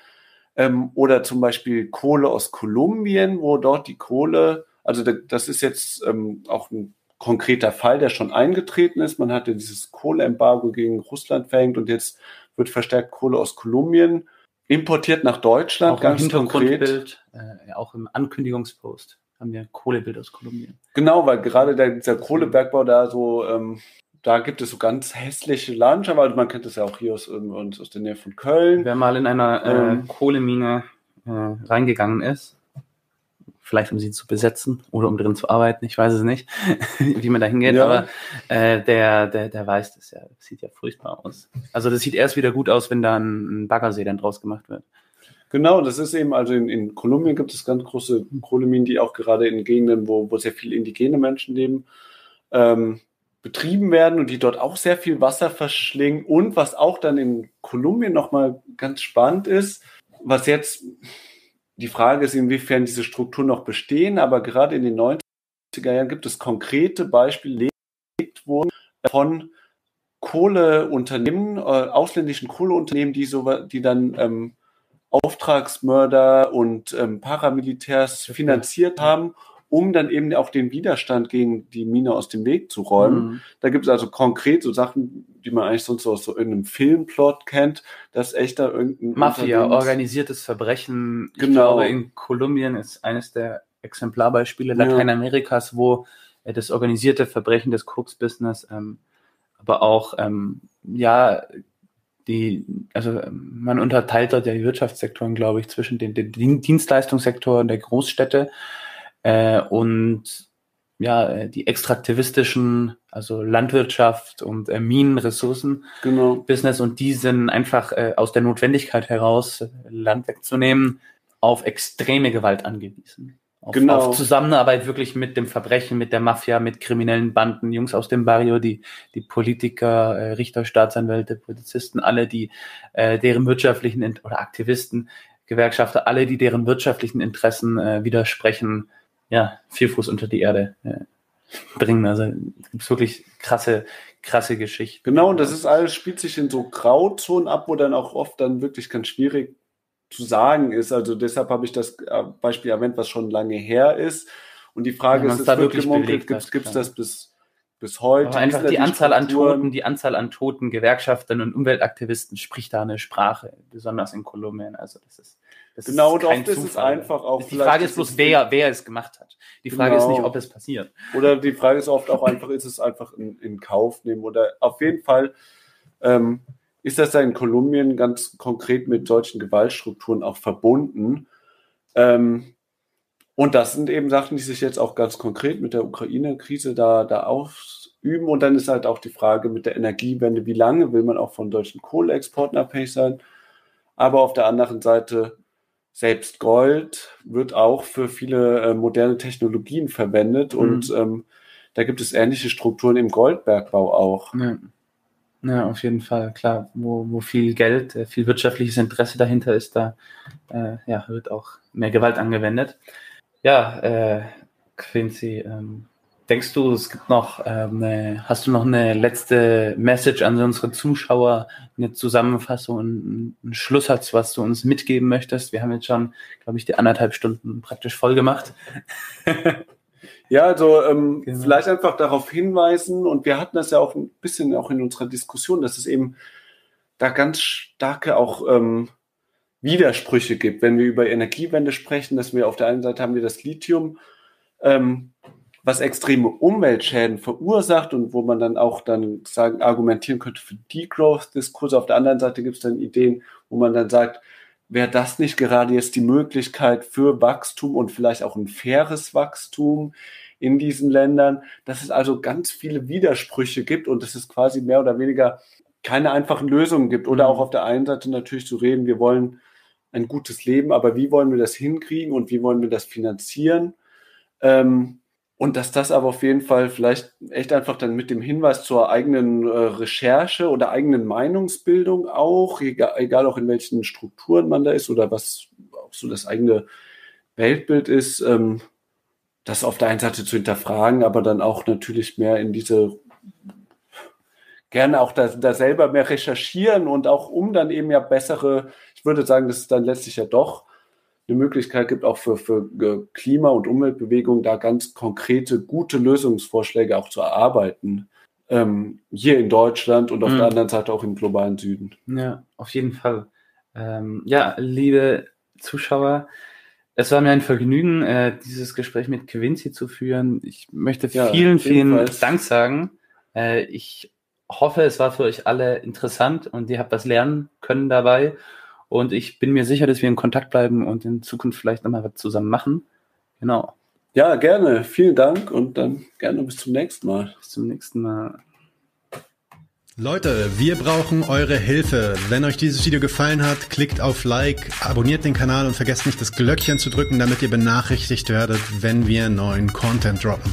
ähm, 0.56 0.90
oder 0.96 1.22
zum 1.22 1.40
Beispiel 1.40 1.88
Kohle 1.88 2.28
aus 2.28 2.50
Kolumbien, 2.50 3.40
wo 3.40 3.58
dort 3.58 3.86
die 3.86 3.96
Kohle, 3.96 4.66
also 4.82 5.04
da, 5.04 5.12
das 5.12 5.48
ist 5.48 5.60
jetzt 5.60 6.04
ähm, 6.04 6.42
auch 6.48 6.72
ein 6.72 6.94
konkreter 7.18 7.70
Fall, 7.70 8.00
der 8.00 8.08
schon 8.08 8.32
eingetreten 8.32 9.00
ist. 9.00 9.20
Man 9.20 9.30
hatte 9.30 9.54
dieses 9.54 9.92
Kohleembargo 9.92 10.72
gegen 10.72 10.98
Russland 10.98 11.46
verhängt 11.46 11.78
und 11.78 11.88
jetzt 11.88 12.18
wird 12.56 12.68
verstärkt 12.68 13.12
Kohle 13.12 13.38
aus 13.38 13.54
Kolumbien 13.54 14.28
importiert 14.66 15.22
nach 15.22 15.36
Deutschland, 15.36 15.92
Auch 15.92 15.98
im 15.98 16.02
ganz 16.02 16.28
konkret. 16.28 16.80
Hintergrundbild, 16.80 17.24
äh, 17.68 17.72
auch 17.74 17.94
im 17.94 18.08
Ankündigungspost 18.12 19.20
haben 19.38 19.52
wir 19.52 19.68
Kohlebild 19.70 20.18
aus 20.18 20.32
Kolumbien. 20.32 20.76
Genau, 20.94 21.24
weil 21.24 21.40
gerade 21.40 21.76
der, 21.76 21.90
dieser 21.90 22.16
Kohlebergbau 22.16 22.82
da 22.82 23.08
so, 23.08 23.46
ähm, 23.46 23.80
da 24.22 24.38
gibt 24.38 24.62
es 24.62 24.70
so 24.70 24.76
ganz 24.76 25.14
hässliche 25.14 25.74
Landschaften, 25.74 26.20
also 26.20 26.36
man 26.36 26.48
kennt 26.48 26.64
das 26.64 26.76
ja 26.76 26.84
auch 26.84 26.98
hier 26.98 27.14
aus, 27.14 27.28
ähm, 27.28 27.50
uns 27.52 27.80
aus 27.80 27.90
der 27.90 28.02
Nähe 28.02 28.16
von 28.16 28.36
Köln. 28.36 28.84
Wer 28.84 28.94
mal 28.94 29.16
in 29.16 29.26
einer 29.26 29.64
äh, 29.64 29.92
Ähm. 29.92 30.08
Kohlemine 30.08 30.84
äh, 31.26 31.30
reingegangen 31.30 32.20
ist, 32.22 32.56
vielleicht 33.60 33.90
um 33.92 33.98
sie 33.98 34.10
zu 34.10 34.26
besetzen 34.26 34.82
oder 34.90 35.08
um 35.08 35.16
drin 35.16 35.34
zu 35.34 35.48
arbeiten, 35.48 35.84
ich 35.84 35.96
weiß 35.98 36.12
es 36.12 36.22
nicht, 36.22 36.48
wie 36.98 37.30
man 37.30 37.40
da 37.40 37.46
hingeht, 37.48 37.74
Ja. 37.74 37.84
aber 37.84 38.08
äh, 38.48 38.82
der, 38.82 39.26
der, 39.26 39.48
der 39.48 39.66
weiß 39.66 39.94
das 39.96 40.10
ja. 40.12 40.20
Das 40.20 40.44
sieht 40.46 40.62
ja 40.62 40.68
furchtbar 40.68 41.24
aus. 41.24 41.48
Also 41.72 41.90
das 41.90 42.00
sieht 42.00 42.14
erst 42.14 42.36
wieder 42.36 42.52
gut 42.52 42.68
aus, 42.68 42.90
wenn 42.90 43.02
da 43.02 43.16
ein, 43.16 43.64
ein 43.64 43.68
Baggersee 43.68 44.04
dann 44.04 44.18
draus 44.18 44.40
gemacht 44.40 44.68
wird. 44.68 44.84
Genau, 45.50 45.82
das 45.82 45.98
ist 45.98 46.14
eben, 46.14 46.32
also 46.32 46.54
in, 46.54 46.68
in 46.70 46.94
Kolumbien 46.94 47.36
gibt 47.36 47.52
es 47.52 47.64
ganz 47.64 47.84
große 47.84 48.24
Kohleminen, 48.40 48.86
die 48.86 48.98
auch 48.98 49.12
gerade 49.12 49.46
in 49.48 49.64
Gegenden, 49.64 50.08
wo, 50.08 50.30
wo 50.30 50.38
sehr 50.38 50.52
viele 50.52 50.74
indigene 50.76 51.18
Menschen 51.18 51.54
leben, 51.54 51.84
ähm, 52.52 53.00
betrieben 53.42 53.90
werden 53.90 54.20
und 54.20 54.30
die 54.30 54.38
dort 54.38 54.58
auch 54.58 54.76
sehr 54.76 54.96
viel 54.96 55.20
Wasser 55.20 55.50
verschlingen. 55.50 56.24
Und 56.24 56.56
was 56.56 56.74
auch 56.74 56.98
dann 56.98 57.18
in 57.18 57.50
Kolumbien 57.60 58.12
nochmal 58.12 58.62
ganz 58.76 59.02
spannend 59.02 59.48
ist, 59.48 59.84
was 60.24 60.46
jetzt 60.46 60.84
die 61.76 61.88
Frage 61.88 62.24
ist, 62.24 62.34
inwiefern 62.34 62.84
diese 62.84 63.02
Strukturen 63.02 63.48
noch 63.48 63.64
bestehen, 63.64 64.18
aber 64.18 64.42
gerade 64.42 64.76
in 64.76 64.84
den 64.84 64.98
90er 64.98 65.92
Jahren 65.92 66.08
gibt 66.08 66.24
es 66.26 66.38
konkrete 66.38 67.04
Beispiele, 67.04 67.56
die 67.56 67.70
gelegt 68.16 68.46
wurden 68.46 68.70
von 69.10 69.50
Kohleunternehmen, 70.20 71.56
äh, 71.56 71.60
ausländischen 71.60 72.46
Kohleunternehmen, 72.46 73.12
die 73.12 73.24
so, 73.24 73.64
die 73.64 73.82
dann 73.82 74.14
ähm, 74.16 74.56
Auftragsmörder 75.10 76.54
und 76.54 76.92
ähm, 76.92 77.20
Paramilitärs 77.20 78.22
finanziert 78.26 79.00
haben, 79.00 79.34
um 79.72 79.94
dann 79.94 80.10
eben 80.10 80.34
auch 80.34 80.50
den 80.50 80.70
Widerstand 80.70 81.30
gegen 81.30 81.66
die 81.70 81.86
Mine 81.86 82.12
aus 82.12 82.28
dem 82.28 82.44
Weg 82.44 82.70
zu 82.70 82.82
räumen. 82.82 83.24
Mhm. 83.24 83.40
Da 83.60 83.70
gibt 83.70 83.86
es 83.86 83.88
also 83.88 84.10
konkret 84.10 84.62
so 84.62 84.70
Sachen, 84.70 85.24
die 85.42 85.50
man 85.50 85.66
eigentlich 85.66 85.84
sonst 85.84 86.02
so 86.02 86.12
aus 86.12 86.24
so 86.26 86.36
irgendeinem 86.36 86.66
Filmplot 86.66 87.46
kennt, 87.46 87.82
dass 88.12 88.34
echt 88.34 88.58
da 88.58 88.68
irgendein 88.68 89.12
Mafia, 89.18 89.64
organisiertes 89.64 90.42
Verbrechen. 90.44 91.30
Ich 91.34 91.40
Genau. 91.40 91.52
glaube, 91.76 91.88
in 91.88 92.14
Kolumbien 92.14 92.76
ist 92.76 93.02
eines 93.02 93.32
der 93.32 93.62
Exemplarbeispiele 93.80 94.74
Ja. 94.76 94.84
Lateinamerikas, 94.84 95.74
wo 95.74 96.06
äh, 96.44 96.52
das 96.52 96.70
organisierte 96.70 97.24
Verbrechen 97.24 97.70
des 97.70 97.86
Koks-Business, 97.86 98.68
ähm, 98.70 98.98
aber 99.58 99.80
auch, 99.80 100.12
ähm, 100.18 100.60
ja, 100.82 101.44
die, 102.28 102.66
also 102.92 103.22
ähm, 103.22 103.52
man 103.62 103.80
unterteilt 103.80 104.34
dort 104.34 104.44
ja 104.46 104.52
die 104.52 104.64
Wirtschaftssektoren, 104.64 105.34
glaube 105.34 105.60
ich, 105.60 105.68
zwischen 105.68 105.96
den, 105.96 106.12
den 106.12 106.30
Dien- 106.30 106.60
Dienstleistungssektoren 106.60 107.68
der 107.68 107.78
Großstädte 107.78 108.50
äh, 109.22 109.60
und 109.60 110.52
ja, 110.98 111.28
äh, 111.28 111.48
die 111.48 111.66
extraktivistischen, 111.66 112.96
also 113.10 113.42
Landwirtschaft 113.42 114.42
und 114.42 114.68
äh, 114.68 114.80
Minenressourcen. 114.80 115.84
Genau. 116.02 116.36
Business 116.36 116.80
und 116.80 117.00
die 117.00 117.12
sind 117.14 117.50
einfach 117.50 117.92
äh, 117.92 118.14
aus 118.16 118.32
der 118.32 118.42
Notwendigkeit 118.42 119.08
heraus, 119.08 119.62
äh, 119.62 119.68
Land 119.88 120.28
wegzunehmen, 120.28 121.00
auf 121.40 121.66
extreme 121.66 122.30
Gewalt 122.30 122.64
angewiesen. 122.64 123.40
Auf, 123.60 123.74
genau. 123.74 123.98
auf 123.98 124.16
Zusammenarbeit 124.16 124.86
wirklich 124.86 125.14
mit 125.14 125.36
dem 125.36 125.46
Verbrechen, 125.46 125.96
mit 125.96 126.12
der 126.12 126.18
Mafia, 126.20 126.58
mit 126.58 126.80
kriminellen 126.80 127.32
Banden, 127.32 127.72
Jungs 127.72 127.94
aus 127.94 128.08
dem 128.08 128.24
Barrio, 128.24 128.58
die, 128.58 128.82
die 129.14 129.20
Politiker, 129.20 130.16
äh, 130.18 130.32
Richter, 130.32 130.64
Staatsanwälte, 130.64 131.36
Polizisten, 131.36 132.00
alle, 132.00 132.26
die 132.26 132.50
äh, 132.92 133.18
deren 133.18 133.46
wirtschaftlichen 133.46 134.18
oder 134.24 134.40
Aktivisten, 134.40 135.08
Gewerkschafter, 135.46 136.08
alle, 136.08 136.26
die 136.26 136.38
deren 136.38 136.66
wirtschaftlichen 136.66 137.20
Interessen 137.20 137.78
äh, 137.78 138.02
widersprechen, 138.02 138.90
ja, 139.32 139.58
viel 139.70 139.88
Fuß 139.88 140.08
unter 140.08 140.28
die 140.28 140.40
Erde 140.40 140.76
äh, 140.84 141.06
bringen. 141.78 142.04
Also 142.04 142.24
gibt 142.70 142.90
wirklich 142.90 143.24
krasse, 143.38 143.86
krasse 144.20 144.58
Geschichten. 144.58 145.02
Genau, 145.04 145.30
und 145.30 145.40
das 145.40 145.52
ist 145.52 145.64
alles, 145.64 145.94
spielt 145.94 146.20
sich 146.20 146.36
in 146.36 146.50
so 146.50 146.68
Grauzonen 146.68 147.48
ab, 147.48 147.66
wo 147.66 147.74
dann 147.74 147.94
auch 147.94 148.14
oft 148.14 148.38
dann 148.42 148.60
wirklich 148.60 148.90
ganz 148.90 149.08
schwierig 149.08 149.56
zu 150.10 150.22
sagen 150.24 150.72
ist. 150.72 150.92
Also 150.92 151.14
deshalb 151.14 151.48
habe 151.48 151.64
ich 151.64 151.72
das 151.72 151.96
äh, 152.00 152.24
Beispiel 152.42 152.72
erwähnt, 152.72 152.98
was 152.98 153.08
schon 153.08 153.30
lange 153.30 153.56
her 153.56 153.96
ist. 153.96 154.28
Und 154.74 154.84
die 154.84 154.92
Frage 154.92 155.26
ja, 155.26 155.32
ist, 155.32 155.48
da 155.48 155.56
wirklich 155.56 155.84
gemunkelt, 155.84 156.26
gibt 156.26 156.66
es 156.66 156.72
das 156.72 156.94
bis, 156.94 157.34
bis 157.80 158.00
heute? 158.00 158.28
Aber 158.28 158.38
einfach 158.38 158.66
die 158.66 158.80
Anzahl 158.80 159.14
an 159.14 159.28
Toten, 159.28 159.70
die 159.70 159.84
Anzahl 159.84 160.14
an 160.14 160.30
toten 160.30 160.70
Gewerkschaftern 160.70 161.40
und 161.40 161.54
Umweltaktivisten 161.54 162.36
spricht 162.36 162.74
da 162.74 162.82
eine 162.82 162.98
Sprache, 162.98 163.56
besonders 163.70 164.12
in 164.12 164.24
Kolumbien. 164.24 164.76
Also 164.76 165.00
das 165.06 165.18
ist 165.18 165.38
das 165.74 165.86
genau, 165.86 166.14
und 166.14 166.24
oft 166.24 166.46
Zufall. 166.46 166.52
ist 166.52 166.64
es 166.64 166.76
einfach 166.76 167.22
auch. 167.22 167.42
Die 167.42 167.56
Frage 167.56 167.84
ist 167.84 167.94
bloß, 167.94 168.16
wer, 168.16 168.50
wer 168.50 168.68
es 168.68 168.84
gemacht 168.84 169.18
hat. 169.20 169.36
Die 169.64 169.70
Frage 169.70 169.96
genau. 169.96 170.04
ist 170.04 170.10
nicht, 170.10 170.24
ob 170.24 170.36
es 170.36 170.48
passiert. 170.48 170.92
Oder 171.14 171.36
die 171.36 171.52
Frage 171.52 171.78
ist 171.78 171.88
oft 171.88 172.10
auch 172.10 172.22
einfach, 172.22 172.50
ist 172.50 172.64
es 172.64 172.80
einfach 172.80 173.12
in, 173.14 173.38
in 173.38 173.60
Kauf 173.60 174.04
nehmen 174.04 174.22
oder 174.22 174.52
auf 174.60 174.80
jeden 174.80 175.02
Fall 175.02 175.34
ähm, 176.00 176.40
ist 176.82 176.98
das 176.98 177.12
da 177.12 177.20
in 177.20 177.32
Kolumbien 177.32 177.96
ganz 177.96 178.36
konkret 178.38 178.88
mit 178.88 179.06
solchen 179.06 179.38
Gewaltstrukturen 179.38 180.22
auch 180.22 180.36
verbunden. 180.36 181.28
Ähm, 181.94 182.54
und 183.34 183.54
das 183.54 183.72
sind 183.72 183.88
eben 183.88 184.10
Sachen, 184.10 184.36
die 184.36 184.42
sich 184.42 184.60
jetzt 184.60 184.78
auch 184.78 184.94
ganz 184.94 185.16
konkret 185.16 185.60
mit 185.60 185.72
der 185.72 185.84
Ukraine-Krise 185.84 186.74
da, 186.74 187.04
da 187.04 187.22
ausüben. 187.22 188.28
Und 188.28 188.40
dann 188.40 188.56
ist 188.56 188.68
halt 188.68 188.84
auch 188.84 188.98
die 188.98 189.10
Frage 189.10 189.48
mit 189.48 189.64
der 189.64 189.76
Energiewende, 189.76 190.44
wie 190.44 190.52
lange 190.52 190.92
will 190.92 191.02
man 191.02 191.16
auch 191.16 191.32
von 191.32 191.50
deutschen 191.50 191.80
Kohleexporten 191.80 192.58
abhängig 192.58 192.92
sein? 192.92 193.22
Aber 193.96 194.20
auf 194.20 194.32
der 194.32 194.46
anderen 194.46 194.82
Seite, 194.82 195.38
selbst 195.92 196.38
Gold 196.38 197.10
wird 197.24 197.54
auch 197.54 197.84
für 197.84 198.08
viele 198.08 198.60
äh, 198.60 198.74
moderne 198.74 199.18
Technologien 199.18 199.88
verwendet. 199.88 200.54
Mhm. 200.54 200.58
Und 200.58 200.90
ähm, 200.90 201.24
da 201.74 201.84
gibt 201.84 202.00
es 202.00 202.12
ähnliche 202.12 202.50
Strukturen 202.50 202.96
im 202.96 203.08
Goldbergbau 203.08 203.94
auch. 203.94 204.34
Ja. 204.34 204.58
Ja, 205.44 205.66
auf 205.66 205.82
jeden 205.82 206.00
Fall, 206.00 206.32
klar, 206.32 206.70
wo, 206.72 207.04
wo 207.10 207.20
viel 207.20 207.54
Geld, 207.54 207.96
äh, 207.96 208.06
viel 208.06 208.28
wirtschaftliches 208.28 208.76
Interesse 208.76 209.18
dahinter 209.18 209.52
ist, 209.52 209.74
da 209.74 209.96
äh, 210.50 210.76
ja, 210.86 211.04
wird 211.08 211.32
auch 211.32 211.58
mehr 211.72 211.90
Gewalt 211.90 212.16
angewendet. 212.16 212.78
Ja, 213.42 213.80
äh, 213.80 214.22
Quincy, 214.76 215.38
ähm, 215.38 215.86
denkst 216.32 216.54
du, 216.54 216.72
es 216.72 216.88
gibt 216.88 217.10
noch, 217.10 217.42
ähm, 217.44 217.82
eine, 217.82 218.26
hast 218.26 218.46
du 218.46 218.52
noch 218.52 218.64
eine 218.64 218.94
letzte 218.94 219.74
Message 219.76 220.22
an 220.22 220.40
unsere 220.40 220.72
Zuschauer, 220.72 221.46
eine 221.76 221.92
Zusammenfassung, 221.92 222.78
einen, 222.78 223.36
einen 223.44 223.52
Schlusssatz, 223.52 224.14
was 224.14 224.32
du 224.32 224.42
uns 224.42 224.64
mitgeben 224.64 225.08
möchtest? 225.08 225.52
Wir 225.52 225.60
haben 225.60 225.72
jetzt 225.72 225.84
schon, 225.84 226.14
glaube 226.42 226.58
ich, 226.58 226.64
die 226.64 226.74
anderthalb 226.74 227.12
Stunden 227.12 227.60
praktisch 227.60 227.94
voll 227.94 228.14
gemacht. 228.14 228.54
Ja, 230.30 230.44
also 230.44 230.82
ähm, 230.82 231.20
genau. 231.20 231.42
vielleicht 231.42 231.68
einfach 231.68 231.98
darauf 231.98 232.30
hinweisen, 232.30 233.06
und 233.06 233.26
wir 233.26 233.38
hatten 233.38 233.58
das 233.58 233.70
ja 233.70 233.78
auch 233.78 233.94
ein 233.94 234.08
bisschen 234.22 234.54
auch 234.54 234.70
in 234.70 234.80
unserer 234.80 235.06
Diskussion, 235.06 235.60
dass 235.60 235.76
es 235.76 235.84
eben 235.84 236.16
da 236.96 237.10
ganz 237.10 237.42
starke 237.42 238.16
auch 238.16 238.48
ähm, 238.48 238.88
Widersprüche 239.60 240.38
gibt, 240.38 240.62
wenn 240.62 240.78
wir 240.78 240.86
über 240.86 241.06
Energiewende 241.06 241.72
sprechen, 241.72 242.16
dass 242.16 242.34
wir 242.34 242.48
auf 242.48 242.56
der 242.56 242.68
einen 242.68 242.82
Seite 242.82 243.02
haben 243.02 243.14
wir 243.14 243.20
das 243.20 243.44
Lithium, 243.44 243.98
ähm, 244.62 245.12
was 245.62 245.80
extreme 245.80 246.28
Umweltschäden 246.28 247.18
verursacht 247.18 247.94
und 247.94 248.12
wo 248.12 248.22
man 248.22 248.40
dann 248.40 248.56
auch 248.56 248.80
dann 248.80 249.20
sagen, 249.26 249.62
argumentieren 249.62 250.18
könnte 250.18 250.40
für 250.40 250.56
Degrowth-Diskurse. 250.72 251.78
Auf 251.78 251.86
der 251.86 251.96
anderen 251.96 252.18
Seite 252.18 252.42
gibt 252.42 252.56
es 252.56 252.62
dann 252.62 252.78
Ideen, 252.78 253.22
wo 253.48 253.58
man 253.58 253.72
dann 253.72 253.88
sagt, 253.88 254.20
wäre 254.68 254.88
das 254.88 255.18
nicht 255.18 255.36
gerade 255.36 255.74
jetzt 255.74 255.94
die 255.94 256.00
Möglichkeit 256.00 256.84
für 256.84 257.20
Wachstum 257.20 257.76
und 257.76 257.92
vielleicht 257.92 258.22
auch 258.22 258.36
ein 258.36 258.48
faires 258.48 259.14
Wachstum 259.14 259.94
in 260.40 260.58
diesen 260.58 260.90
Ländern, 260.90 261.42
dass 261.64 261.82
es 261.82 261.90
also 261.92 262.20
ganz 262.20 262.50
viele 262.50 262.88
Widersprüche 262.88 263.64
gibt 263.64 263.86
und 263.86 264.02
dass 264.02 264.16
es 264.16 264.28
quasi 264.28 264.62
mehr 264.62 264.80
oder 264.80 264.98
weniger 264.98 265.40
keine 265.84 266.10
einfachen 266.10 266.48
Lösungen 266.48 266.90
gibt. 266.90 267.06
Oder 267.06 267.28
auch 267.28 267.36
mhm. 267.36 267.42
auf 267.42 267.50
der 267.50 267.64
einen 267.64 267.86
Seite 267.86 268.10
natürlich 268.10 268.46
zu 268.46 268.56
reden, 268.56 268.86
wir 268.86 268.98
wollen 268.98 269.40
ein 269.92 270.08
gutes 270.08 270.44
Leben, 270.44 270.72
aber 270.72 270.96
wie 270.96 271.10
wollen 271.10 271.30
wir 271.30 271.38
das 271.38 271.54
hinkriegen 271.54 272.12
und 272.12 272.30
wie 272.30 272.42
wollen 272.42 272.62
wir 272.62 272.70
das 272.70 272.84
finanzieren? 272.84 273.74
Ähm, 274.40 275.01
und 275.42 275.56
dass 275.56 275.72
das 275.72 275.90
aber 275.90 276.06
auf 276.06 276.22
jeden 276.22 276.40
Fall 276.40 276.70
vielleicht 276.70 277.16
echt 277.30 277.52
einfach 277.52 277.76
dann 277.76 277.96
mit 277.96 278.10
dem 278.10 278.22
Hinweis 278.22 278.62
zur 278.62 278.90
eigenen 278.90 279.44
äh, 279.44 279.50
Recherche 279.50 280.48
oder 280.48 280.70
eigenen 280.70 281.04
Meinungsbildung 281.04 282.06
auch, 282.08 282.60
egal, 282.60 282.92
egal, 282.98 283.26
auch 283.26 283.38
in 283.38 283.48
welchen 283.48 283.82
Strukturen 283.82 284.48
man 284.48 284.62
da 284.62 284.70
ist 284.70 284.88
oder 284.88 285.10
was 285.10 285.48
auch 285.72 285.92
so 285.92 286.08
das 286.08 286.26
eigene 286.26 286.66
Weltbild 287.34 287.88
ist, 287.88 288.20
ähm, 288.20 288.60
das 289.42 289.64
auf 289.64 289.78
der 289.78 289.88
einen 289.88 289.98
Seite 289.98 290.24
zu 290.24 290.36
hinterfragen, 290.36 291.02
aber 291.02 291.22
dann 291.22 291.40
auch 291.42 291.66
natürlich 291.66 292.18
mehr 292.18 292.36
in 292.36 292.52
diese, 292.52 293.00
gerne 294.70 295.00
auch 295.00 295.10
da, 295.10 295.26
da 295.26 295.54
selber 295.54 295.90
mehr 295.90 296.08
recherchieren 296.08 296.86
und 296.86 297.08
auch 297.08 297.28
um 297.28 297.52
dann 297.52 297.72
eben 297.72 297.90
ja 297.90 297.98
bessere, 297.98 298.70
ich 298.94 299.04
würde 299.04 299.26
sagen, 299.26 299.48
dass 299.48 299.58
es 299.58 299.66
dann 299.66 299.82
letztlich 299.82 300.14
ja 300.14 300.24
doch 300.24 300.66
eine 301.28 301.38
Möglichkeit 301.38 301.88
gibt, 301.88 302.04
auch 302.04 302.18
für, 302.18 302.36
für 302.36 302.68
Klima- 303.12 303.50
und 303.50 303.66
Umweltbewegungen 303.66 304.42
da 304.42 304.56
ganz 304.56 304.94
konkrete, 304.94 305.60
gute 305.60 305.98
Lösungsvorschläge 305.98 306.96
auch 306.96 307.08
zu 307.08 307.20
erarbeiten. 307.20 308.08
Ähm, 308.48 309.00
hier 309.10 309.38
in 309.38 309.48
Deutschland 309.48 310.10
und 310.10 310.22
auf 310.24 310.32
mhm. 310.32 310.38
der 310.38 310.46
anderen 310.46 310.68
Seite 310.68 310.92
auch 310.92 311.04
im 311.04 311.14
globalen 311.14 311.56
Süden. 311.58 311.94
Ja, 312.06 312.42
auf 312.56 312.70
jeden 312.70 312.92
Fall. 312.92 313.26
Ähm, 313.74 314.22
ja, 314.26 314.54
liebe 314.58 315.26
Zuschauer, 315.58 316.28
es 316.94 317.10
war 317.10 317.20
mir 317.20 317.30
ein 317.30 317.40
Vergnügen, 317.40 318.02
äh, 318.02 318.36
dieses 318.44 318.74
Gespräch 318.74 319.08
mit 319.08 319.26
Quincy 319.26 319.72
zu 319.72 319.88
führen. 319.88 320.40
Ich 320.44 320.68
möchte 320.72 321.06
ja, 321.06 321.28
vielen, 321.28 321.58
vielen 321.58 322.04
Dank 322.20 322.40
sagen. 322.40 322.90
Äh, 323.34 323.64
ich 323.64 324.12
hoffe, 324.50 324.82
es 324.82 324.98
war 324.98 325.12
für 325.12 325.22
euch 325.22 325.46
alle 325.46 325.78
interessant 325.78 326.46
und 326.46 326.68
ihr 326.68 326.78
habt 326.78 326.92
was 326.92 327.06
lernen 327.06 327.48
können 327.60 327.88
dabei. 327.88 328.36
Und 328.92 329.14
ich 329.14 329.38
bin 329.38 329.52
mir 329.52 329.64
sicher, 329.64 329.86
dass 329.86 330.02
wir 330.02 330.08
in 330.10 330.16
Kontakt 330.16 330.50
bleiben 330.50 330.86
und 330.86 331.06
in 331.06 331.22
Zukunft 331.22 331.58
vielleicht 331.58 331.82
nochmal 331.82 332.04
was 332.04 332.14
zusammen 332.14 332.50
machen. 332.50 332.82
Genau. 333.40 333.72
Ja, 334.12 334.36
gerne. 334.36 334.84
Vielen 334.84 335.14
Dank 335.14 335.50
und 335.50 335.78
dann 335.78 336.04
gerne 336.18 336.42
bis 336.42 336.56
zum 336.58 336.74
nächsten 336.74 337.06
Mal. 337.06 337.34
Bis 337.40 337.48
zum 337.48 337.68
nächsten 337.68 338.02
Mal. 338.02 338.38
Leute, 339.96 340.50
wir 340.58 340.76
brauchen 340.76 341.22
eure 341.22 341.56
Hilfe. 341.56 342.16
Wenn 342.28 342.44
euch 342.44 342.58
dieses 342.58 342.84
Video 342.84 343.00
gefallen 343.00 343.42
hat, 343.42 343.70
klickt 343.70 344.02
auf 344.02 344.24
Like, 344.24 344.70
abonniert 344.84 345.24
den 345.24 345.32
Kanal 345.32 345.66
und 345.66 345.74
vergesst 345.74 346.04
nicht 346.04 346.20
das 346.20 346.32
Glöckchen 346.32 346.78
zu 346.78 346.90
drücken, 346.90 347.18
damit 347.18 347.40
ihr 347.40 347.50
benachrichtigt 347.50 348.28
werdet, 348.28 348.60
wenn 348.82 349.06
wir 349.06 349.30
neuen 349.30 349.72
Content 349.72 350.22
droppen. 350.22 350.52